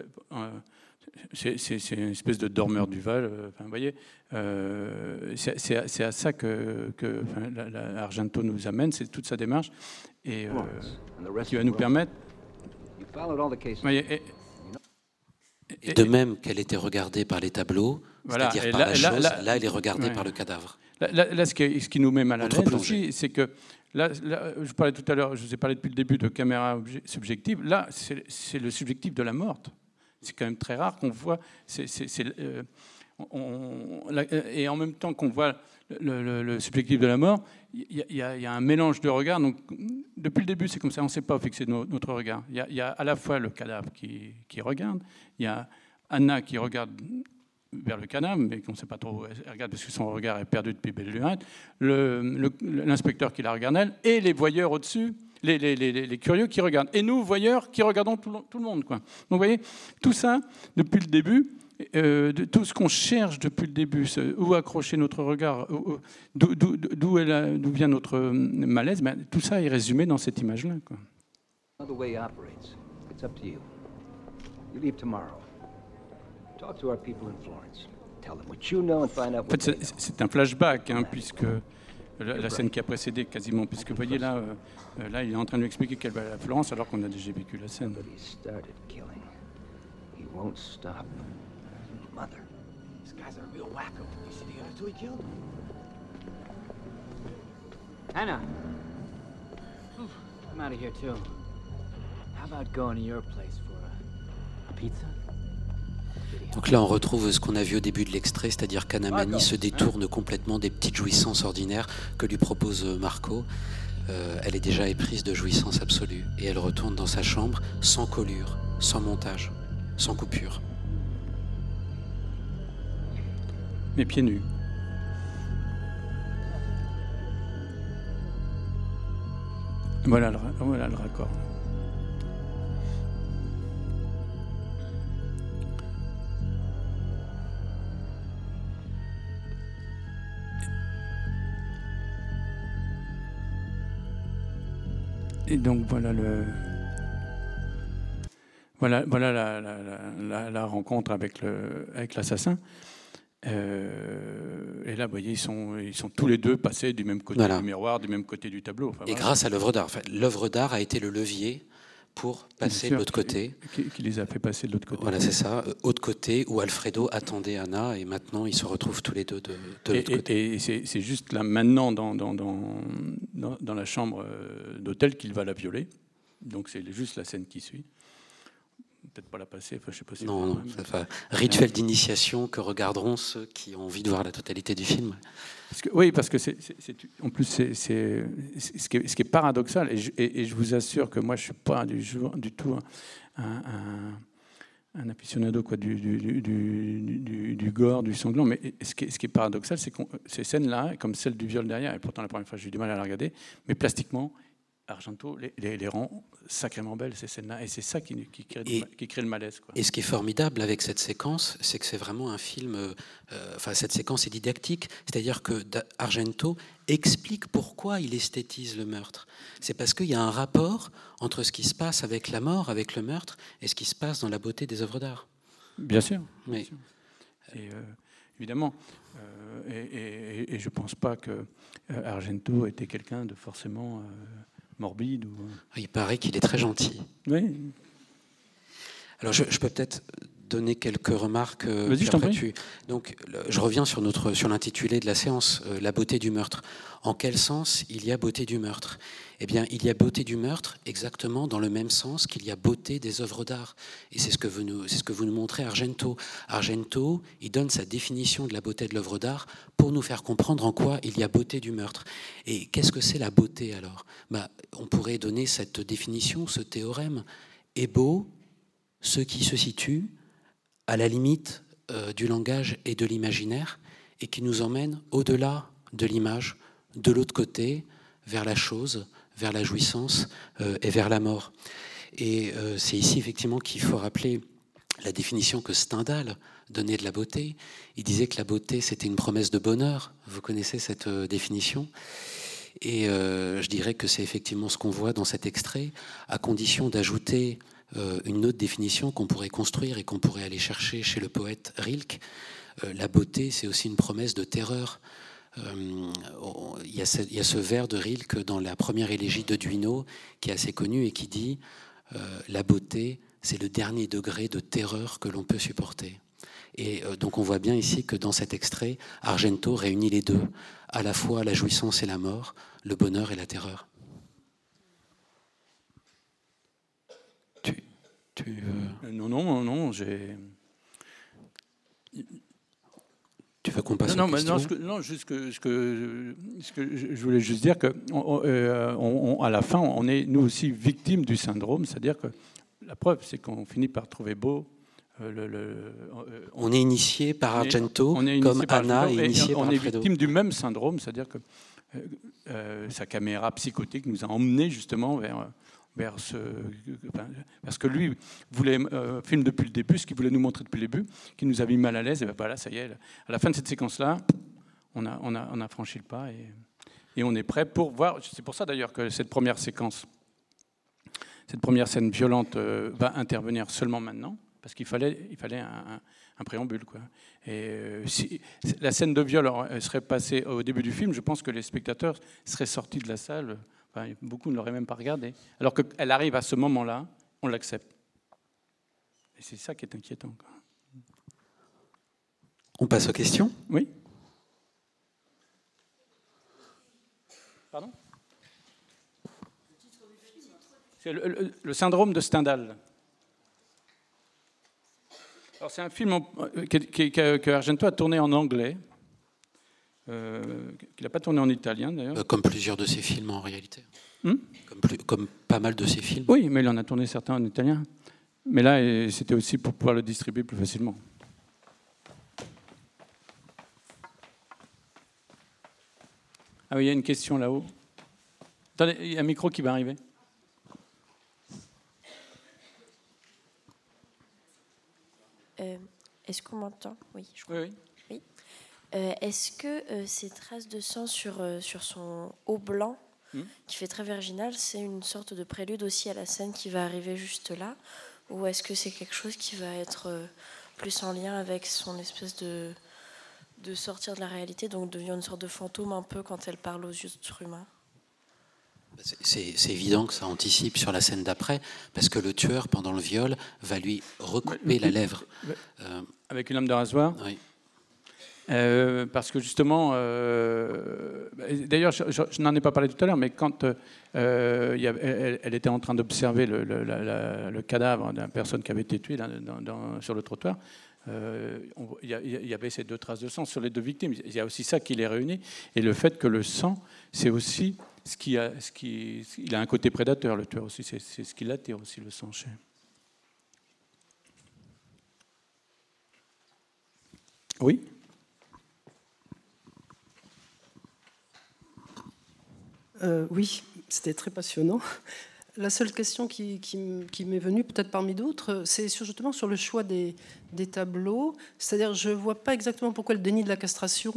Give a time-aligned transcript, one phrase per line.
[1.32, 3.24] c'est c'est- une espèce de dormeur du Val.
[3.24, 3.94] euh, Enfin, vous voyez,
[4.32, 9.36] euh, c'est à, ça que, que enfin, la- la Argento nous amène, c'est toute sa
[9.36, 9.70] démarche,
[10.24, 10.52] et euh,
[11.44, 12.12] qui va nous permettre.
[14.10, 14.22] Et-
[15.82, 19.22] Et de même qu'elle était regardée par les tableaux, Voilà, c'est-à-dire par là- la chose,
[19.22, 20.12] là- là, elle est regardée ouais.
[20.12, 20.78] par le cadavre.
[21.00, 23.50] Là, ce, qui, ce qui nous met mal à l'aise aussi, c'est que
[23.94, 26.28] là, là, je parlais tout à l'heure, je vous ai parlé depuis le début de
[26.28, 27.62] caméra subjective.
[27.64, 29.70] Là, c'est le subjectif de la morte.
[30.22, 31.38] C'est quand même très rare qu'on voit.
[32.40, 32.62] euh,
[34.10, 35.56] la- et en même temps qu'on voit
[36.00, 37.44] le, le- subjectif de la mort,
[37.74, 39.40] il y, a- un mélange de regards.
[39.40, 39.56] Donc,
[40.16, 42.42] depuis le début, c'est comme ça, on ne sait pas fixer no- notre regard.
[42.50, 45.02] Il y, a, à la fois le cadavre qui, regarde,
[45.38, 45.68] il y a
[46.08, 46.90] Anna qui regarde
[47.72, 50.10] vers le cadavre, mais qu'on ne sait pas trop où elle regarde parce que son
[50.12, 51.40] regard est perdu depuis belle lurette,
[51.80, 56.60] l'inspecteur qui la regarde elle, et les voyeurs au-dessus, les, les- les- les curieux qui
[56.60, 56.88] regardent.
[56.92, 58.84] Et nous, voyeurs, qui regardons tout le, tout le monde.
[58.84, 58.96] Quoi.
[58.96, 59.60] Donc vous voyez,
[60.00, 60.40] tout ça,
[60.76, 61.46] depuis le début,
[61.96, 64.06] euh, de tout ce qu'on cherche depuis le début,
[64.38, 65.98] où accrocher notre regard, où- où-
[66.34, 66.54] d'où-
[67.70, 70.74] vient notre euh, malaise, ben, tout ça est résumé dans cette image-là.
[79.40, 81.44] En fait, c'est un flashback, hein, puisque
[82.20, 84.54] la, la scène qui a précédé quasiment, puisque vous voyez là, euh,
[85.00, 86.88] euh, là, il est en train de lui expliquer qu'elle va aller à Florence alors
[86.88, 87.90] qu'on a déjà vécu la scène.
[87.90, 89.22] But he started killing.
[90.18, 91.06] He won't stop.
[92.14, 92.42] Mother.
[93.04, 94.04] This guy's a real wacko.
[94.26, 95.24] You see the other two he killed?
[98.14, 98.40] Anna.
[100.52, 101.16] I'm out of here too.
[102.34, 105.06] How about going to your place for a, a pizza?
[106.54, 109.56] Donc là, on retrouve ce qu'on a vu au début de l'extrait, c'est-à-dire qu'Anamani se
[109.56, 111.86] détourne complètement des petites jouissances ordinaires
[112.18, 113.44] que lui propose euh, Marco.
[114.10, 118.06] Euh, elle est déjà éprise de jouissance absolue et elle retourne dans sa chambre sans
[118.06, 119.50] collure, sans montage,
[119.96, 120.60] sans coupure.
[123.96, 124.42] Mais pieds nus.
[130.04, 131.28] Voilà le, voilà le raccord.
[145.52, 146.44] Et donc voilà le.
[148.80, 149.78] Voilà, voilà la, la-
[150.18, 152.58] la- la- rencontre avec le- avec l'assassin.
[153.46, 157.22] Euh, et là, vous voyez, ils sont, ils sont tous les deux passés du même
[157.22, 157.58] côté Voilà.
[157.58, 158.88] du miroir, du même côté du tableau.
[158.88, 159.20] Enfin, Et voilà.
[159.20, 161.66] grâce à l'œuvre d'art, enfin, l'œuvre d'art a été le levier
[162.14, 163.54] pour passer de l'autre côté.
[163.74, 165.02] Qui, qui les a fait passer de l'autre côté.
[165.02, 169.02] Voilà, c'est ça, euh, autre côté où Alfredo attendait Anna et maintenant ils se retrouvent
[169.02, 169.52] tous les deux de,
[169.86, 170.54] de l'autre côté.
[170.54, 172.80] et- c'est juste là, maintenant, dans, dans, dans,
[173.34, 175.88] dans- dans la chambre euh, d'hôtel, qu'il va la violer.
[176.42, 177.84] Donc c'est juste la scène qui suit.
[179.14, 180.24] Peut-être pas la passer, enfin, je sais pas si.
[180.24, 181.06] Non, non, ça va.
[181.30, 185.14] rituel d'initiation que regarderont ceux qui ont envie de voir la totalité du film.
[185.68, 186.56] Parce que- oui, parce que c'est,
[187.20, 190.54] en plus, c'est, ce, qui est, ce qui est paradoxal, et je, et- et je
[190.54, 192.74] vous assure que moi, je suis pas du, jour, du tout
[193.36, 194.18] un, un-
[194.94, 199.04] un aficionado quoi, du, du, du, du- du- du gore, du sanglant, mais ce qui
[199.04, 201.98] est, ce qui est paradoxal, c'est que ces scènes-là, comme celle du viol derrière, et
[201.98, 203.32] pourtant la première fois, j'ai eu du mal à la regarder,
[203.68, 204.32] mais plastiquement,
[204.92, 208.64] Argento les, les- les rend sacrément belles, ces scènes-là, et c'est ça qui, qui crée,
[208.64, 209.60] du Et- ma- qui crée le malaise.
[209.60, 209.72] Quoi.
[209.76, 212.74] Et ce qui est formidable avec cette séquence, c'est que c'est vraiment un film.
[212.74, 212.94] euh,
[213.56, 215.62] enfin, cette séquence est didactique, c'est-à-dire que
[215.98, 216.56] Argento
[216.88, 219.26] explique pourquoi il esthétise le meurtre.
[219.60, 220.90] C'est parce qu'il y a un rapport
[221.20, 223.94] entre ce qui se passe avec la mort, avec le meurtre, et ce qui se
[223.94, 225.28] passe dans la beauté des œuvres d'art.
[225.78, 226.20] Bien sûr.
[226.46, 226.64] bien Oui.
[226.66, 226.76] sûr.
[227.54, 227.82] Et, euh,
[228.38, 228.74] évidemment.
[229.16, 231.46] euh, et, et- je ne pense pas que
[232.04, 234.02] Argento était quelqu'un de forcément
[234.78, 235.24] morbide.
[235.24, 235.36] Ou...
[235.76, 237.00] Il paraît qu'il est très gentil.
[237.26, 237.44] Oui,
[239.20, 240.02] Alors, je, je peux peut-être
[240.48, 241.64] donner quelques remarques.
[241.64, 242.52] euh, Vas-y, je t'en prie.
[242.88, 243.16] Donc,
[243.48, 246.62] je reviens sur, notre, sur l'intitulé de la séance, euh, la beauté du meurtre.
[247.02, 248.98] En quel sens il y a beauté du meurtre?
[249.44, 252.52] Eh bien, il y a beauté du meurtre exactement dans le même sens qu'il y
[252.52, 253.74] a beauté des œuvres d'art.
[254.12, 256.16] Et c'est ce que vous nous, ce que vous nous montrez Argento.
[256.46, 260.64] Argento, il donne sa définition de la beauté de l'œuvre d'art pour nous faire comprendre
[260.64, 262.04] en quoi il y a beauté du meurtre.
[262.46, 264.06] Et qu'est-ce que c'est la beauté alors?
[264.30, 267.24] Bah, On pourrait donner cette définition, ce théorème.
[267.74, 268.28] Est beau
[269.00, 270.06] ce qui se situe
[270.86, 273.80] à la limite euh, du langage et de l'imaginaire
[274.20, 276.56] et qui nous emmène au-delà de l'image,
[276.94, 277.84] de l'autre côté,
[278.24, 279.08] vers la chose,
[279.42, 280.28] vers la jouissance
[280.60, 281.52] euh, et vers la mort.
[282.16, 284.40] Et euh, c'est ici effectivement qu'il faut rappeler
[285.04, 286.36] la définition que Stendhal
[286.70, 287.56] donnait de la beauté.
[287.96, 290.14] Il disait que la beauté, c'était une promesse de bonheur.
[290.28, 291.88] Vous connaissez cette euh, définition?
[292.80, 295.92] Et je dirais que c'est effectivement ce qu'on voit dans cet extrait,
[296.26, 297.60] à condition d'ajouter
[298.24, 302.18] une autre définition qu'on pourrait construire et qu'on pourrait aller chercher chez le poète Rilke.
[302.94, 305.00] La beauté, c'est aussi une promesse de terreur.
[305.58, 306.12] Euh,
[306.84, 309.44] Il y, a ce- il y a ce vers de Rilke dans la première élégie
[309.44, 310.04] de Duino
[310.40, 311.58] qui est assez connu et qui dit
[312.14, 316.20] euh, La beauté, c'est le dernier degré de terreur que l'on peut supporter.
[316.76, 320.40] Et euh, donc on voit bien ici que dans cet extrait, Argento réunit les deux,
[320.88, 323.86] à la fois la jouissance et la mort, le bonheur et la terreur.
[327.62, 327.84] Tu,
[328.34, 328.62] tu,
[329.10, 330.36] non, non, non, j'ai.
[333.80, 334.54] Qu'on passe non, aux non, mais questions.
[334.54, 337.94] non, ce que, non, juste que, ce que, ce que je voulais juste dire que,
[338.12, 341.86] on- on- euh, on- on- à la fin, on est nous aussi victimes du syndrome,
[341.86, 342.26] c'est-à-dire que
[342.86, 344.66] la preuve, c'est qu'on finit par trouver beau
[345.20, 345.46] euh, le.
[345.46, 349.00] le- euh, On est initié par on est- Argento, on est initié comme par Anna
[349.02, 349.98] Argento est initiée on par est Alfredo.
[350.00, 351.38] victime du même syndrome, c'est-à-dire que
[352.50, 355.48] euh, sa caméra psychotique nous a emmenés justement vers,
[355.96, 356.36] vers, ce,
[357.78, 358.16] que lui
[358.50, 361.46] voulait euh, filmer depuis le début, ce qu'il voulait nous montrer depuis le début, qui
[361.46, 362.22] nous a mis mal à l'aise.
[362.22, 362.90] Et ben voilà, ça y est,
[363.26, 364.18] à la fin de cette séquence-là,
[364.94, 368.18] on a, on, franchi le pas et, on est prêt pour voir.
[368.22, 370.06] C'est pour ça d'ailleurs que cette première séquence,
[371.46, 376.00] cette première scène violente euh, va intervenir seulement maintenant, parce qu'il fallait, il fallait un,
[376.44, 376.80] préambule.
[377.46, 378.40] Et euh, si
[378.80, 379.48] la scène de viol
[379.80, 383.16] serait passée au début du film, je pense que les spectateurs seraient sortis de la
[383.16, 383.58] salle.
[383.94, 385.34] Enfin, beaucoup ne l'auraient même pas regardé.
[385.60, 387.06] Alors qu'elle arrive à ce moment-là,
[387.42, 387.94] on l'accepte.
[389.36, 390.34] Et c'est ça qui est inquiétant.
[390.38, 390.48] quoi.
[392.78, 393.50] On passe aux questions?
[393.68, 393.88] Oui
[397.70, 397.92] Pardon?
[400.98, 402.76] C'est le, le- le syndrome de Stendhal.
[405.58, 408.76] Alors c'est un film en- euh, que Argento a tourné en anglais,
[410.08, 412.18] euh, qu'il n'a pas tourné en italien d'ailleurs.
[412.18, 413.84] Euh, Comme plusieurs de ses films en réalité.
[414.24, 414.34] Hmm
[414.66, 416.24] comme, plus- comme pas mal de ses films.
[416.28, 417.82] Oui, mais il en a tourné certains en italien.
[418.46, 418.80] Mais là,
[419.10, 420.96] c'était aussi pour pouvoir le distribuer plus facilement.
[426.70, 427.64] Ah oui, il y a une question là-haut.
[428.74, 429.94] Attendez, il y a un micro qui va arriver.
[435.60, 435.78] Euh,
[436.26, 436.96] Est-ce qu'on m'entend?
[437.14, 437.56] Oui, je crois.
[437.60, 437.76] Oui, oui.
[438.94, 442.96] Euh, Est-ce que euh, ces traces de sang sur, euh, sur son haut blanc,
[443.34, 443.44] Hmm.
[443.66, 446.84] qui fait très virginal, c'est une sorte de prélude aussi à la scène qui va
[446.84, 447.76] arriver juste là?
[448.28, 450.28] Ou est-ce que c'est quelque chose qui va être
[450.76, 452.72] plus en lien avec son espèce de,
[453.64, 456.58] de sortir de la réalité, donc devient une sorte de fantôme un peu quand elle
[456.58, 457.08] parle aux yeux
[457.40, 457.66] humains?
[459.02, 461.62] C'est- C'est c'est évident que ça anticipe sur la scène d'après,
[461.94, 465.24] parce que le tueur, pendant le viol, va lui recouper la lèvre.
[465.80, 467.14] Euh, Avec une lame de rasoir?
[467.24, 467.38] Oui.
[468.50, 471.28] Euh, parce que justement, euh,
[471.66, 473.64] d'ailleurs, je, n'en ai pas parlé tout à l'heure, mais quand
[474.16, 479.16] euh, elle, était en train d'observer le, cadavre d'une personne qui avait été tuée
[480.00, 480.58] sur le trottoir,
[481.06, 484.14] il y, avait ces deux traces de sang sur les deux victimes.
[484.24, 485.40] Il y a aussi ça qui les réunit,
[485.76, 486.82] et le fait que le sang,
[487.12, 490.82] c'est aussi ce qui a, ce qui, il a un côté prédateur, le tueur aussi,
[490.82, 492.48] c'est c'est ce qui l'attire aussi le sang chez.
[497.60, 497.80] Oui?
[503.02, 504.80] Euh, oui, c'était très passionnant.
[505.58, 509.46] La seule question qui, qui m- qui m'est venue, peut-être parmi d'autres, c'est justement sur
[509.48, 510.16] le choix des,
[510.54, 511.36] des tableaux.
[511.58, 514.14] C'est-à-dire, je ne vois pas exactement pourquoi le déni de la castration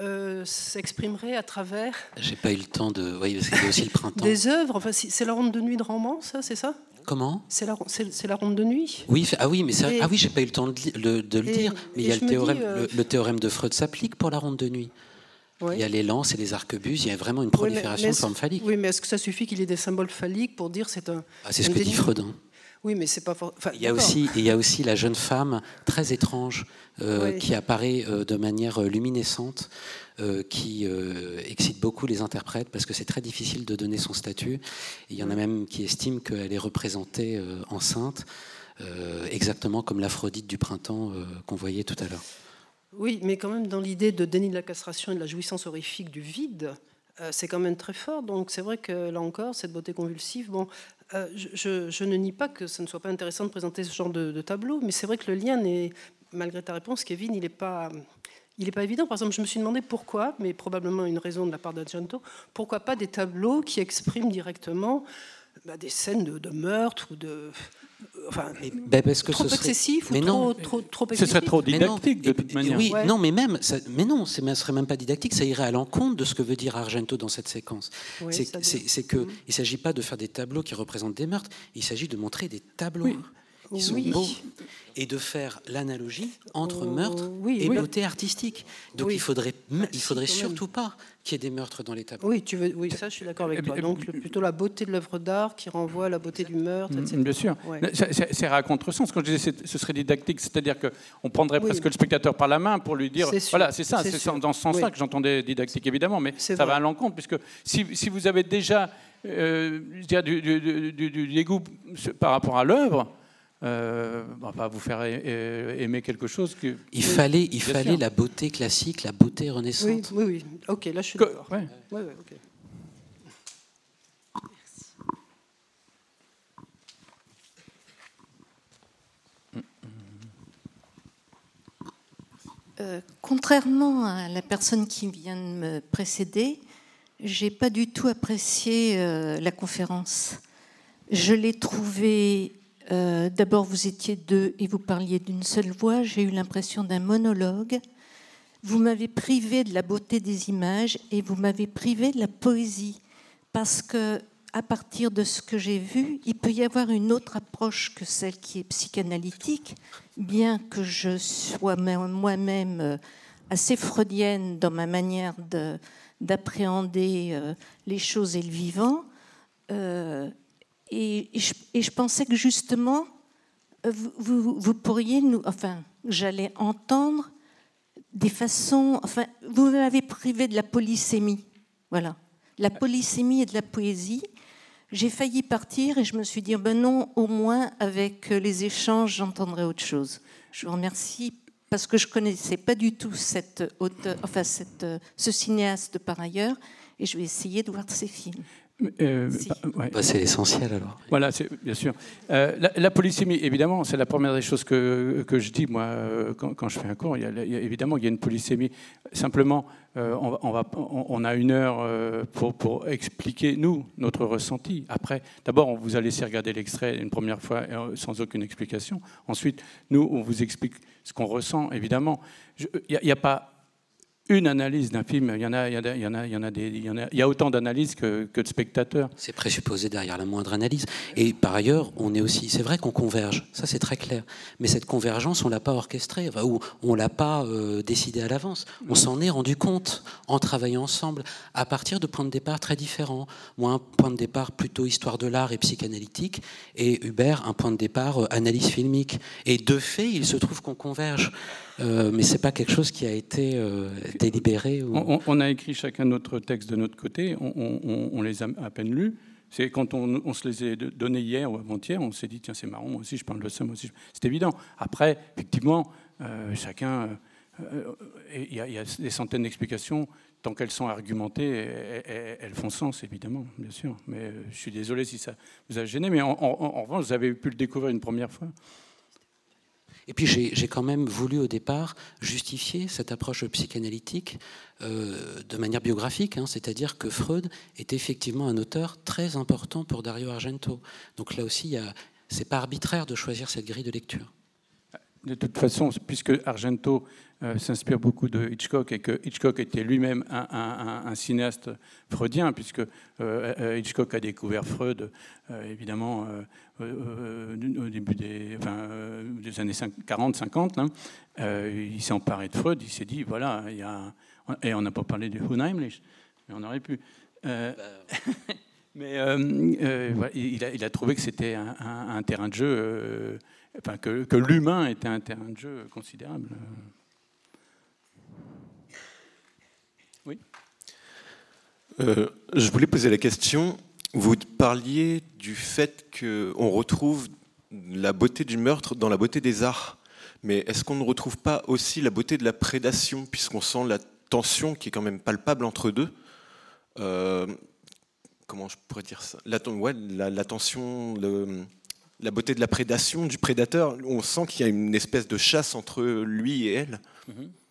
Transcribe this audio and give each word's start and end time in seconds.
euh, 0.00 0.44
s'exprimerait 0.44 1.36
à 1.36 1.42
travers 1.42 1.94
J'ai 2.18 2.36
pas 2.36 2.52
eu 2.52 2.56
le 2.56 2.64
temps 2.64 2.90
de. 2.90 3.16
Oui, 3.22 3.38
parce 3.50 3.64
aussi 3.68 3.84
le 3.84 3.90
printemps. 3.90 4.22
des 4.24 4.46
œuvres. 4.46 4.76
Enfin, 4.76 4.92
c'est 4.92 5.24
la 5.24 5.32
ronde 5.32 5.52
de 5.52 5.60
nuit 5.62 5.78
de 5.78 5.82
Rembrandt, 5.82 6.22
ça, 6.22 6.42
c'est 6.42 6.56
ça? 6.56 6.74
Comment? 7.06 7.42
C'est 7.48 7.64
la, 7.66 7.74
ronde 8.34 8.54
de 8.54 8.64
nuit 8.64 9.04
oui, 9.08 9.28
ah 9.38 9.46
oui, 9.48 9.62
mais 9.62 9.72
ça, 9.72 9.88
ah 10.00 10.06
oui, 10.10 10.16
j'ai 10.18 10.30
pas 10.30 10.40
eu 10.40 10.46
le 10.46 10.50
temps 10.50 10.66
de, 10.68 10.74
le, 10.98 11.22
de 11.22 11.38
le 11.38 11.48
Et- 11.48 11.56
dire. 11.58 11.74
Mais 11.96 12.02
il 12.02 12.08
y 12.08 12.12
a 12.12 12.14
le 12.14 12.20
dis, 12.20 12.26
théorème, 12.26 12.58
euh, 12.62 12.86
le, 12.90 12.96
le 12.96 13.04
théorème 13.04 13.38
de 13.38 13.48
Freud 13.48 13.72
s'applique 13.74 14.16
pour 14.16 14.30
la 14.30 14.38
ronde 14.38 14.56
de 14.56 14.68
nuit. 14.68 14.90
Il 15.62 15.78
y 15.78 15.82
a 15.84 15.88
les 15.88 16.02
lances 16.02 16.34
et 16.34 16.36
les 16.36 16.52
arquebuses. 16.52 17.04
Il 17.04 17.08
y 17.08 17.12
a 17.12 17.16
vraiment 17.16 17.42
une 17.42 17.48
Oui, 17.48 17.52
prolifération 17.52 18.08
mais 18.08 18.12
de 18.12 18.18
formes 18.18 18.34
phalliques. 18.34 18.62
Oui, 18.64 18.76
mais 18.76 18.88
est-ce 18.88 19.00
que 19.00 19.06
ça 19.06 19.18
suffit 19.18 19.46
qu'il 19.46 19.60
ait 19.60 19.66
des 19.66 19.76
symboles 19.76 20.10
phalliques 20.10 20.56
pour 20.56 20.68
dire 20.68 20.88
c'est 20.88 21.08
un. 21.08 21.24
Ah, 21.44 21.52
c'est 21.52 21.62
ce 21.62 21.70
que 21.70 21.78
dit 21.78 21.92
Freud. 21.92 22.24
Oui, 22.82 22.94
mais 22.94 23.06
c'est 23.06 23.22
pas 23.22 23.34
for- 23.34 23.54
enfin, 23.56 23.70
Il 23.74 23.80
y 23.80 23.86
a 23.86 23.94
aussi, 23.94 24.28
il 24.36 24.42
y 24.42 24.50
a 24.50 24.58
aussi 24.58 24.82
la 24.82 24.94
jeune 24.94 25.14
femme 25.14 25.62
très 25.86 26.12
étrange 26.12 26.66
euh, 27.00 27.32
Oui. 27.32 27.38
qui 27.38 27.54
apparaît 27.54 28.04
euh, 28.06 28.26
de 28.26 28.36
manière 28.36 28.82
euh, 28.82 28.88
luminescente, 28.88 29.70
euh, 30.20 30.42
qui 30.42 30.86
excite 31.46 31.80
beaucoup 31.80 32.06
les 32.06 32.20
interprètes 32.20 32.68
parce 32.68 32.84
que 32.84 32.92
c'est 32.92 33.06
très 33.06 33.22
difficile 33.22 33.64
de 33.64 33.74
donner 33.74 33.96
son 33.96 34.12
statut. 34.12 34.60
Il 35.08 35.16
y 35.16 35.22
en 35.22 35.30
a 35.30 35.34
même 35.34 35.64
qui 35.66 35.82
estiment 35.84 36.18
qu'elle 36.20 36.52
est 36.52 36.58
représentée 36.58 37.40
enceinte, 37.70 38.26
exactement 39.30 39.82
comme 39.82 39.98
l'Aphrodite 40.00 40.46
du 40.46 40.58
printemps 40.58 41.12
qu'on 41.46 41.56
voyait 41.56 41.84
tout 41.84 41.96
à 42.04 42.08
l'heure. 42.08 42.22
Oui, 42.98 43.18
mais 43.22 43.36
quand 43.36 43.48
même, 43.48 43.66
dans 43.66 43.80
l'idée 43.80 44.12
de 44.12 44.24
déni 44.24 44.48
de 44.48 44.54
la 44.54 44.62
castration 44.62 45.12
et 45.12 45.14
de 45.14 45.20
la 45.20 45.26
jouissance 45.26 45.66
horrifique 45.66 46.10
du 46.10 46.20
vide, 46.20 46.74
euh, 47.20 47.30
c'est 47.32 47.48
quand 47.48 47.58
même 47.58 47.76
très 47.76 47.92
fort. 47.92 48.22
Donc 48.22 48.50
c'est 48.50 48.62
vrai 48.62 48.78
que 48.78 49.10
là 49.10 49.20
encore, 49.20 49.54
cette 49.54 49.72
beauté 49.72 49.92
convulsive, 49.92 50.50
bon, 50.50 50.68
euh, 51.14 51.28
je, 51.34 52.04
ne 52.04 52.16
nie 52.16 52.32
pas 52.32 52.48
que 52.48 52.66
ce 52.66 52.82
ne 52.82 52.86
soit 52.86 53.00
pas 53.00 53.08
intéressant 53.08 53.44
de 53.44 53.50
présenter 53.50 53.84
ce 53.84 53.92
genre 53.92 54.10
de, 54.10 54.32
de 54.32 54.42
tableau, 54.42 54.80
mais 54.82 54.90
c'est 54.90 55.06
vrai 55.06 55.16
que 55.16 55.30
le 55.30 55.36
lien 55.36 55.56
n'est, 55.56 55.92
malgré 56.32 56.62
ta 56.62 56.72
réponse, 56.72 57.04
Kevin, 57.04 57.34
il 57.34 57.40
n'est 57.40 57.48
pas. 57.48 57.90
Il 58.56 58.66
n'est 58.66 58.70
pas 58.70 58.84
évident. 58.84 59.04
Par 59.08 59.16
exemple, 59.16 59.32
je 59.32 59.40
me 59.40 59.46
suis 59.46 59.58
demandé 59.58 59.82
pourquoi, 59.82 60.36
mais 60.38 60.54
probablement 60.54 61.06
une 61.06 61.18
raison 61.18 61.44
de 61.44 61.50
la 61.50 61.58
part 61.58 61.72
d'Argento, 61.72 62.22
pourquoi 62.52 62.78
pas 62.78 62.94
des 62.94 63.08
tableaux 63.08 63.62
qui 63.62 63.80
expriment 63.80 64.30
directement 64.30 65.04
bah, 65.64 65.76
des 65.76 65.88
scènes 65.88 66.22
de, 66.22 66.38
de 66.38 66.50
meurtre 66.50 67.08
ou 67.10 67.16
de. 67.16 67.50
Enfin, 68.28 68.52
Ben, 68.86 69.02
parce 69.02 69.22
que 69.22 69.32
trop 69.32 69.44
ce 69.44 69.50
serait- 69.50 69.58
excessif 69.68 70.10
Mais 70.10 70.20
ou 70.22 70.24
non. 70.24 70.54
trop, 70.54 70.80
trop, 70.80 71.04
trop 71.06 71.14
Ce 71.14 71.26
serait 71.26 71.40
trop 71.42 71.62
Mais 71.66 71.78
non, 71.78 71.96
didactique 71.96 72.22
de 72.22 72.32
toute 72.32 72.54
manière. 72.54 72.78
Oui, 72.78 72.90
Ouais. 72.92 73.04
non, 73.04 73.18
mais 73.18 73.30
même, 73.30 73.58
ça, 73.60 73.76
mais 73.90 74.04
non, 74.04 74.24
ce 74.24 74.40
ne 74.40 74.54
serait 74.54 74.72
même 74.72 74.86
pas 74.86 74.96
didactique, 74.96 75.34
ça 75.34 75.44
irait 75.44 75.64
à 75.64 75.70
l'encontre 75.70 76.16
de 76.16 76.24
ce 76.24 76.34
que 76.34 76.42
veut 76.42 76.56
dire 76.56 76.76
Argento 76.76 77.16
dans 77.16 77.28
cette 77.28 77.48
séquence. 77.48 77.90
Oui, 78.22 78.32
c'est 78.34 78.44
ça 78.44 78.58
c'est- 78.62 78.78
doit- 78.78 78.88
c'est 78.88 79.02
que 79.04 79.16
il 79.18 79.48
ne 79.48 79.52
s'agit 79.52 79.76
pas 79.76 79.92
de 79.92 80.00
faire 80.02 80.16
des 80.18 80.28
tableaux 80.28 80.62
qui 80.62 80.74
représentent 80.74 81.16
des 81.16 81.26
meurtres, 81.26 81.50
il 81.74 81.82
s'agit 81.84 82.08
de 82.08 82.16
montrer 82.16 82.48
des 82.48 82.60
tableaux 82.60 83.04
Oui. 83.06 83.18
Qui 83.74 83.82
sont 83.82 83.94
Oui. 83.94 84.10
beaux 84.10 84.26
et 84.96 85.06
de 85.06 85.18
faire 85.18 85.60
l'analogie 85.66 86.30
entre 86.54 86.86
Oh, 86.86 86.90
meurtre 86.90 87.28
oui, 87.40 87.58
et 87.62 87.68
oui. 87.68 87.76
beauté 87.76 88.04
artistique. 88.04 88.64
Donc 88.94 89.08
Oui. 89.08 89.14
il 89.14 89.20
faudrait, 89.20 89.52
Ah, 89.72 89.86
il 89.92 90.00
faudrait 90.00 90.26
surtout 90.28 90.68
pas 90.68 90.96
qu'il 91.24 91.32
y 91.32 91.34
ait 91.36 91.50
des 91.50 91.54
meurtres 91.54 91.82
dans 91.82 91.94
les 91.94 92.04
tableaux. 92.04 92.28
Oui, 92.28 92.42
tu 92.42 92.56
veux, 92.56 92.72
oui, 92.76 92.90
ça, 92.92 93.08
je 93.08 93.14
suis 93.14 93.24
d'accord 93.26 93.46
avec 93.46 93.58
Eh 93.60 93.66
toi. 93.66 93.80
Donc, 93.80 94.06
le- 94.06 94.12
plutôt 94.20 94.40
la 94.40 94.52
beauté 94.52 94.84
de 94.84 94.92
l'œuvre 94.92 95.18
d'art 95.18 95.56
qui 95.56 95.68
renvoie 95.68 96.06
à 96.06 96.08
la 96.08 96.18
beauté 96.20 96.44
du 96.44 96.54
meurtre, 96.54 96.96
etc. 96.96 97.16
Mm, 97.16 97.22
Bien 97.24 97.32
sûr. 97.32 97.56
Ouais. 97.66 97.80
C'est- 97.92 98.46
à 98.46 98.62
contresens. 98.62 99.10
Quand 99.10 99.20
je 99.24 99.32
disais 99.32 99.52
ce 99.64 99.78
serait 99.78 99.92
didactique, 99.94 100.38
c'est-à-dire 100.40 100.76
qu'on 100.78 101.30
prendrait 101.30 101.58
Oui. 101.58 101.66
presque 101.66 101.84
le 101.86 101.92
spectateur 101.92 102.34
par 102.36 102.46
la 102.46 102.58
main 102.60 102.78
pour 102.78 102.94
lui 102.94 103.10
dire 103.10 103.28
voilà, 103.50 103.72
c'est 103.72 103.82
ça, 103.84 104.04
c'est 104.04 104.38
dans 104.38 104.52
ce 104.52 104.60
sens-là 104.60 104.86
Oui. 104.86 104.92
que 104.92 104.98
j'entendais 104.98 105.42
didactique, 105.42 105.84
évidemment, 105.88 106.20
mais 106.20 106.34
ça 106.38 106.64
va 106.64 106.74
à 106.76 106.80
l'encontre, 106.80 107.14
puisque 107.16 107.36
si, 107.64 107.84
si 107.96 108.08
vous 108.10 108.26
avez 108.28 108.42
déjà 108.44 108.90
euh, 109.26 109.80
je 110.02 110.06
dirais, 110.06 110.22
du, 110.22 110.42
du- 110.42 110.60
du- 110.60 110.92
du- 110.92 111.10
du 111.10 111.26
dégoût 111.34 111.60
par 112.20 112.30
rapport 112.32 112.58
à 112.58 112.64
l'œuvre, 112.64 113.10
euh, 113.62 114.24
va 114.40 114.68
vous 114.68 114.80
faire 114.80 115.02
aimer 115.02 116.02
quelque 116.02 116.26
chose. 116.26 116.54
Que, 116.54 116.76
il 116.92 117.04
fallait, 117.04 117.48
il 117.50 117.62
fallait 117.62 117.96
la 117.96 118.10
beauté 118.10 118.50
classique, 118.50 119.02
la 119.02 119.12
beauté 119.12 119.50
renaissante. 119.50 120.10
Oui, 120.12 120.24
oui, 120.24 120.44
oui. 120.44 120.60
Ok, 120.68 120.86
là 120.86 121.00
je 121.00 121.08
suis 121.08 121.18
d'accord. 121.18 121.46
Ouais. 121.50 121.66
Ouais, 121.90 122.02
ouais, 122.02 122.16
okay. 122.20 122.36
Euh, 132.80 133.00
contrairement 133.22 134.04
à 134.04 134.28
la 134.28 134.42
personne 134.42 134.88
qui 134.88 135.06
vient 135.08 135.36
de 135.36 135.40
me 135.40 135.80
précéder, 135.80 136.60
j'ai 137.20 137.50
pas 137.50 137.70
du 137.70 137.86
tout 137.86 138.08
apprécié 138.08 138.98
euh, 138.98 139.38
la 139.38 139.52
conférence. 139.52 140.38
Je 141.10 141.34
l'ai 141.34 141.54
trouvée. 141.54 142.52
Euh, 142.90 143.30
d'abord, 143.30 143.64
vous 143.64 143.86
étiez 143.86 144.16
deux 144.16 144.54
et 144.58 144.66
vous 144.66 144.78
parliez 144.78 145.18
d'une 145.18 145.42
seule 145.42 145.70
voix. 145.70 146.02
J'ai 146.02 146.22
eu 146.22 146.30
l'impression 146.30 146.84
d'un 146.84 147.00
monologue. 147.00 147.80
Vous 148.62 148.78
m'avez 148.78 149.08
privé 149.08 149.64
de 149.64 149.74
la 149.74 149.82
beauté 149.82 150.20
des 150.20 150.48
images 150.48 150.98
et 151.10 151.22
vous 151.22 151.36
m'avez 151.36 151.66
privé 151.66 152.12
de 152.12 152.18
la 152.18 152.28
poésie 152.28 153.00
parce 153.52 153.82
que 153.82 154.20
à 154.52 154.62
partir 154.62 155.10
de 155.10 155.24
ce 155.24 155.42
que 155.42 155.58
j'ai 155.58 155.78
vu, 155.78 156.20
il 156.24 156.36
peut 156.36 156.52
y 156.52 156.62
avoir 156.62 156.88
une 156.90 157.10
autre 157.10 157.36
approche 157.36 157.92
que 157.94 158.04
celle 158.04 158.36
qui 158.36 158.60
est 158.60 158.64
psychanalytique, 158.64 159.74
bien 160.16 160.58
que 160.58 160.84
je 160.84 161.18
sois 161.18 161.74
moi-même 161.74 162.80
euh, 162.80 162.96
assez 163.50 163.74
freudienne 163.74 164.60
dans 164.60 164.70
ma 164.70 164.86
manière 164.86 165.34
d'appréhender 166.20 167.30
euh, 167.32 167.54
les 167.88 167.98
choses 167.98 168.36
et 168.36 168.42
le 168.42 168.50
vivant. 168.50 169.04
Et, 170.96 171.30
je, 171.38 171.90
pensais 171.90 172.24
que 172.26 172.36
justement, 172.36 173.06
vous, 173.84 174.58
vous 174.58 174.74
pourriez 174.74 175.20
nous. 175.20 175.42
Enfin, 175.44 175.82
j'allais 176.06 176.52
entendre 176.56 177.30
des 178.12 178.28
façons. 178.28 179.00
Enfin, 179.02 179.26
vous 179.48 179.70
m'avez 179.70 180.02
privé 180.02 180.48
de 180.48 180.54
la 180.54 180.62
polysémie. 180.62 181.44
Voilà. 181.90 182.16
La 182.58 182.70
polysémie 182.70 183.42
et 183.42 183.46
de 183.46 183.54
la 183.54 183.62
poésie 183.62 184.22
j'ai 184.94 185.10
failli 185.10 185.42
partir 185.42 185.98
et 185.98 186.04
je 186.04 186.16
me 186.16 186.22
suis 186.22 186.40
dit, 186.40 186.54
ben 186.54 186.80
non, 186.80 187.08
au 187.16 187.26
moins 187.26 187.72
avec 187.80 188.28
les 188.28 188.64
échanges, 188.64 189.16
j'entendrai 189.16 189.64
autre 189.64 189.82
chose. 189.82 190.20
Je 190.52 190.66
vous 190.66 190.72
remercie 190.72 191.34
parce 191.68 191.88
que 191.88 191.98
je 191.98 192.06
connaissais 192.06 192.56
pas 192.56 192.76
du 192.76 192.92
tout 192.92 193.12
cette 193.12 193.64
enfin 194.22 194.44
cette, 194.44 194.86
ce 195.16 195.32
cinéaste 195.32 195.98
par 195.98 196.20
ailleurs, 196.20 196.56
et 197.00 197.06
je 197.06 197.16
vais 197.18 197.24
essayer 197.24 197.64
de 197.64 197.72
voir 197.72 197.84
ses 197.88 198.06
films. 198.06 198.44
Euh, 199.00 199.30
bah, 199.76 199.86
bah, 199.92 200.02
c'est 200.02 200.20
essentiel 200.20 200.72
alors. 200.74 200.98
Voilà, 201.08 201.30
bien 201.62 201.74
sûr. 201.74 201.92
Euh, 202.30 202.56
la, 202.76 202.90
polysémie, 202.90 203.36
évidemment, 203.36 203.84
c'est 203.84 203.96
la 203.96 204.06
première 204.06 204.34
des 204.34 204.42
choses 204.42 204.64
que, 204.64 205.24
que 205.28 205.38
je 205.38 205.52
dis 205.52 205.66
moi 205.66 205.82
euh, 205.82 206.34
quand, 206.34 206.68
je 206.68 206.80
fais 206.80 206.88
un 206.88 206.96
cours. 206.96 207.16
Il 207.16 207.22
y 207.22 207.54
a, 207.54 207.60
évidemment, 207.60 207.96
il 207.96 208.02
y 208.02 208.06
a 208.06 208.08
une 208.08 208.18
polysémie. 208.18 208.72
Simplement, 209.12 209.66
on, 209.96 210.50
va, 210.50 210.64
on, 210.74 211.22
a 211.22 211.36
une 211.36 211.52
heure 211.52 212.26
pour, 212.32 212.54
pour, 212.54 212.88
expliquer 212.88 213.56
nous 213.56 213.86
notre 213.96 214.24
ressenti. 214.24 214.84
Après, 214.88 215.22
d'abord, 215.44 215.68
on 215.68 215.76
vous 215.76 215.94
a 215.94 216.00
laissé 216.00 216.24
regarder 216.24 216.52
l'extrait 216.52 216.98
une 216.98 217.10
première 217.10 217.40
fois 217.40 217.62
sans 217.94 218.20
aucune 218.20 218.42
explication. 218.42 219.00
Ensuite, 219.28 219.62
nous, 219.90 220.08
on 220.10 220.20
vous 220.22 220.42
explique 220.42 220.74
ce 221.04 221.12
qu'on 221.12 221.26
ressent. 221.26 221.70
Évidemment, 221.70 222.20
il 222.58 222.98
n'y 223.04 223.10
a, 223.10 223.12
a 223.12 223.16
pas 223.16 223.53
une 224.30 224.46
analyse 224.46 224.90
d'un 224.90 225.04
film, 225.04 225.32
il 225.34 225.42
y 225.42 225.46
en 225.46 225.52
a, 225.52 225.68
il 225.68 225.74
y 225.74 225.78
en 225.78 225.84
a, 225.84 225.94
il 226.26 226.32
y 226.32 226.36
en 226.36 226.42
a, 226.42 226.50
des, 226.50 226.68
il 226.68 227.08
y, 227.12 227.22
a, 227.22 227.28
autant 227.28 227.50
d'analyses 227.50 227.94
que, 227.94 228.24
que, 228.32 228.40
de 228.40 228.48
spectateurs. 228.48 229.10
C'est 229.16 229.34
présupposé 229.34 229.90
derrière 229.90 230.16
la 230.16 230.24
moindre 230.24 230.54
analyse. 230.54 230.86
Et 231.14 231.34
par 231.34 231.54
ailleurs, 231.54 231.92
on 231.96 232.14
est 232.14 232.22
aussi, 232.22 232.48
c'est 232.48 232.62
vrai 232.62 232.78
qu'on 232.78 232.90
converge, 232.90 233.46
ça 233.52 233.66
c'est 233.66 233.78
très 233.78 233.98
clair. 233.98 234.22
Mais 234.60 234.68
cette 234.68 234.86
convergence, 234.86 235.44
on 235.44 235.50
l'a 235.50 235.60
pas 235.60 235.72
orchestrée, 235.72 236.30
ou 236.42 236.58
on 236.82 236.94
l'a 236.94 237.10
pas 237.10 237.44
euh, 237.44 237.82
décidée 237.82 238.22
à 238.22 238.28
l'avance. 238.28 238.64
On 238.88 238.94
s'en 238.94 239.20
est 239.20 239.28
rendu 239.28 239.56
compte 239.56 240.02
en 240.26 240.38
travaillant 240.38 240.84
ensemble, 240.84 241.22
à 241.52 241.66
partir 241.66 242.00
de 242.00 242.06
points 242.06 242.24
de 242.24 242.30
départ 242.30 242.60
très 242.60 242.76
différents. 242.76 243.26
Moi, 243.58 243.72
un 243.72 243.78
point 243.78 244.10
de 244.10 244.16
départ 244.16 244.52
plutôt 244.52 244.86
histoire 244.86 245.18
de 245.18 245.26
l'art 245.26 245.52
et 245.52 245.58
psychanalytique, 245.58 246.40
et 246.76 247.06
Hubert, 247.06 247.46
un 247.46 247.52
point 247.52 247.72
de 247.72 247.76
départ 247.76 248.22
euh, 248.22 248.26
analyse 248.30 248.68
filmique. 248.68 249.20
Et 249.44 249.58
de 249.58 249.78
fait, 249.78 250.08
il 250.08 250.24
se 250.24 250.38
trouve 250.38 250.62
qu'on 250.62 250.74
converge. 250.74 251.30
Euh, 251.80 252.10
mais 252.12 252.22
c'est 252.22 252.40
pas 252.40 252.52
quelque 252.52 252.72
chose 252.72 252.90
qui 252.90 253.06
a 253.06 253.12
été 253.12 253.52
euh, 253.56 253.88
délibéré. 254.18 254.82
On, 254.82 255.40
a 255.40 255.50
écrit 255.50 255.74
chacun 255.74 256.04
notre 256.04 256.38
texte 256.38 256.70
de 256.70 256.76
notre 256.76 256.96
côté, 256.96 257.36
on, 257.40 258.22
les 258.22 258.42
a 258.42 258.48
à 258.62 258.70
peine 258.70 258.94
lus. 258.94 259.14
C'est 259.50 259.70
quand 259.70 259.94
on, 259.94 260.32
se 260.32 260.48
les 260.48 260.72
a 260.72 260.76
donnés 260.76 261.20
hier 261.20 261.50
ou 261.50 261.56
avant-hier, 261.56 262.00
on 262.00 262.12
s'est 262.12 262.28
dit 262.28 262.40
tiens 262.40 262.54
c'est 262.54 262.66
marrant, 262.66 262.88
moi 262.88 263.00
aussi 263.00 263.16
je 263.16 263.24
parle 263.24 263.40
de 263.40 263.48
ça, 263.48 263.64
moi 263.64 263.72
aussi. 263.72 263.90
C'est 264.12 264.24
évident. 264.24 264.52
Après, 264.78 265.18
effectivement, 265.36 265.90
euh, 266.20 266.54
chacun, 266.54 267.18
il 268.34 268.54
y, 268.54 268.60
a 268.60 268.84
des 268.98 269.10
centaines 269.10 269.42
d'explications. 269.42 270.08
Tant 270.42 270.54
qu'elles 270.54 270.70
sont 270.70 270.88
argumentées, 270.88 271.66
elles, 272.40 272.54
font 272.54 272.68
sens, 272.68 273.02
évidemment, 273.02 273.46
bien 273.56 273.70
sûr. 273.70 273.96
Mais 274.06 274.30
je 274.50 274.56
suis 274.56 274.70
désolé 274.70 275.04
si 275.06 275.16
ça 275.16 275.34
vous 275.70 275.78
a 275.78 275.86
gêné. 275.86 276.10
Mais 276.10 276.20
en 276.20 276.34
revanche, 276.82 277.06
vous 277.06 277.12
avez 277.14 277.32
pu 277.32 277.48
le 277.48 277.54
découvrir 277.54 277.90
une 277.90 278.00
première 278.00 278.30
fois. 278.30 278.48
Et 280.08 280.14
puis 280.14 280.26
j'ai 280.26 280.68
quand 280.68 280.82
même 280.82 281.06
voulu 281.06 281.38
au 281.38 281.46
départ 281.46 281.94
justifier 282.20 282.88
cette 282.88 283.12
approche 283.12 283.44
psychanalytique 283.46 284.38
euh, 284.82 285.42
de 285.48 285.56
manière 285.56 285.80
biographique, 285.80 286.36
hein, 286.36 286.46
c'est-à-dire 286.46 286.98
que 286.98 287.08
Freud 287.08 287.48
est 287.76 287.92
effectivement 287.92 288.48
un 288.48 288.56
auteur 288.56 289.02
très 289.02 289.36
important 289.36 289.84
pour 289.84 290.02
Dario 290.02 290.30
Argento. 290.30 290.80
Donc 291.16 291.36
là 291.36 291.44
aussi, 291.44 291.76
c'est 292.28 292.48
pas 292.48 292.58
arbitraire 292.58 293.06
de 293.06 293.14
choisir 293.14 293.48
cette 293.48 293.66
grille 293.66 293.84
de 293.84 293.90
lecture. 293.90 294.32
De 295.24 295.34
toute 295.34 295.56
façon, 295.56 295.88
puisque 296.06 296.32
Argento 296.44 297.04
euh, 297.44 297.58
s'inspire 297.58 298.00
beaucoup 298.00 298.28
de 298.28 298.48
Hitchcock 298.50 298.90
et 298.90 298.98
que 298.98 299.20
Hitchcock 299.22 299.60
était 299.60 299.84
lui-même 299.84 300.24
un, 300.30 301.14
cinéaste 301.14 301.70
freudien, 302.10 302.52
puisque 302.52 302.82
euh, 303.20 303.78
Hitchcock 303.78 304.14
a 304.14 304.20
découvert 304.20 304.64
Freud, 304.64 305.12
évidemment, 305.70 306.26
euh, 306.80 307.54
au 307.54 307.88
début 307.88 308.16
des, 308.16 308.58
années 309.58 309.72
40-50, 309.72 310.80
hein, 310.80 310.86
euh, 311.38 311.88
il 311.92 312.02
s'est 312.02 312.12
emparé 312.12 312.48
de 312.48 312.56
Freud, 312.56 312.82
il 312.82 312.88
s'est 312.88 313.04
dit, 313.04 313.22
voilà, 313.22 313.62
il 313.68 313.76
y 313.76 313.82
a... 313.82 314.12
Et 314.60 314.74
on 314.74 314.82
n'a 314.82 314.90
pas 314.90 315.04
parlé 315.04 315.28
du 315.28 315.38
Unheimlich, 315.38 316.02
mais 316.48 316.54
on 316.58 316.62
aurait 316.64 316.80
pu. 316.80 316.98
Euh, 317.46 317.72
mais 318.96 319.14
il, 320.34 320.84
a, 320.84 320.90
trouvé 320.90 321.14
que 321.14 321.20
c'était 321.20 321.54
un, 321.54 322.22
terrain 322.24 322.48
de 322.48 322.54
jeu, 322.54 323.38
enfin, 323.78 323.96
que 323.96 324.36
l'humain 324.36 324.86
était 324.86 325.08
un 325.08 325.20
terrain 325.20 325.48
de 325.48 325.56
jeu 325.56 325.86
considérable. 325.90 326.48
Je 331.98 332.70
voulais 332.70 332.86
poser 332.86 333.10
la 333.10 333.18
question 333.18 333.76
vous 334.14 334.36
parliez 334.36 335.22
du 335.38 335.56
fait 335.56 336.06
qu'on 336.18 336.70
retrouve 336.70 337.28
la 337.72 338.12
beauté 338.12 338.44
du 338.44 338.56
meurtre 338.56 338.94
dans 338.94 339.08
la 339.08 339.16
beauté 339.16 339.40
des 339.40 339.64
arts. 339.64 339.98
Mais 340.44 340.58
est-ce 340.68 340.84
qu'on 340.84 340.94
ne 340.94 341.02
retrouve 341.02 341.36
pas 341.36 341.62
aussi 341.66 342.00
la 342.00 342.10
beauté 342.10 342.38
de 342.38 342.44
la 342.44 342.52
prédation, 342.52 343.26
puisqu'on 343.26 343.60
sent 343.60 343.84
la 343.88 343.98
tension 344.30 344.74
qui 344.74 344.88
est 344.88 344.92
quand 344.92 345.02
même 345.02 345.18
palpable 345.18 345.64
entre 345.64 345.90
deux 345.90 346.14
euh, 347.00 347.46
Comment 348.46 348.68
je 348.68 348.76
pourrais 348.86 349.02
dire 349.02 349.20
ça? 349.20 349.38
La, 349.46 349.58
tension, 350.44 351.14
la 352.20 352.30
beauté 352.30 352.54
de 352.54 352.60
la 352.60 352.68
prédation, 352.68 353.26
du 353.26 353.38
prédateur. 353.38 353.96
On 354.04 354.22
sent 354.22 354.46
qu'il 354.46 354.60
y 354.60 354.64
a 354.64 354.68
une 354.68 354.94
espèce 354.94 355.26
de 355.26 355.38
chasse 355.38 355.74
entre 355.74 356.02
lui 356.04 356.68
et 356.68 356.74
elle. 356.74 357.00
Mhm. 357.26 357.34
Bah, 357.44 357.63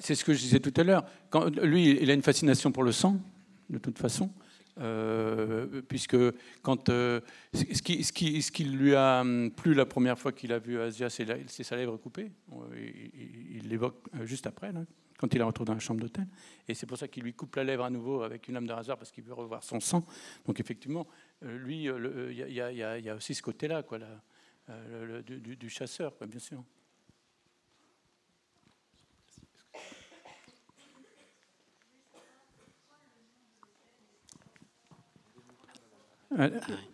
c'est 0.00 0.14
ce 0.14 0.24
que 0.24 0.32
je 0.32 0.38
disais 0.38 0.60
tout 0.60 0.72
à 0.76 0.84
l'heure. 0.84 1.04
Lui, 1.62 1.98
il 2.00 2.10
a 2.10 2.14
une 2.14 2.22
fascination 2.22 2.72
pour 2.72 2.82
le 2.82 2.92
sang 2.92 3.18
de 3.70 3.78
toute 3.78 3.98
façon. 3.98 4.30
Euh, 4.80 5.82
puisque 5.86 6.16
quand 6.62 6.88
euh, 6.88 7.20
ce, 7.52 7.82
qui, 7.82 8.64
lui 8.64 8.94
a 8.94 9.20
hum, 9.20 9.50
plu 9.50 9.74
la 9.74 9.84
première 9.84 10.18
fois 10.18 10.32
qu'il 10.32 10.50
a 10.52 10.58
vu 10.58 10.80
Asia, 10.80 11.10
c'est 11.10 11.62
sa 11.62 11.76
lèvre 11.76 11.96
coupée. 11.98 12.32
Il 12.74 13.68
l'évoque 13.68 13.96
euh, 14.16 14.24
juste 14.24 14.46
après, 14.46 14.72
quand 15.18 15.34
il 15.34 15.38
la 15.38 15.44
retrouve 15.44 15.66
dans 15.66 15.74
la 15.74 15.80
chambre 15.80 16.00
d'hôtel. 16.00 16.26
Et 16.68 16.74
c'est 16.74 16.86
pour 16.86 16.96
ça 16.96 17.06
qu'il 17.06 17.22
lui 17.22 17.34
coupe 17.34 17.54
la 17.56 17.64
lèvre 17.64 17.84
à 17.84 17.90
nouveau 17.90 18.22
avec 18.22 18.48
une 18.48 18.54
lame 18.54 18.66
de 18.66 18.72
rasoir 18.72 18.96
parce 18.96 19.10
qu'il 19.10 19.24
veut 19.24 19.34
revoir 19.34 19.62
son 19.62 19.78
sang. 19.78 20.06
Donc 20.46 20.58
effectivement, 20.58 21.06
lui, 21.42 21.84
il 21.84 22.32
y, 22.32 23.08
a 23.10 23.14
aussi 23.14 23.34
ce 23.34 23.42
côté-là, 23.42 23.82
quoi, 23.82 23.98
du, 25.26 25.68
chasseur, 25.68 26.14
bien 26.26 26.40
sûr. 26.40 26.64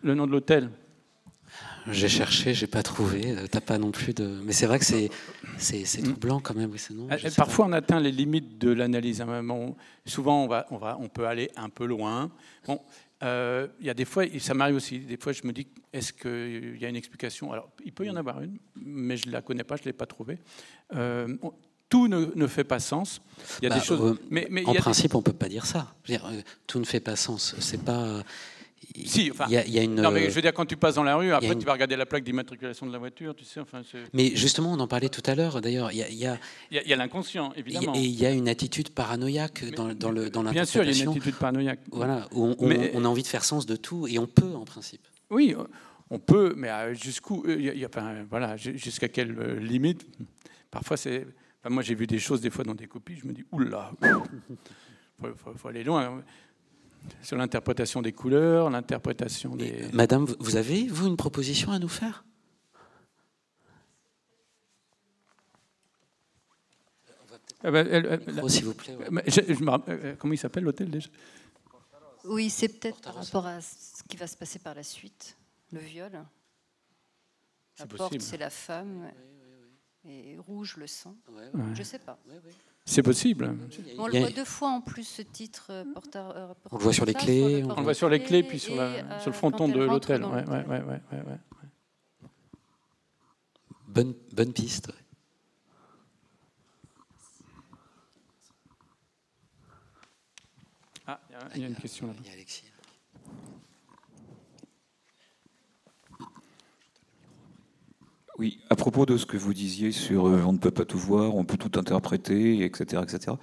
Le 0.03 0.15
nom 0.15 0.27
de 0.27 0.31
l'hôtel 0.31 0.69
J'ai 1.91 2.07
cherché, 2.09 2.53
j'ai 2.53 2.67
pas 2.67 2.83
trouvé. 2.83 3.31
Euh, 3.31 3.47
t'as 3.49 3.61
pas 3.61 3.77
non 3.77 3.91
plus 3.91 4.13
de. 4.13 4.25
Mais 4.43 4.53
c'est 4.53 4.67
vrai 4.67 4.79
que 4.79 4.85
c'est 4.85 5.09
c'est 5.57 6.01
mm. 6.01 6.03
troublant 6.03 6.39
quand 6.39 6.55
même. 6.55 6.71
Oui, 6.71 6.79
euh, 7.11 7.29
Parfois, 7.35 7.65
on 7.65 7.71
atteint 7.73 7.99
les 7.99 8.11
limites 8.11 8.57
de 8.59 8.71
l'analyse. 8.71 9.21
Hein, 9.21 9.43
souvent, 10.05 10.43
on 10.43 10.47
va, 10.47 10.67
on 10.71 10.77
va, 10.77 10.97
on 10.99 11.09
peut 11.09 11.25
aller 11.25 11.49
un 11.55 11.69
peu 11.69 11.85
loin. 11.85 12.29
Bon, 12.67 12.79
Euh, 13.23 13.67
Il 13.81 13.85
y 13.87 13.89
a 13.89 13.93
des 13.93 14.05
fois, 14.05 14.25
et 14.25 14.39
ça 14.39 14.53
m'arrive 14.53 14.75
aussi, 14.77 14.99
des 14.99 15.17
fois 15.17 15.33
je 15.33 15.45
me 15.45 15.51
dis, 15.51 15.67
est-ce 15.91 16.13
qu'il 16.13 16.77
y 16.81 16.85
a 16.85 16.89
une 16.89 16.95
explication? 16.95 17.51
Alors, 17.51 17.69
il 17.83 17.91
peut 17.91 18.05
y 18.05 18.09
en 18.09 18.15
avoir 18.15 18.41
une, 18.41 18.57
mais 18.75 19.17
je 19.17 19.27
ne 19.27 19.33
la 19.33 19.41
connais 19.41 19.65
pas, 19.65 19.75
je 19.75 19.81
ne 19.81 19.85
l'ai 19.87 19.93
pas 19.93 20.05
trouvée. 20.05 20.37
Euh, 20.95 21.27
tout 21.89 22.07
ne, 22.07 22.27
ne 22.35 22.47
fait 22.47 22.63
pas 22.63 22.79
sens. 22.79 23.19
Il 23.59 23.63
y 23.63 23.65
a 23.65 23.69
Bah, 23.71 23.79
des 23.79 23.85
choses. 23.85 23.99
euh, 24.01 24.17
mais, 24.29 24.47
en 24.65 24.71
des- 24.71 24.77
principe, 24.79 25.15
on 25.15 25.21
peut 25.21 25.33
pas 25.33 25.49
dire 25.49 25.65
ça. 25.65 25.93
Je 26.05 26.13
veux 26.13 26.17
dire, 26.19 26.27
euh, 26.27 26.41
tout 26.67 26.79
ne 26.79 26.85
fait 26.85 26.99
pas 27.01 27.15
sens. 27.17 27.55
C'est 27.59 27.83
pas. 27.83 28.23
Si, 29.05 29.29
enfin, 29.31 29.45
il 29.47 29.53
y 29.53 29.57
a, 29.57 29.65
y 29.67 29.79
a 29.79 29.83
une. 29.83 29.95
non, 29.95 30.11
mais 30.11 30.29
je 30.29 30.35
veux 30.35 30.41
dire, 30.41 30.53
quand 30.53 30.65
tu 30.65 30.75
passes 30.77 30.95
dans 30.95 31.03
la 31.03 31.15
rue, 31.15 31.31
après, 31.31 31.51
une- 31.53 31.59
tu 31.59 31.65
vas 31.65 31.73
regarder 31.73 31.95
la 31.95 32.05
plaque 32.05 32.23
d'immatriculation 32.23 32.85
de 32.87 32.91
la 32.91 32.97
voiture, 32.97 33.35
tu 33.35 33.45
sais, 33.45 33.59
enfin, 33.59 33.81
c'est- 33.89 33.97
Mais 34.13 34.35
justement, 34.35 34.71
on 34.73 34.79
en 34.79 34.87
parlait 34.87 35.09
tout 35.09 35.21
à 35.25 35.35
l'heure. 35.35 35.61
D'ailleurs, 35.61 35.91
il 35.91 35.97
y 35.97 36.03
a, 36.03 36.09
il 36.09 36.17
y 36.87 36.93
a- 36.93 36.95
l'inconscient, 36.95 37.53
évidemment. 37.55 37.93
et 37.95 37.99
il 38.01 38.19
y 38.19 38.25
a 38.25 38.31
une 38.31 38.49
attitude 38.49 38.89
paranoïaque 38.89 39.63
dans, 39.75 39.93
dans 39.93 40.11
le 40.11 40.29
dans 40.29 40.43
Bien 40.43 40.65
sûr, 40.65 40.83
il 40.83 40.95
y 40.95 40.99
a 40.99 41.03
une 41.03 41.09
attitude 41.09 41.35
paranoïaque. 41.35 41.79
Voilà, 41.91 42.27
où 42.33 42.45
on, 42.45 42.55
on- 42.59 42.67
Mais- 42.67 42.91
on 42.93 43.05
a 43.05 43.07
envie 43.07 43.23
de 43.23 43.27
faire 43.27 43.43
sens 43.43 43.65
de 43.65 43.75
tout 43.75 44.07
et 44.07 44.17
on 44.19 44.27
peut 44.27 44.53
en 44.55 44.65
principe. 44.65 45.01
Oui, 45.29 45.55
euh, 45.57 45.63
on 46.09 46.17
peut, 46.19 46.53
mais 46.57 46.69
euh, 46.69 46.93
jusqu'où 46.93 47.43
euh, 47.47 47.85
enfin, 47.85 48.25
voilà, 48.29 48.57
ju- 48.57 48.77
Jusqu'à 48.77 49.07
quelle 49.07 49.37
euh, 49.39 49.59
limite 49.59 50.05
Parfois, 50.71 50.97
c'est. 50.97 51.25
enfin, 51.61 51.73
moi, 51.73 51.83
j'ai 51.83 51.95
vu 51.95 52.07
des 52.07 52.19
choses 52.19 52.41
des 52.41 52.49
fois 52.49 52.63
dans 52.63 52.75
des 52.75 52.87
copies, 52.87 53.15
je 53.21 53.27
me 53.27 53.33
dis, 53.33 53.43
oula, 53.51 53.91
il 54.01 54.09
faut, 55.19 55.27
faut- 55.35 55.53
faut 55.55 55.67
aller 55.67 55.83
loin. 55.83 56.23
Sur 57.21 57.37
l'interprétation 57.37 58.01
des 58.01 58.13
couleurs, 58.13 58.69
l'interprétation 58.69 59.55
des. 59.55 59.89
Madame, 59.93 60.25
vous- 60.39 60.55
avez 60.55 60.87
vous 60.87 61.07
une 61.07 61.17
proposition 61.17 61.71
à 61.71 61.79
nous 61.79 61.89
faire? 61.89 62.23
Ah 67.61 67.71
ben, 67.71 67.85
elle- 67.91 68.05
elle- 68.05 68.33
Micro, 68.33 68.47
s'il 68.47 68.65
vous 68.65 68.73
plaît, 68.73 68.95
ouais. 68.95 69.23
Je- 69.27 69.53
je 69.53 69.89
euh, 69.89 70.15
comment 70.17 70.33
il 70.33 70.37
s'appelle 70.37 70.63
l'hôtel 70.63 70.89
déjà? 70.89 71.09
Oui, 72.25 72.49
c'est 72.49 72.69
peut-être 72.69 73.01
par 73.01 73.15
rapport 73.15 73.45
à 73.45 73.59
ce 73.61 74.01
qui 74.07 74.15
va 74.15 74.27
se 74.27 74.37
passer 74.37 74.59
par 74.59 74.75
la 74.75 74.83
suite, 74.83 75.35
le 75.71 75.79
viol. 75.79 76.11
La 76.13 76.25
C'est 77.75 77.87
porte, 77.87 77.99
possible. 78.13 78.23
c'est 78.23 78.37
la 78.37 78.49
femme, 78.49 79.11
et 80.05 80.37
rouge, 80.37 80.77
le 80.77 80.87
sang. 80.87 81.15
ouais. 81.29 81.51
Je 81.73 81.83
sais 81.83 81.99
pas. 81.99 82.17
C'est 82.89 83.03
possible. 83.03 83.55
On 83.99 84.07
le 84.07 84.17
voit 84.19 84.31
deux 84.31 84.43
fois 84.45 84.69
en 84.69 84.81
plus, 84.81 85.03
ce 85.07 85.21
titre. 85.21 85.67
euh, 85.69 85.83
porte 85.93 86.15
à- 86.15 86.31
euh, 86.31 86.53
On 86.71 86.77
le 86.77 86.83
voit 86.83 86.91
sur 86.93 87.05
les 87.05 87.13
clés, 87.13 87.63
On 87.63 87.75
le 87.75 87.83
voit 87.83 87.93
sur 87.93 88.09
les 88.09 88.19
clés, 88.19 88.41
puis 88.41 88.57
sur, 88.57 88.75
la- 88.75 88.81
euh, 88.93 89.19
sur 89.19 89.29
le 89.29 89.35
fronton 89.35 89.67
de 89.67 89.79
l'hôtel. 89.83 90.21
dans 90.21 90.33
Ouais, 90.33 90.41
l'hôtel. 90.41 90.57
ouais, 90.67 90.79
ouais, 90.79 90.81
ouais, 90.81 91.01
ouais, 91.11 91.23
ouais. 91.31 92.29
Bonne, 93.87 94.15
bonne 94.33 94.53
piste. 94.53 94.91
Ah, 101.05 101.19
il 101.29 101.33
y 101.33 101.35
a- 101.35 101.49
il 101.55 101.61
y 101.61 101.65
a 101.65 101.67
une 101.67 101.75
question 101.75 102.07
là. 102.07 102.13
Il 102.21 102.25
y 102.27 102.29
a 102.29 102.33
Alexis. 102.33 102.63
Oui, 108.39 108.59
à 108.69 108.75
propos 108.77 109.05
de 109.05 109.17
ce 109.17 109.25
que 109.25 109.35
vous 109.35 109.53
disiez 109.53 109.91
sur 109.91 110.27
euh, 110.27 110.41
on 110.45 110.53
ne 110.53 110.57
peut 110.57 110.71
pas 110.71 110.85
tout 110.85 110.97
voir, 110.97 111.35
on 111.35 111.43
peut 111.43 111.57
tout 111.57 111.77
interpréter, 111.77 112.63
etc., 112.63 113.03
etc. 113.03 113.35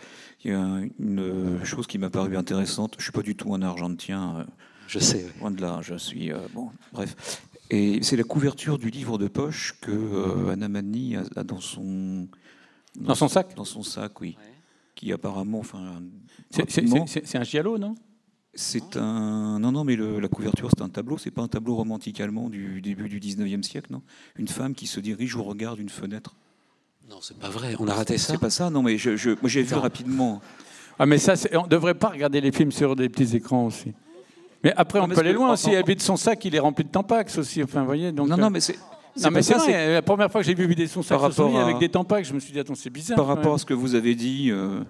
Il 0.43 0.51
y 0.51 0.55
a 0.55 0.61
un- 0.61 0.89
une 0.99 1.21
euh, 1.21 1.65
chose 1.65 1.87
qui 1.87 1.99
m'a 1.99 2.09
paru 2.09 2.35
intéressante. 2.37 2.95
Je 2.99 3.03
suis 3.05 3.13
pas 3.13 3.21
du 3.23 3.37
tout 3.37 3.55
un 3.55 3.61
Argentien. 3.61 4.39
euh, 4.39 4.45
Je 4.89 4.99
sais. 4.99 5.27
Loin 5.39 5.51
de 5.51 5.61
là, 5.61 5.81
je 5.83 5.97
suis 5.97 6.33
euh, 6.33 6.39
bon. 6.55 6.71
Bref, 6.95 7.43
et 7.71 8.03
c'est 8.03 8.17
la 8.17 8.23
couverture 8.25 8.79
du 8.79 8.89
livre 8.89 9.19
de 9.19 9.29
poche 9.29 9.75
que 9.83 9.91
euh, 9.91 10.49
Anna 10.53 10.69
Manny 10.69 11.17
a, 11.17 11.25
a 11.37 11.45
dans 11.45 11.61
son 11.61 12.27
Dans 12.99 13.15
son 13.15 13.29
sac? 13.29 13.55
Dans 13.55 13.65
son 13.67 13.83
sac, 13.83 14.19
oui. 14.23 14.39
Qui 14.95 15.13
apparemment, 15.13 15.59
enfin, 15.59 16.01
c'est 16.51 17.37
un 17.37 17.45
giallo, 17.45 17.77
non? 17.77 17.95
C'est 18.59 18.97
un 18.97 19.59
non 19.59 19.71
non 19.71 19.85
mais 19.85 19.97
le- 19.97 20.19
la 20.19 20.29
couverture 20.29 20.71
c'est 20.77 20.83
un 20.83 20.89
tableau, 20.89 21.19
c'est 21.19 21.31
pas 21.31 21.43
un 21.43 21.49
tableau 21.49 21.75
romantique 21.77 22.21
allemand 22.21 22.49
du 22.49 22.81
début 22.81 23.09
du 23.09 23.21
19e 23.21 23.63
siècle, 23.63 23.89
non? 23.93 24.03
Une 24.37 24.49
femme 24.49 24.75
qui 24.75 24.87
se 24.87 24.99
dirige 24.99 25.37
au 25.37 25.43
regard 25.43 25.77
d'une 25.77 25.91
fenêtre. 25.91 26.35
Non, 27.11 27.19
c'est 27.21 27.39
pas 27.39 27.51
vrai. 27.51 27.77
On 27.79 27.87
a 27.87 27.95
raté 27.95 28.19
ça. 28.19 28.33
C'est 28.33 28.41
pas 28.41 28.51
ça, 28.51 28.71
non 28.71 28.83
mais 28.83 28.97
je, 28.99 29.15
je- 29.17 29.31
moi 29.31 29.39
j'ai 29.45 29.63
vu 29.63 29.75
rapidement. 29.75 30.41
Ah, 30.99 31.05
mais 31.07 31.19
ça, 31.19 31.37
c'est- 31.37 31.55
on 31.57 31.67
devrait 31.67 31.95
pas 31.95 32.09
regarder 32.09 32.41
les 32.41 32.51
films 32.51 32.73
sur 32.73 32.97
des 32.97 33.09
petits 33.11 33.37
écrans 33.37 33.67
aussi. 33.67 33.93
Mais 34.65 34.73
après, 34.77 34.99
Non, 34.99 35.05
on 35.05 35.09
parce 35.09 35.21
peut 35.21 35.27
aller 35.27 35.35
loin 35.35 35.53
aussi. 35.53 35.71
Il 35.71 35.77
habite 35.77 36.01
son 36.03 36.17
sac, 36.17 36.43
il 36.47 36.55
est 36.55 36.59
rempli 36.59 36.83
de 36.85 36.89
tampax 36.89 37.37
aussi. 37.39 37.63
Enfin, 37.63 37.81
vous 37.81 37.87
voyez. 37.87 38.11
Donc, 38.11 38.29
Non 38.29 38.39
euh, 38.39 38.41
non 38.41 38.51
mais 38.51 38.61
c'est 38.61 38.77
Non, 39.23 39.31
mais 39.31 39.43
c'est 39.43 39.53
ça, 39.53 39.59
vrai. 39.59 39.93
La 39.93 40.03
première 40.03 40.33
fois 40.33 40.41
que 40.41 40.47
j'ai 40.47 40.55
vu 40.55 40.67
vider 40.67 40.87
son 40.87 41.03
sac 41.03 41.11
Par 41.19 41.21
rapport 41.29 41.57
à- 41.57 41.63
avec 41.65 41.79
des 41.79 41.89
tampax, 41.91 42.29
je 42.29 42.35
me 42.35 42.41
suis 42.41 42.53
dit, 42.53 42.59
attends, 42.59 42.75
c'est 42.75 42.91
bizarre. 42.91 43.17
Par 43.17 43.27
rapport 43.27 43.45
même. 43.45 43.55
à 43.55 43.59
ce 43.59 43.67
que 43.67 43.75
vous 43.75 43.95
avez 43.95 44.15
dit, 44.15 44.51
euh, 44.51 44.81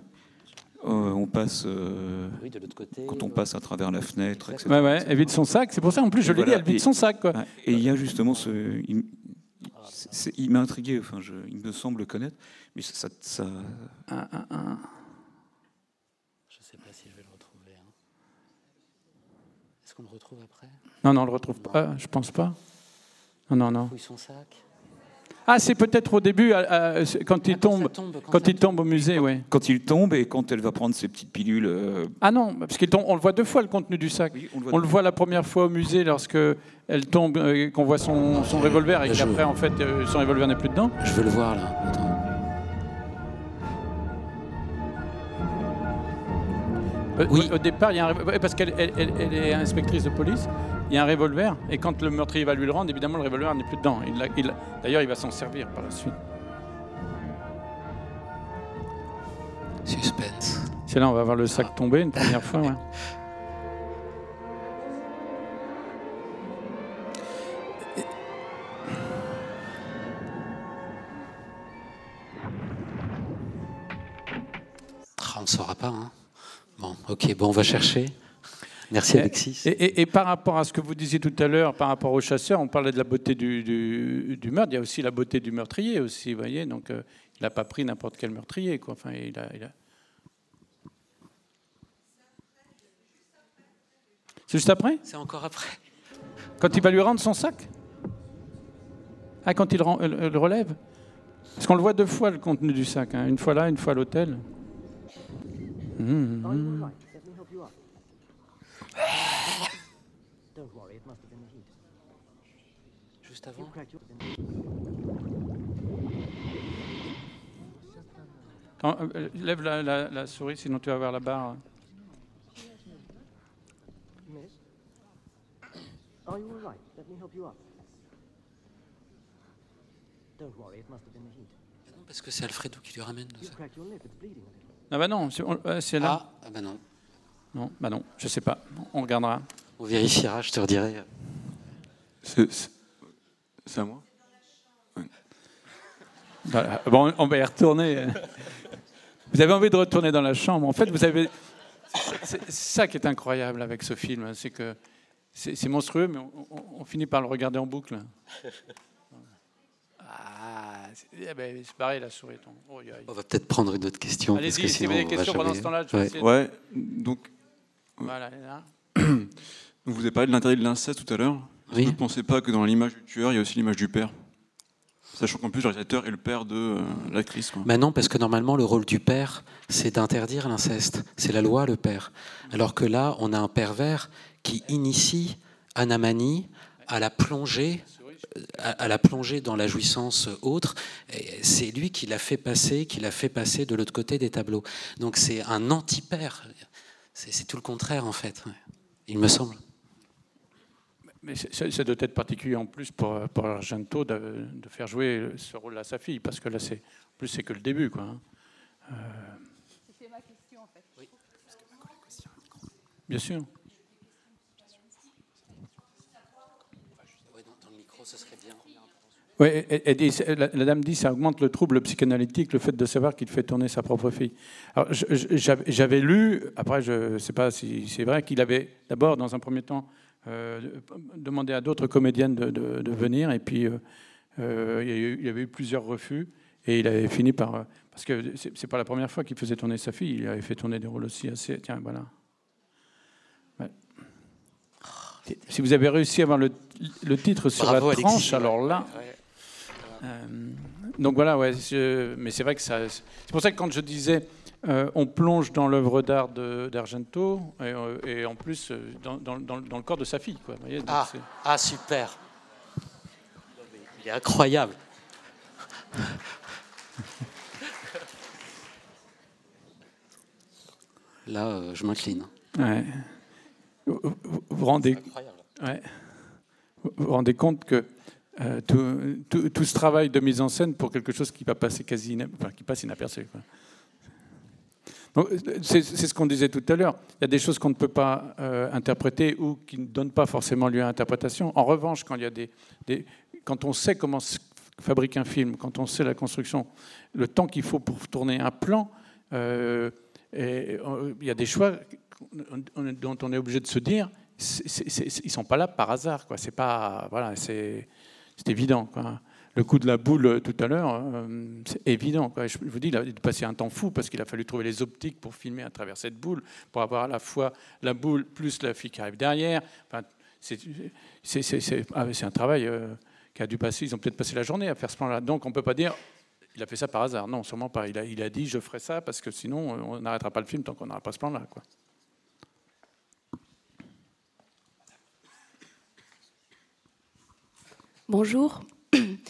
euh, 0.86 1.10
on 1.12 1.26
passe 1.26 1.64
euh, 1.66 2.28
Oui, 2.42 2.50
de 2.50 2.58
l'autre 2.58 2.74
côté. 2.76 3.04
quand 3.06 3.22
on 3.22 3.28
passe 3.28 3.54
à 3.54 3.60
travers 3.60 3.90
la 3.90 4.00
fenêtre, 4.00 4.50
etc. 4.52 4.68
Ouais, 4.70 4.80
ouais, 4.80 5.04
elle 5.06 5.16
vide 5.18 5.30
son 5.30 5.44
sac. 5.44 5.72
C'est 5.72 5.80
pour 5.80 5.92
ça, 5.92 6.02
en 6.02 6.10
plus, 6.10 6.22
je 6.22 6.28
l'ai 6.32 6.38
dit, 6.38 6.44
voilà. 6.44 6.58
elle 6.58 6.64
vide 6.64 6.76
Et- 6.76 6.78
son 6.78 6.92
sac. 6.92 7.20
Quoi. 7.20 7.32
Et 7.64 7.72
il 7.72 7.80
y 7.80 7.88
a 7.90 7.96
justement 7.96 8.34
ce. 8.34 8.80
Il, 8.88 9.04
c'est- 9.88 10.08
c'est- 10.12 10.34
il 10.38 10.50
m'a 10.50 10.60
intrigué, 10.60 10.98
enfin, 11.00 11.20
je, 11.20 11.34
il 11.48 11.60
me 11.60 11.72
semble 11.72 12.00
le 12.00 12.06
connaître, 12.06 12.36
mais 12.74 12.82
ça. 12.82 13.08
ça- 13.20 13.44
Un, 14.08 14.28
un, 14.32 14.46
un. 14.50 14.78
Je 16.48 16.62
sais 16.62 16.76
pas 16.76 16.92
si 16.92 17.08
je 17.08 17.16
vais 17.16 17.22
le 17.22 17.30
retrouver. 17.32 17.72
hein. 17.76 17.90
Est-ce 19.84 19.94
qu'on 19.94 20.02
le 20.02 20.08
retrouve 20.08 20.38
après? 20.42 20.68
Non, 21.04 21.12
non, 21.12 21.22
on 21.22 21.26
le 21.26 21.32
retrouve 21.32 21.60
pas. 21.60 21.96
Je 21.96 22.06
pense 22.06 22.30
pas. 22.30 22.54
Non, 23.50 23.56
non, 23.56 23.70
non. 23.70 23.88
Fouille 23.88 23.98
son 23.98 24.16
sac? 24.16 24.56
Ah, 25.46 25.58
c'est 25.60 25.74
peut-être 25.76 26.14
au 26.14 26.20
début, 26.20 26.52
à- 26.52 26.58
à- 26.98 27.04
c'est 27.04 27.22
quand 27.24 27.46
il 27.46 27.52
Ah, 27.54 27.58
quand 27.60 27.68
tombe, 27.70 27.92
tombe, 27.92 28.12
quand 28.14 28.32
quand 28.32 28.44
ça 28.44 28.50
il 28.50 28.54
tombe 28.56 28.80
au 28.80 28.84
musée, 28.84 29.18
ouais. 29.20 29.42
Quand 29.48 29.68
il 29.68 29.80
tombe 29.80 30.12
et 30.14 30.24
quand 30.26 30.50
elle 30.50 30.60
va 30.60 30.72
prendre 30.72 30.94
ses 30.94 31.06
petites 31.08 31.30
pilules. 31.30 31.66
euh, 31.66 32.06
Ah 32.20 32.30
non, 32.32 32.54
parce 32.54 32.76
qu'il 32.76 32.88
tombe, 32.88 33.04
on 33.06 33.14
le 33.14 33.20
voit 33.20 33.32
deux 33.32 33.44
fois 33.44 33.62
le 33.62 33.68
contenu 33.68 33.96
du 33.96 34.08
sac. 34.08 34.32
oui, 34.34 34.48
on 34.54 34.58
le 34.58 34.64
voit 34.64 34.74
On 34.74 34.78
le 34.78 34.86
voit 34.88 35.02
la 35.02 35.12
première 35.12 35.46
fois 35.46 35.66
au 35.66 35.68
musée 35.68 36.02
lorsque 36.02 36.36
elle 36.88 37.06
tombe, 37.06 37.36
euh, 37.36 37.70
qu'on 37.70 37.84
voit 37.84 37.98
son, 37.98 38.42
son 38.44 38.58
revolver 38.58 39.04
et 39.04 39.10
qu'après 39.10 39.44
en 39.44 39.54
fait 39.54 39.72
euh, 39.80 40.04
son 40.06 40.18
revolver 40.18 40.46
n'est 40.48 40.56
plus 40.56 40.68
dedans. 40.68 40.90
Je 41.04 41.12
veux 41.12 41.22
le 41.22 41.30
voir 41.30 41.54
là. 41.54 41.76
Attends. 41.88 42.05
Oui. 47.30 47.48
Au, 47.50 47.54
au 47.54 47.58
départ, 47.58 47.92
il 47.92 47.96
y 47.96 48.00
a 48.00 48.08
un 48.08 48.14
parce 48.14 48.54
qu'elle 48.54 48.74
elle- 48.78 48.92
elle- 48.98 49.12
elle 49.18 49.34
est 49.34 49.54
inspectrice 49.54 50.04
de 50.04 50.10
police, 50.10 50.48
il 50.90 50.94
y 50.96 50.98
a 50.98 51.04
un 51.04 51.06
revolver 51.06 51.56
et 51.70 51.78
quand 51.78 52.02
le 52.02 52.10
meurtrier 52.10 52.44
va 52.44 52.54
lui 52.54 52.66
le 52.66 52.72
rendre, 52.72 52.90
évidemment 52.90 53.18
le 53.18 53.24
revolver 53.24 53.54
n'est 53.54 53.64
plus 53.64 53.76
dedans. 53.78 54.00
Il 54.06 54.14
il 54.36 54.52
D'ailleurs, 54.82 55.02
il 55.02 55.08
va 55.08 55.14
s'en 55.14 55.30
servir 55.30 55.68
par 55.68 55.82
la 55.82 55.90
suite. 55.90 56.12
Suspense. 59.84 60.64
C'est 60.86 60.98
là, 61.00 61.08
on 61.08 61.12
va 61.12 61.22
voir 61.22 61.36
le 61.36 61.46
sac 61.46 61.74
tomber 61.74 62.00
une 62.02 62.10
première 62.10 62.42
fois. 62.42 62.60
ouais. 62.60 62.74
On 75.36 75.42
ne 75.42 75.46
saura 75.46 75.74
pas. 75.74 75.88
hein. 75.88 76.10
Bon, 76.78 76.94
ok, 77.08 77.34
bon, 77.36 77.48
on 77.48 77.52
va 77.52 77.62
chercher. 77.62 78.06
Merci 78.92 79.18
Alexis. 79.18 79.62
Et, 79.64 79.70
et- 79.70 80.00
et 80.02 80.06
par 80.06 80.26
rapport 80.26 80.58
à 80.58 80.64
ce 80.64 80.72
que 80.72 80.80
vous 80.80 80.94
disiez 80.94 81.18
tout 81.18 81.34
à 81.38 81.48
l'heure, 81.48 81.74
par 81.74 81.88
rapport 81.88 82.12
au 82.12 82.20
chasseur, 82.20 82.60
on 82.60 82.68
parlait 82.68 82.92
de 82.92 82.98
la 82.98 83.04
beauté 83.04 83.34
du, 83.34 83.64
du- 83.64 84.36
du 84.36 84.50
meurtre. 84.50 84.72
Il 84.72 84.74
y 84.74 84.78
a 84.78 84.80
aussi 84.80 85.02
la 85.02 85.10
beauté 85.10 85.40
du 85.40 85.50
meurtrier 85.50 86.00
aussi, 86.00 86.32
vous 86.34 86.38
voyez. 86.40 86.66
Donc, 86.66 86.90
euh, 86.90 87.02
il 87.40 87.42
n'a 87.42 87.50
pas 87.50 87.64
pris 87.64 87.84
n'importe 87.84 88.16
quel 88.16 88.30
meurtrier, 88.30 88.78
quoi. 88.78 88.92
Enfin, 88.92 89.10
il 89.12 89.36
a, 89.38 89.48
il 89.54 89.64
a- 89.64 89.72
C'est 94.46 94.58
juste 94.58 94.70
après? 94.70 94.98
C'est 95.02 95.16
encore 95.16 95.44
après. 95.44 95.66
Quand 96.60 96.74
il 96.76 96.82
va 96.82 96.90
lui 96.92 97.00
rendre 97.00 97.18
son 97.20 97.34
sac? 97.34 97.68
Ah, 99.44 99.54
quand 99.54 99.72
il 99.72 99.82
euh, 99.82 100.30
le 100.30 100.38
relève? 100.38 100.74
Parce 101.56 101.66
qu'on 101.66 101.74
le 101.74 101.82
voit 101.82 101.92
deux 101.94 102.06
fois, 102.06 102.30
le 102.30 102.38
contenu 102.38 102.72
du 102.72 102.84
sac. 102.84 103.14
hein. 103.14 103.26
Une 103.26 103.38
fois 103.38 103.54
là, 103.54 103.68
une 103.68 103.76
fois 103.76 103.92
à 103.92 103.96
l'hôtel. 103.96 104.38
Juste 113.22 113.48
avant. 113.48 113.70
Lève 119.34 119.62
la, 119.62 120.26
souris, 120.26 120.56
sinon 120.56 120.78
tu 120.78 120.90
vas 120.90 120.98
voir 120.98 121.12
la 121.12 121.20
barre. 121.20 121.56
Are 126.26 126.38
you 126.38 126.50
all 126.50 126.60
right? 126.60 126.80
Let 126.96 127.08
me 127.08 127.16
help 127.18 127.34
you 127.34 127.46
up. 127.46 127.56
Don't 130.38 130.58
worry, 130.58 130.80
it 130.80 130.90
must 130.90 131.04
have 131.04 131.14
been 131.14 131.24
the 131.24 131.30
heat. 131.30 131.48
Non, 131.96 132.02
Parce 132.04 132.20
que 132.20 132.30
c'est 132.30 132.44
Alfredo 132.44 132.80
qui 132.82 132.94
lui 132.94 133.02
ramène. 133.02 133.28
Ah 134.90 134.98
bah 134.98 135.08
non, 135.08 135.30
c'est 135.30 135.42
on- 135.42 135.58
euh, 135.66 135.80
là. 135.98 136.22
Ah, 136.22 136.30
ah 136.44 136.50
bah 136.52 136.60
non. 136.60 136.78
Non, 137.54 137.70
bah 137.80 137.90
non, 137.90 138.02
je 138.18 138.28
sais 138.28 138.40
pas. 138.40 138.58
On 138.92 139.02
regardera. 139.02 139.40
On 139.78 139.84
vérifiera, 139.84 140.42
je 140.42 140.50
te 140.50 140.60
redirai. 140.60 141.02
C'est 142.22 143.80
à 143.80 143.84
moi? 143.84 144.02
Voilà. 146.44 146.80
Bon, 146.86 147.12
on 147.18 147.26
va 147.26 147.36
y 147.38 147.42
retourner. 147.42 148.06
Vous 149.32 149.40
avez 149.40 149.52
envie 149.52 149.70
de 149.70 149.76
retourner 149.76 150.12
dans 150.12 150.22
la 150.22 150.34
chambre. 150.34 150.68
En 150.68 150.72
fait, 150.72 150.90
vous 150.90 151.04
avez. 151.04 151.28
c'est 152.22 152.50
ça 152.50 152.86
qui 152.86 152.96
est 152.96 153.06
incroyable 153.06 153.62
avec 153.62 153.82
ce 153.82 153.94
film, 153.94 154.32
c'est 154.34 154.50
que 154.50 154.76
c'est 155.32 155.68
monstrueux, 155.68 156.08
mais 156.08 156.18
on, 156.50 156.84
finit 156.84 157.06
par 157.06 157.20
le 157.20 157.26
regarder 157.26 157.58
en 157.58 157.66
boucle. 157.66 157.98
Ah, 160.00 160.75
eh 161.12 161.34
ben, 161.34 161.62
pareil, 161.76 162.00
la 162.00 162.10
souris 162.10 162.38
tombe. 162.38 162.54
On 162.68 163.12
va 163.12 163.22
peut-être 163.22 163.46
prendre 163.46 163.74
une 163.74 163.84
autre 163.84 163.98
question. 163.98 164.36
Allez-y, 164.36 164.68
si 164.68 164.86
vous 164.86 164.92
avez 164.92 165.04
des 165.04 165.16
questions 165.16 165.32
pendant 165.32 165.54
ce 165.54 165.60
temps-là, 165.60 165.84
je 165.90 165.96
ouais. 165.96 166.20
ouais. 166.20 166.50
donc. 166.74 167.30
Voilà, 167.98 168.30
là. 168.30 168.62
vous 169.86 170.00
avez 170.00 170.10
parlé 170.10 170.26
de 170.26 170.32
l'intérêt 170.32 170.56
de 170.56 170.62
l'inceste 170.62 171.04
tout 171.04 171.14
à 171.14 171.16
l'heure. 171.16 171.40
Oui. 171.74 171.84
Vous 171.84 171.92
ne 171.92 171.96
pensez 171.96 172.22
pas 172.22 172.40
que 172.40 172.50
dans 172.50 172.64
l'image 172.64 172.94
du 172.94 173.04
tueur, 173.04 173.32
il 173.32 173.36
y 173.36 173.38
a 173.38 173.40
aussi 173.40 173.54
l'image 173.54 173.76
du 173.76 173.88
père? 173.88 174.10
Sachant 175.14 175.38
qu'en 175.38 175.48
plus, 175.48 175.62
le 175.62 175.68
réalisateur 175.68 176.06
est 176.06 176.10
le 176.10 176.18
père 176.18 176.44
de 176.44 176.54
euh, 176.54 176.80
l'actrice. 177.10 177.50
Mais 177.64 177.78
non, 177.78 177.90
parce 177.90 178.06
que 178.08 178.18
normalement, 178.18 178.54
le 178.54 178.64
rôle 178.64 178.84
du 178.84 179.00
père, 179.00 179.44
c'est 179.68 179.94
d'interdire 179.94 180.46
l'inceste. 180.46 181.04
C'est 181.16 181.32
la 181.32 181.40
loi, 181.40 181.64
le 181.64 181.76
père. 181.76 182.12
Alors 182.52 182.74
que 182.74 182.84
là, 182.84 183.16
on 183.20 183.32
a 183.32 183.38
un 183.38 183.48
pervers 183.48 184.10
qui 184.42 184.62
initie 184.68 185.38
Anamani 185.74 186.48
à 186.86 187.00
la 187.00 187.08
plongée 187.08 187.82
à, 188.58 188.88
la 188.88 188.98
plongée 188.98 189.40
dans 189.40 189.56
la 189.56 189.66
jouissance 189.66 190.28
autre, 190.42 190.74
c'est 191.42 191.70
lui 191.70 191.90
qui 191.90 192.06
l'a 192.06 192.18
fait 192.18 192.36
passer, 192.36 192.86
qui 192.86 193.00
l'a 193.00 193.10
fait 193.10 193.28
passer 193.28 193.66
de 193.66 193.74
l'autre 193.74 193.92
côté 193.92 194.18
des 194.18 194.30
tableaux. 194.30 194.62
Donc 194.98 195.16
c'est 195.16 195.42
un 195.42 195.70
anti-père. 195.70 196.48
C'est 197.12 197.46
tout 197.46 197.56
le 197.56 197.62
contraire 197.62 198.06
en 198.06 198.12
fait, 198.12 198.44
il 199.06 199.18
me 199.18 199.28
semble. 199.28 199.56
Mais 201.22 201.34
ça 201.34 201.82
doit 201.82 201.96
être 201.98 202.14
particulier 202.14 202.54
en 202.54 202.66
plus 202.66 202.92
pour, 202.92 203.28
pour 203.30 203.46
Argento 203.46 204.04
de, 204.04 204.46
de, 204.52 204.68
faire 204.68 204.86
jouer 204.86 205.30
ce 205.36 205.56
rôle 205.56 205.76
à 205.76 205.82
sa 205.82 205.98
fille, 205.98 206.20
parce 206.20 206.38
que 206.38 206.48
là, 206.48 206.60
c'est 206.60 206.80
plus 207.18 207.26
c'est 207.26 207.42
que 207.42 207.52
le 207.52 207.60
début, 207.60 207.90
quoi. 207.90 208.02
Hein. 208.02 208.20
Euh... 208.92 208.94
C'était 209.86 210.08
ma 210.08 210.20
question, 210.20 210.60
en 210.62 210.68
fait. 210.68 210.84
Oui. 210.98 211.08
Bien 213.08 213.18
sûr. 213.18 213.44
Oui, 219.38 219.48
la, 220.38 220.48
dame 220.48 220.82
dit 220.82 220.94
ça 220.94 221.12
augmente 221.12 221.42
le 221.42 221.50
trouble 221.50 221.82
psychanalytique, 221.82 222.54
le 222.54 222.58
fait 222.58 222.74
de 222.74 222.86
savoir 222.86 223.14
qu'il 223.14 223.28
fait 223.28 223.42
tourner 223.42 223.68
sa 223.68 223.82
propre 223.82 224.10
fille. 224.10 224.32
Alors, 224.74 224.88
j'avais 224.90 226.00
lu, 226.00 226.42
après, 226.56 226.80
je 226.80 227.12
ne 227.14 227.18
sais 227.18 227.34
pas 227.34 227.50
si 227.50 227.86
c'est 227.86 228.04
vrai, 228.04 228.22
qu'il 228.22 228.40
avait 228.40 228.68
d'abord, 228.88 229.18
dans 229.18 229.34
un 229.34 229.38
premier 229.38 229.62
temps, 229.62 229.88
euh, 230.26 230.60
demandé 231.16 231.52
à 231.52 231.60
d'autres 231.60 231.86
comédiennes 231.86 232.34
de, 232.34 232.90
venir, 232.90 233.30
et 233.30 233.38
puis 233.38 233.66
euh, 233.66 233.78
euh, 234.38 235.16
il, 235.18 235.24
y 235.24 235.28
avait 235.28 235.42
eu 235.42 235.46
plusieurs 235.46 235.84
refus, 235.84 236.28
et 236.66 236.80
il 236.80 236.86
avait 236.86 237.08
fini 237.08 237.34
par. 237.34 237.66
Parce 237.90 238.06
que 238.06 238.32
c'est 238.36 238.66
pas 238.66 238.78
la 238.78 238.84
première 238.84 239.10
fois 239.10 239.22
qu'il 239.22 239.36
faisait 239.36 239.56
tourner 239.56 239.76
sa 239.76 239.92
fille, 239.92 240.16
il 240.20 240.28
avait 240.28 240.40
fait 240.40 240.54
tourner 240.54 240.78
des 240.78 240.86
rôles 240.86 241.04
aussi 241.04 241.28
assez. 241.28 241.60
Tiens, 241.60 241.78
voilà. 241.82 242.06
Si 245.48 245.60
vous 245.60 245.72
avez 245.72 245.88
réussi 245.88 246.22
à 246.22 246.24
avoir 246.24 246.38
le, 246.38 246.50
titre 247.16 247.48
sur 247.48 247.72
la 247.72 247.80
tranche, 247.80 248.32
alors 248.32 248.64
là. 248.64 248.86
Donc 250.98 251.14
voilà, 251.14 251.36
ouais, 251.38 251.52
mais 252.16 252.30
c'est 252.30 252.42
vrai 252.42 252.54
que 252.54 252.60
ça. 252.60 252.88
C'est 252.88 253.30
pour 253.30 253.40
ça 253.40 253.50
que 253.50 253.56
quand 253.56 253.72
je 253.72 253.80
disais 253.80 254.26
euh, 254.68 254.90
on 254.94 255.06
plonge 255.06 255.52
dans 255.52 255.68
l'œuvre 255.68 256.02
d'art 256.02 256.28
d'Argento 256.28 257.54
et, 257.60 257.64
euh, 257.64 257.98
et, 258.04 258.26
en 258.26 258.34
plus 258.34 258.72
dans, 259.02 259.16
dans, 259.16 259.38
dans, 259.38 259.76
le 259.76 259.82
corps 259.82 259.96
de 259.96 260.04
sa 260.04 260.18
fille. 260.18 260.38
Quoi, 260.44 260.56
voyez, 260.60 260.80
ah, 260.88 261.06
ah, 261.44 261.58
super 261.58 262.18
Il 264.02 264.08
est 264.08 264.12
incroyable 264.12 264.74
Là, 271.28 271.74
je 271.74 271.84
m'incline. 271.84 272.24
Ouais. 272.58 272.84
Vous, 273.86 274.00
vous, 274.48 274.66
rendez, 274.66 274.96
ouais. 275.62 275.82
vous, 276.82 276.92
vous 276.96 277.12
rendez 277.12 277.34
compte 277.34 277.64
que 277.64 277.84
euh, 278.40 278.60
tout, 279.28 279.64
ce 279.64 279.74
travail 279.74 280.10
de 280.10 280.20
mise 280.20 280.40
en 280.40 280.48
scène 280.48 280.74
pour 280.74 280.90
quelque 280.90 281.12
chose 281.12 281.30
qui 281.30 281.44
va 281.44 281.54
passer 281.54 281.84
quasi, 281.84 282.18
qui 282.56 282.64
passe 282.64 282.82
inaperçu. 282.82 283.26
C'est 285.62 285.82
ce 285.82 286.12
qu'on 286.12 286.26
disait 286.26 286.50
tout 286.50 286.62
à 286.68 286.76
l'heure. 286.76 286.96
Il 287.12 287.22
y 287.22 287.24
a 287.24 287.28
des 287.28 287.38
choses 287.38 287.58
qu'on 287.58 287.70
ne 287.70 287.74
peut 287.74 287.88
pas 287.88 288.34
euh, 288.38 288.70
interpréter 288.72 289.34
ou 289.38 289.58
qui 289.66 289.78
ne 289.78 289.86
donnent 289.86 290.10
pas 290.10 290.26
forcément 290.26 290.68
lieu 290.68 290.82
à 290.82 290.88
interprétation. 290.88 291.52
En 291.56 291.64
revanche, 291.64 292.04
quand, 292.04 292.16
il 292.16 292.22
y 292.22 292.26
a 292.26 292.30
des, 292.30 292.50
quand 293.44 293.64
on 293.64 293.72
sait 293.72 293.94
comment 293.94 294.20
se 294.20 294.38
fabrique 294.78 295.16
un 295.16 295.24
film, 295.24 295.56
quand 295.56 295.78
on 295.78 295.86
sait 295.86 296.04
la 296.04 296.12
construction, 296.12 296.66
le 297.14 297.28
temps 297.28 297.46
qu'il 297.46 297.62
faut 297.62 297.78
pour 297.78 298.06
tourner 298.08 298.38
un 298.38 298.50
plan, 298.50 298.90
euh, 299.32 299.90
il 300.34 301.16
y 301.22 301.30
a 301.30 301.34
des 301.34 301.46
choix 301.46 301.72
dont 302.76 303.16
on 303.22 303.32
est 303.32 303.38
obligé 303.38 303.60
de 303.60 303.66
se 303.66 303.78
dire, 303.78 304.10
ils 304.38 305.24
ne 305.24 305.30
sont 305.30 305.44
pas 305.44 305.56
là 305.56 305.66
par 305.66 305.90
hasard. 305.90 306.26
C'est 306.36 306.50
pas 306.50 307.08
voilà, 307.10 307.34
c'est 307.36 307.88
c'est 308.36 308.48
évident. 308.48 308.88
Le 309.56 309.64
coup 309.64 309.78
de 309.78 309.86
la 309.86 309.96
boule 309.96 310.26
euh, 310.26 310.40
tout 310.40 310.54
à 310.62 310.66
l'heure, 310.66 311.02
euh, 311.14 311.62
c'est 311.64 311.80
évident. 311.88 312.32
Je 312.36 312.58
vous 312.60 312.78
dis, 312.78 312.88
il 312.88 312.96
a 312.96 313.02
passé 313.22 313.46
un 313.46 313.54
temps 313.54 313.70
fou 313.70 313.90
parce 313.90 314.10
qu'il 314.10 314.20
a 314.20 314.26
fallu 314.26 314.44
trouver 314.44 314.64
les 314.64 314.82
optiques 314.82 315.18
pour 315.18 315.34
filmer 315.34 315.62
à 315.62 315.70
travers 315.70 315.96
cette 315.96 316.20
boule, 316.20 316.42
pour 316.70 316.82
avoir 316.82 317.04
à 317.04 317.08
la 317.08 317.18
fois 317.18 317.54
la 317.80 317.94
boule 317.94 318.26
plus 318.26 318.62
la 318.62 318.74
fille 318.74 318.90
qui 318.90 319.00
arrive 319.00 319.16
derrière. 319.16 319.62
Enfin, 319.88 320.06
c'est 320.42 320.58
ah, 321.94 322.04
un 322.22 322.30
travail 322.30 322.66
euh, 322.66 322.88
qui 323.32 323.42
a 323.42 323.46
dû 323.46 323.56
passer. 323.56 323.86
Ils 323.86 323.94
ont 323.94 323.98
peut-être 323.98 324.16
passé 324.16 324.34
la 324.34 324.42
journée 324.42 324.68
à 324.68 324.74
faire 324.74 324.90
ce 324.90 324.96
plan-là. 324.98 325.22
Donc 325.22 325.46
on 325.46 325.48
ne 325.48 325.54
peut 325.54 325.62
pas 325.62 325.74
dire 325.74 325.94
il 326.54 326.62
a 326.62 326.66
fait 326.66 326.76
ça 326.76 326.88
par 326.88 327.02
hasard. 327.02 327.26
Non, 327.26 327.42
sûrement 327.42 327.70
pas. 327.70 327.88
Il 327.88 328.22
a 328.22 328.30
dit 328.30 328.46
je 328.46 328.60
ferai 328.60 328.78
ça 328.78 329.00
parce 329.00 329.22
que 329.22 329.30
sinon 329.30 329.92
on 329.92 330.00
n'arrêtera 330.00 330.30
pas 330.30 330.40
le 330.40 330.46
film 330.46 330.62
tant 330.62 330.74
qu'on 330.74 330.86
n'aura 330.86 331.00
pas 331.00 331.12
ce 331.12 331.18
plan-là. 331.18 331.48
Bonjour. 338.08 338.60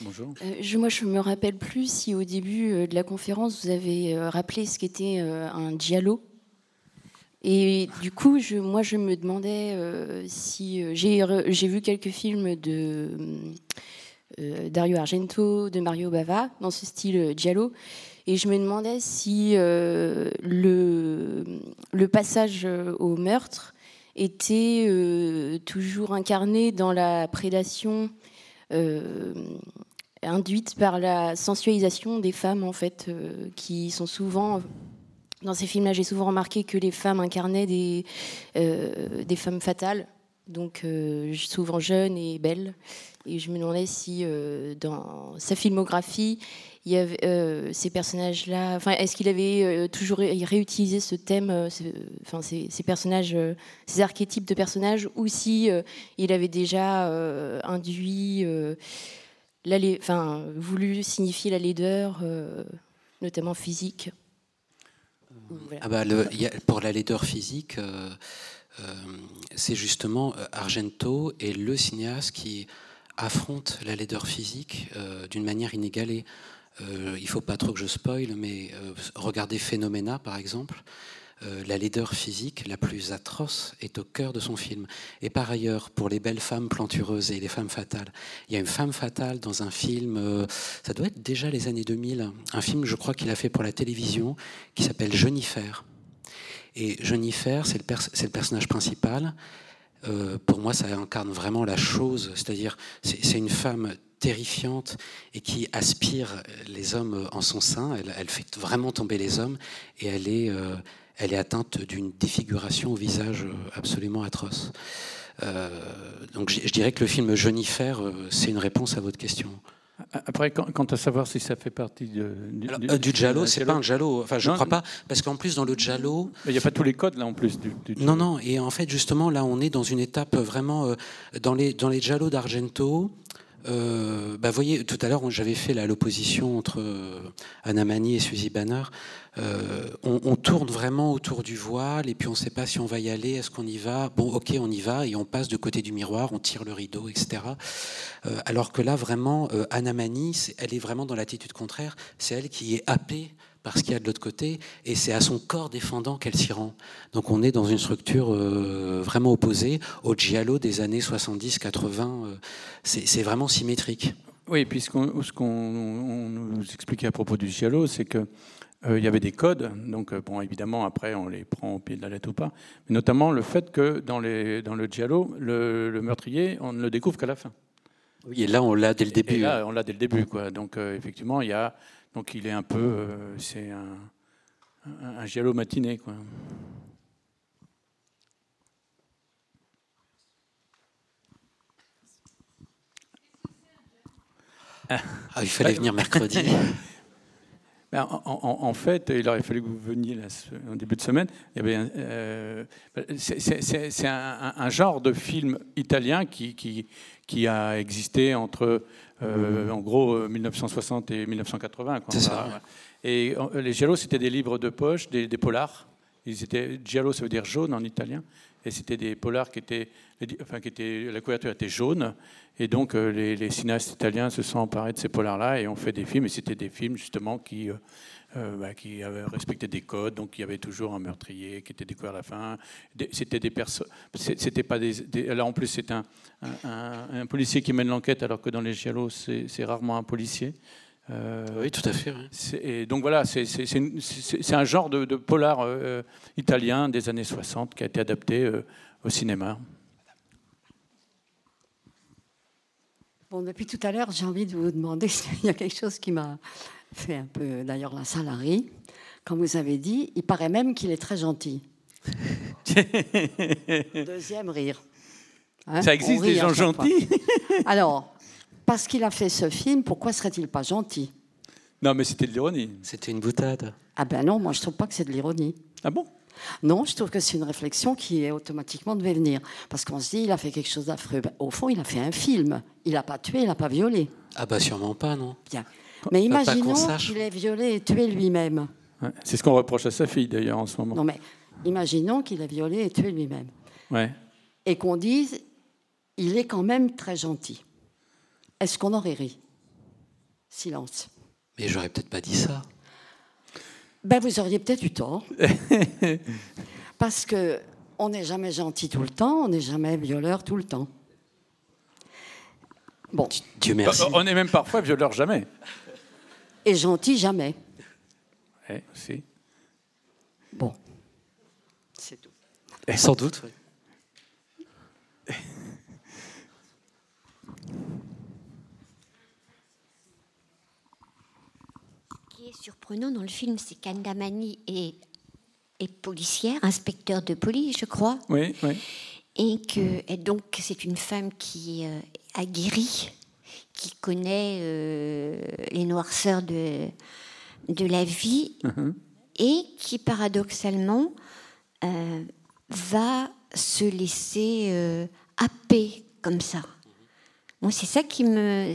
Bonjour. 0.03 0.35
Euh, 0.43 0.57
je, 0.61 0.77
moi, 0.77 0.91
je 0.91 1.07
me 1.07 1.19
rappelle 1.19 1.57
plus 1.57 1.91
si 1.91 2.15
au 2.15 2.25
début 2.25 2.73
euh, 2.73 2.87
de 2.87 2.95
la 2.95 3.05
conférence, 3.05 3.65
vous 3.65 3.71
avez 3.71 4.15
euh, 4.15 4.29
rappelé 4.29 4.67
ce 4.67 4.79
qu'était 4.79 5.19
un 5.19 5.73
dialogue. 5.73 6.21
Et 7.43 7.89
du 8.03 8.13
coup, 8.13 8.39
je, 8.39 8.57
moi, 8.57 8.83
je 8.83 8.99
me 8.99 9.17
demandais 9.17 10.27
si 10.29 10.85
j'ai 10.95 11.69
vu 11.69 11.81
quelques 11.81 12.11
films 12.11 12.57
de 12.57 13.09
Dario 14.69 14.99
Argento, 14.99 15.71
de 15.71 15.81
Mario 15.81 16.11
Bava, 16.11 16.51
dans 16.61 16.73
ce 16.73 16.85
style 16.85 17.33
giallo, 17.37 17.73
et 18.27 18.37
je 18.37 18.49
me 18.49 18.59
demandais 18.59 18.99
si 19.01 19.55
le, 19.55 20.33
le 21.93 22.09
passage 22.09 22.67
au 22.99 23.17
meurtre 23.17 23.75
était 24.17 24.91
toujours 25.65 26.15
incarné 26.15 26.73
dans 26.73 26.93
la 26.93 27.29
prédation 27.29 28.11
induite 30.23 30.75
par 30.75 30.99
la 30.99 31.37
sensualisation 31.37 32.19
des 32.19 32.33
femmes, 32.33 32.65
en 32.65 32.73
fait, 32.73 33.07
euh, 33.09 33.49
qui 33.57 33.91
sont 33.91 34.07
souvent 34.07 34.63
dans 35.43 35.55
ces 35.55 35.67
films-là, 35.67 35.93
j'ai 35.93 36.03
souvent 36.03 36.25
remarqué 36.25 36.65
que 36.65 36.79
les 36.79 36.91
femmes 36.91 37.21
incarnaient 37.21 37.67
des, 37.67 38.05
euh, 38.57 39.23
des 39.25 39.37
femmes 39.37 39.61
fatales, 39.61 40.09
donc 40.49 40.85
souvent 41.35 41.79
jeunes 41.79 42.17
et 42.17 42.39
belles. 42.39 42.75
Et 43.27 43.39
je 43.39 43.51
me 43.51 43.59
demandais 43.59 43.87
si 43.87 44.25
dans 44.81 45.39
sa 45.39 45.57
filmographie, 45.57 46.39
il 46.85 46.93
y 46.93 46.97
avait 46.97 47.73
ces 47.73 47.91
personnages-là. 47.91 48.77
Enfin, 48.77 48.93
est-ce 48.93 49.17
qu'il 49.17 49.29
avait 49.29 49.89
toujours 49.89 50.19
réutilisé 50.19 51.01
ce 51.01 51.17
thème, 51.17 51.69
ces, 51.69 52.83
personnages, 52.85 53.37
ces 53.87 54.01
archétypes 54.01 54.45
de 54.45 54.55
personnages, 54.55 55.09
ou 55.17 55.27
si 55.27 55.69
il 56.17 56.33
avait 56.33 56.49
déjà 56.49 57.09
induit, 57.65 58.47
voulu 60.57 61.03
signifier 61.03 61.51
la 61.51 61.59
laideur, 61.59 62.23
notamment 63.21 63.55
physique? 63.55 64.11
Ah 65.81 65.89
bah 65.89 66.05
pour 66.67 66.81
la 66.81 66.93
laideur 66.93 67.25
physique, 67.25 67.79
c'est 69.57 69.75
justement 69.75 70.35
Argento 70.53 71.33
et 71.41 71.53
le 71.53 71.77
cinéaste 71.77 72.31
qui 72.31 72.69
affronte 73.17 73.79
la 73.85 73.97
laideur 73.97 74.27
physique 74.27 74.91
d'une 75.31 75.45
manière 75.45 75.75
inégalée. 75.75 76.25
Euh, 76.83 77.15
il 77.17 77.23
ne 77.23 77.29
faut 77.29 77.41
pas 77.41 77.57
trop 77.57 77.73
que 77.73 77.81
je 77.81 77.87
spoil, 77.87 78.35
mais 78.37 78.71
euh, 78.75 78.93
regardez 79.15 79.59
Phénoména, 79.59 80.19
par 80.19 80.37
exemple. 80.37 80.83
Euh, 81.43 81.63
la 81.67 81.77
laideur 81.77 82.13
physique 82.13 82.67
la 82.67 82.79
plus 82.79 83.13
atroce 83.13 83.75
est 83.83 83.99
au 83.99 84.05
cœur 84.05 84.33
de 84.33 84.41
son 84.41 84.57
film. 84.57 84.87
Et 85.21 85.29
par 85.29 85.51
ailleurs, 85.51 85.91
pour 85.91 86.09
les 86.09 86.19
belles 86.19 86.41
femmes 86.41 86.69
plantureuses 86.69 87.31
et 87.31 87.41
les 87.41 87.49
femmes 87.49 87.69
fatales, 87.69 88.11
il 88.49 88.55
y 88.55 88.57
a 88.57 88.61
une 88.61 88.67
femme 88.67 88.93
fatale 88.93 89.39
dans 89.39 89.63
un 89.63 89.71
film, 89.71 90.47
ça 90.83 90.95
doit 90.95 91.09
être 91.09 91.23
déjà 91.23 91.51
les 91.51 91.69
années 91.69 91.85
2000, 91.85 92.33
un 92.55 92.61
film, 92.63 92.87
je 92.87 92.97
crois 92.97 93.13
qu'il 93.13 93.29
a 93.29 93.37
fait 93.37 93.51
pour 93.51 93.63
la 93.63 93.73
télévision, 93.73 94.35
qui 94.75 94.83
s'appelle 94.83 95.13
Jennifer. 95.13 95.85
Et 96.75 96.97
Jennifer, 97.05 97.67
c'est 97.67 97.79
le, 97.79 98.29
personnage 98.31 98.67
principal. 98.67 99.35
Pour 100.47 100.61
moi, 100.61 100.73
ça 100.73 100.87
incarne 100.87 101.31
vraiment 101.31 101.65
la 101.65 101.77
chose, 101.77 102.33
c'est-à-dire 102.35 102.77
c'est 103.03 103.39
une 103.39 103.49
femme 103.49 103.95
terrifiante 104.19 104.97
et 105.35 105.41
qui 105.41 105.69
aspire 105.73 106.43
les 106.69 106.95
hommes 106.95 107.29
en 107.33 107.41
son 107.41 107.61
sein. 107.61 107.97
Elle, 108.17 108.31
fait 108.31 108.57
vraiment 108.57 108.93
tomber 108.93 109.19
les 109.19 109.39
hommes 109.39 109.59
et 110.01 110.07
elle 110.07 110.29
est, 110.29 110.49
euh, 110.49 110.75
elle 111.17 111.33
est 111.33 111.39
atteinte 111.39 111.79
d'une 111.79 112.13
défiguration 112.13 112.93
au 112.93 112.97
visage 112.97 113.47
absolument 113.75 114.23
atroce. 114.23 114.73
donc 116.33 116.51
je 116.51 116.73
dirais 116.73 116.93
que 116.93 117.01
le 117.01 117.09
film 117.09 117.35
Jennifer, 117.35 118.01
c'est 118.31 118.51
une 118.51 118.59
réponse 118.59 118.97
à 118.97 119.01
votre 119.01 119.19
question. 119.19 119.51
Après, 120.13 120.51
quant 120.51 120.85
à 120.85 120.97
savoir 120.97 121.27
si 121.27 121.41
ça 121.41 121.57
fait 121.57 121.71
partie 121.71 122.07
de, 122.07 122.35
du, 122.53 122.69
Alors, 122.69 122.99
du 122.99 123.11
Giallo, 123.13 123.47
c'est 123.47 123.65
pas 123.65 123.73
un 123.73 123.83
Giallo. 123.83 124.23
Enfin, 124.23 124.39
je 124.39 124.51
ne 124.51 124.55
crois 124.55 124.67
pas, 124.67 124.83
parce 125.09 125.23
qu'en 125.23 125.37
plus, 125.37 125.55
dans 125.55 125.65
le 125.65 125.75
Giallo. 125.75 126.31
Il 126.45 126.53
n'y 126.53 126.59
a 126.59 126.61
pas 126.61 126.71
tous 126.71 126.83
les 126.83 126.93
codes, 126.93 127.17
là, 127.17 127.25
en 127.25 127.33
plus. 127.33 127.59
Du, 127.59 127.73
non, 127.99 128.17
non. 128.17 128.39
Et 128.39 128.59
en 128.59 128.71
fait, 128.71 128.91
justement, 128.91 129.31
là, 129.31 129.45
on 129.45 129.61
est 129.61 129.71
dans 129.71 129.83
une 129.83 129.99
étape 129.99 130.37
vraiment. 130.37 130.95
dans 131.43 131.55
les, 131.55 131.73
dans 131.73 131.89
les 131.89 132.01
d'Argento, 132.01 133.11
euh, 133.69 134.37
bah, 134.39 134.51
voyez, 134.51 134.85
tout 134.85 134.99
à 135.01 135.09
l'heure, 135.09 135.29
j'avais 135.31 135.55
fait 135.55 135.75
l'opposition 135.87 136.59
entre 136.59 136.81
euh, 136.81 137.21
Anna 137.65 137.85
Mani 137.85 138.17
et 138.17 138.21
Suzy 138.21 138.51
Banner. 138.51 138.83
Euh, 139.39 139.89
on, 140.03 140.35
tourne 140.37 140.69
vraiment 140.69 141.13
autour 141.13 141.43
du 141.43 141.57
voile 141.57 142.09
et 142.09 142.15
puis 142.15 142.27
on 142.27 142.31
ne 142.31 142.37
sait 142.37 142.49
pas 142.49 142.65
si 142.65 142.81
on 142.81 142.87
va 142.87 142.99
y 142.99 143.11
aller, 143.11 143.33
est-ce 143.33 143.51
qu'on 143.51 143.67
y 143.67 143.77
va? 143.77 144.09
Bon, 144.17 144.33
ok, 144.33 144.55
on 144.59 144.71
y 144.71 144.81
va 144.81 145.07
et 145.07 145.15
on 145.15 145.27
passe 145.27 145.49
de 145.49 145.59
côté 145.59 145.83
du 145.83 145.93
miroir, 145.93 146.33
on 146.33 146.39
tire 146.39 146.65
le 146.65 146.73
rideau, 146.73 147.11
etc. 147.11 147.43
alors 148.47 148.73
que 148.73 148.81
là, 148.81 148.97
vraiment, 148.97 149.49
Anna 149.71 149.93
Mani, 149.93 150.55
elle 150.57 150.73
est 150.73 150.79
vraiment 150.79 151.05
dans 151.05 151.15
l'attitude 151.15 151.53
contraire. 151.53 151.97
C'est 152.19 152.35
elle 152.35 152.49
qui 152.49 152.77
est 152.77 152.83
happée 152.87 153.35
parce 153.67 153.83
qu'il 153.83 153.95
y 153.95 153.97
a 153.97 153.99
de 153.99 154.07
l'autre 154.07 154.21
côté, 154.21 154.61
et 154.85 154.95
c'est 154.95 155.11
à 155.11 155.21
son 155.21 155.41
corps 155.41 155.71
défendant 155.71 156.19
qu'elle 156.19 156.37
s'y 156.37 156.53
rend. 156.53 156.73
Donc 157.13 157.33
on 157.33 157.43
est 157.43 157.51
dans 157.51 157.65
une 157.65 157.79
structure 157.79 158.33
euh, 158.33 159.03
vraiment 159.05 159.33
opposée 159.33 159.81
au 160.05 160.15
giallo 160.15 160.61
des 160.61 160.81
années 160.81 161.01
70-80. 161.01 162.27
Euh, 162.27 162.37
c'est 162.85 163.25
vraiment 163.25 163.49
symétrique. 163.49 164.15
Oui, 164.49 164.61
et 164.61 164.67
puis 164.67 164.81
ce 164.81 164.89
qu'on 165.33 165.49
nous 166.29 166.63
expliquait 166.63 167.09
à 167.09 167.11
propos 167.11 167.37
du 167.37 167.49
giallo, 167.49 167.89
c'est 167.89 168.05
que 168.05 168.29
euh, 168.87 169.01
il 169.01 169.05
y 169.05 169.09
avait 169.09 169.19
des 169.19 169.33
codes, 169.33 169.73
donc 169.85 170.15
bon, 170.15 170.41
évidemment, 170.41 170.85
après, 170.85 171.15
on 171.15 171.27
les 171.27 171.45
prend 171.45 171.73
au 171.73 171.81
pied 171.81 171.97
de 171.97 172.03
la 172.03 172.09
lettre 172.09 172.29
ou 172.29 172.35
pas, 172.35 172.53
mais 172.89 172.95
notamment 172.95 173.33
le 173.33 173.43
fait 173.43 173.73
que 173.73 173.99
dans, 173.99 174.21
les, 174.21 174.63
dans 174.63 174.77
le 174.77 174.87
giallo, 174.87 175.35
le, 175.41 175.91
le 175.91 176.03
meurtrier, 176.03 176.57
on 176.61 176.73
ne 176.73 176.83
le 176.83 176.91
découvre 176.93 177.17
qu'à 177.19 177.27
la 177.27 177.35
fin. 177.35 177.51
Oui, 178.29 178.45
et 178.45 178.47
là, 178.47 178.63
on 178.63 178.75
l'a 178.75 178.95
dès 178.95 179.05
le 179.05 179.11
début. 179.11 179.35
Et 179.35 179.39
là, 179.39 179.65
on 179.67 179.73
l'a 179.73 179.83
dès 179.83 179.93
le 179.93 179.99
début, 179.99 180.25
quoi. 180.25 180.53
Donc, 180.53 180.77
effectivement, 180.77 181.41
il 181.43 181.49
y 181.49 181.53
a 181.53 181.77
donc 182.17 182.33
il 182.33 182.47
est 182.47 182.51
un 182.51 182.63
peu, 182.63 182.79
euh, 182.79 183.39
c'est 183.39 183.71
un, 183.71 183.99
un, 185.03 185.27
giallo 185.27 185.53
matiné, 185.53 185.99
quoi. 185.99 186.15
Ah, 194.89 195.43
il 195.43 195.49
fallait 195.49 195.75
venir 195.75 195.93
mercredi. 195.93 196.39
En, 197.93 198.75
fait, 198.75 199.13
il 199.15 199.29
aurait 199.29 199.43
fallu 199.43 199.63
que 199.63 199.69
vous 199.69 199.79
veniez 199.79 200.19
en 200.71 200.77
début 200.77 200.97
de 200.97 201.01
semaine. 201.01 201.29
Euh, 201.57 202.65
c'est 203.17 204.07
un, 204.07 204.69
genre 204.71 205.01
de 205.01 205.13
film 205.13 205.59
italien 205.77 206.27
qui, 206.27 206.55
qui, 206.55 206.89
qui 207.27 207.47
a 207.47 207.79
existé 207.79 208.35
entre 208.35 208.83
euh, 209.23 209.71
en 209.71 209.81
gros 209.81 210.29
1960 210.29 211.11
euh, 211.11 211.23
et 211.23 211.27
1980. 211.27 212.03
C'est 212.11 212.21
ça. 212.21 212.61
Et 213.03 213.35
euh, 213.39 213.61
les 213.61 213.73
giallo, 213.73 213.97
c'était 213.97 214.19
des 214.19 214.29
livres 214.29 214.59
de 214.59 214.69
poche, 214.69 215.09
des, 215.09 215.29
polars. 215.39 215.89
Ils 216.27 216.43
étaient, 216.43 216.81
giallo, 216.85 217.13
ça 217.13 217.23
veut 217.23 217.29
dire 217.29 217.45
jaune 217.45 217.73
en 217.73 217.83
italien. 217.83 218.23
Et 218.67 218.71
c'était 218.71 218.97
des 218.97 219.17
polars 219.17 219.51
qui 219.51 219.61
étaient, 219.61 219.89
enfin, 220.43 220.61
qui 220.61 220.69
étaient, 220.69 221.05
la 221.11 221.21
couverture 221.21 221.51
était 221.51 221.69
jaune. 221.69 222.15
Et 222.59 222.69
donc 222.69 222.95
les, 222.95 223.51
cinéastes 223.51 223.93
italiens 223.93 224.29
se 224.29 224.43
sont 224.43 224.59
emparés 224.59 224.93
de 224.93 224.99
ces 224.99 225.09
polars-là 225.09 225.61
et 225.61 225.69
ont 225.69 225.77
fait 225.77 225.93
des 225.93 226.05
films. 226.05 226.27
Et 226.27 226.29
c'était 226.29 226.55
des 226.55 226.69
films 226.69 226.97
justement 226.97 227.39
qui 227.39 227.71
euh, 228.37 228.57
bah, 228.57 228.75
qui 228.75 229.05
respecté 229.05 229.69
des 229.69 229.83
codes, 229.83 230.15
donc 230.15 230.37
il 230.37 230.41
y 230.41 230.45
avait 230.45 230.59
toujours 230.59 230.95
un 230.95 230.99
meurtrier 230.99 231.63
qui 231.63 231.73
était 231.73 231.85
découvert 231.85 232.11
à 232.11 232.17
la 232.17 232.23
fin. 232.23 232.59
C'était 233.13 233.39
des 233.39 233.51
personnes, 233.51 233.87
c'était 234.15 234.65
pas 234.65 234.79
des, 234.79 234.93
là 235.35 235.45
en 235.45 235.53
plus 235.53 235.69
c'est 235.69 235.91
un, 235.91 236.05
un, 236.65 237.25
policier 237.27 237.63
qui 237.63 237.73
mène 237.73 237.87
l'enquête, 237.89 238.23
alors 238.25 238.41
que 238.41 238.51
dans 238.51 238.61
les 238.61 238.75
giallo 238.75 239.09
c'est 239.09 239.65
rarement 239.65 239.97
un 239.97 240.03
policier. 240.03 240.55
Euh, 241.11 241.47
oui, 241.61 241.71
tout 241.71 241.89
à 241.89 241.93
fait. 241.93 242.15
Et 242.61 242.87
donc 242.87 243.03
voilà, 243.03 243.25
c'est 243.25 244.55
un 244.55 244.65
genre 244.65 244.91
de, 244.91 245.05
polar 245.17 245.61
euh, 245.61 246.03
italien 246.37 246.89
des 246.89 247.09
années 247.09 247.25
60 247.25 247.75
qui 247.75 247.83
a 247.85 247.87
été 247.87 248.01
adapté 248.01 248.51
au 249.05 249.09
cinéma. 249.11 249.59
Bon, 253.31 253.43
depuis 253.43 253.67
tout 253.67 253.79
à 253.83 253.91
l'heure, 253.91 254.13
j'ai 254.13 254.25
envie 254.25 254.47
de 254.47 254.57
vous 254.57 254.71
demander 254.71 255.09
s'il 255.09 255.45
y 255.45 255.49
a 255.49 255.55
quelque 255.55 255.77
chose 255.77 255.99
qui 255.99 256.13
m'a 256.13 256.39
fait 256.95 257.17
un 257.17 257.27
peu 257.27 257.65
d'ailleurs 257.65 257.95
la 257.95 258.05
salariée, 258.05 258.73
quand 259.25 259.37
vous 259.37 259.57
avez 259.57 259.79
dit, 259.79 260.13
il 260.15 260.23
paraît 260.23 260.49
même 260.49 260.75
qu'il 260.75 260.91
est 260.91 260.97
très 260.97 261.17
gentil. 261.17 261.63
Deuxième 263.95 264.49
rire. 264.49 264.81
Hein, 265.67 265.83
Ça 265.83 265.93
existe 265.95 266.23
des 266.23 266.37
gens 266.37 266.55
gentils? 266.55 267.09
Alors, 267.65 268.15
parce 268.67 268.87
qu'il 268.87 269.05
a 269.05 269.11
fait 269.11 269.29
ce 269.29 269.49
film, 269.49 269.83
pourquoi 269.83 270.13
serait-il 270.13 270.49
pas 270.49 270.63
gentil? 270.63 271.13
Non, 271.83 271.95
mais 271.95 272.05
c'était 272.05 272.27
de 272.27 272.33
l'ironie. 272.33 272.71
C'était 272.83 273.13
une 273.13 273.21
boutade. 273.21 273.73
Ah 273.97 274.05
ben 274.05 274.25
non, 274.25 274.39
moi 274.39 274.53
je 274.53 274.61
trouve 274.61 274.75
pas 274.75 274.87
que 274.87 274.95
c'est 274.95 275.05
de 275.05 275.13
l'ironie. 275.13 275.55
Ah 275.85 275.91
bon? 275.91 276.05
Non, 276.63 276.85
je 276.85 276.95
trouve 276.95 277.11
que 277.11 277.21
c'est 277.21 277.37
une 277.37 277.45
réflexion 277.45 277.95
qui 277.95 278.25
est 278.25 278.31
automatiquement 278.31 278.95
devait 278.95 279.15
venir. 279.15 279.41
Parce 279.69 279.85
qu'on 279.85 280.01
se 280.01 280.11
dit, 280.11 280.23
il 280.25 280.33
a 280.33 280.37
fait 280.37 280.51
quelque 280.51 280.69
chose 280.69 280.87
d'affreux. 280.87 281.21
Ben, 281.21 281.33
au 281.39 281.51
fond, 281.51 281.69
il 281.69 281.81
a 281.81 281.85
fait 281.85 282.01
un 282.01 282.13
film. 282.13 282.63
Il 282.85 282.93
n'a 282.93 283.03
pas 283.03 283.19
tué, 283.19 283.41
il 283.41 283.47
n'a 283.47 283.55
pas 283.55 283.69
violé. 283.69 284.11
Ah 284.35 284.45
bah 284.45 284.61
sûrement 284.61 284.95
pas, 284.95 285.17
non? 285.17 285.37
Bien. 285.51 285.65
Mais 286.13 286.23
imaginons 286.23 286.75
qu'il 286.99 287.17
ait 287.19 287.31
violé 287.31 287.75
et 287.75 287.81
tué 287.81 288.07
lui-même. 288.07 288.69
c'est 289.25 289.37
ce 289.37 289.43
qu'on 289.43 289.55
reproche 289.55 289.87
à 289.87 289.91
sa 289.91 290.07
fille 290.07 290.29
d'ailleurs 290.29 290.59
en 290.59 290.67
ce 290.67 290.79
moment. 290.79 290.95
Non 290.95 291.05
mais 291.05 291.19
imaginons 291.65 292.23
qu'il 292.23 292.43
ait 292.43 292.47
violé 292.47 292.83
et 292.83 292.91
tué 292.91 293.11
lui-même. 293.11 293.49
Ouais. 293.91 294.13
Et 294.65 294.77
qu'on 294.77 294.97
dise, 294.97 295.41
il 296.17 296.37
est 296.37 296.45
quand 296.45 296.63
même 296.63 296.95
très 296.95 297.17
gentil. 297.17 297.65
Est-ce 298.61 298.79
qu'on 298.79 298.93
aurait 298.93 299.15
ri? 299.15 299.39
Silence. 300.49 301.09
Mais 301.59 301.69
j'aurais 301.69 301.89
peut-être 301.89 302.09
pas 302.09 302.21
dit 302.21 302.37
ça. 302.37 302.63
Ben 304.05 304.21
vous 304.21 304.39
auriez 304.41 304.59
peut-être 304.59 304.83
eu 304.83 304.91
tort. 304.91 305.25
Parce 306.99 307.27
que 307.27 307.61
on 307.99 308.11
n'est 308.11 308.25
jamais 308.25 308.53
gentil 308.53 308.89
tout 308.89 309.03
le 309.03 309.09
temps, 309.09 309.45
on 309.45 309.49
n'est 309.49 309.61
jamais 309.61 309.97
violeur 309.97 310.45
tout 310.45 310.57
le 310.57 310.65
temps. 310.65 310.87
Bon. 313.13 313.29
Dieu 313.61 313.75
merci. 313.75 314.03
On 314.13 314.27
est 314.27 314.35
même 314.35 314.49
parfois 314.49 314.81
violeur 314.81 315.13
jamais 315.13 315.47
et 316.67 316.75
gentil 316.75 317.17
jamais. 317.17 317.55
Oui, 318.69 318.83
si. 318.93 319.23
Bon, 320.53 320.75
c'est 321.97 322.21
tout. 322.21 322.31
Sans 322.97 323.15
doute. 323.15 323.43
surprenant 332.67 333.13
dans 333.13 333.23
le 333.23 333.29
film, 333.29 333.59
c'est 333.59 333.77
qu'Andamani 333.77 334.59
est, 334.67 334.97
est 335.79 335.87
policière, 335.87 336.59
inspecteur 336.63 337.23
de 337.23 337.35
police, 337.35 337.77
je 337.79 337.85
crois. 337.85 338.19
Oui, 338.29 338.57
oui. 338.65 338.77
Et 339.37 339.61
que 339.63 340.03
et 340.09 340.17
donc 340.17 340.43
c'est 340.59 340.83
une 340.83 340.97
femme 340.97 341.31
qui 341.39 341.87
euh, 341.87 342.01
a 342.35 342.45
guéri 342.45 343.13
qui 343.73 343.93
connaît 344.01 344.59
euh, 344.61 345.41
les 345.71 345.85
noirceurs 345.85 346.43
de, 346.43 346.89
de 347.69 347.87
la 347.87 348.03
vie 348.03 348.57
mhm. 348.65 348.95
et 349.39 349.63
qui 349.79 349.99
paradoxalement 349.99 351.15
euh, 351.85 352.25
va 352.69 353.31
se 353.55 353.85
laisser 353.85 354.71
euh, 354.71 355.07
happer 355.37 356.05
comme 356.21 356.41
ça. 356.41 356.63
Moi, 357.63 357.71
c'est 357.71 357.87
ça 357.87 358.03
qui 358.03 358.25
me. 358.25 358.75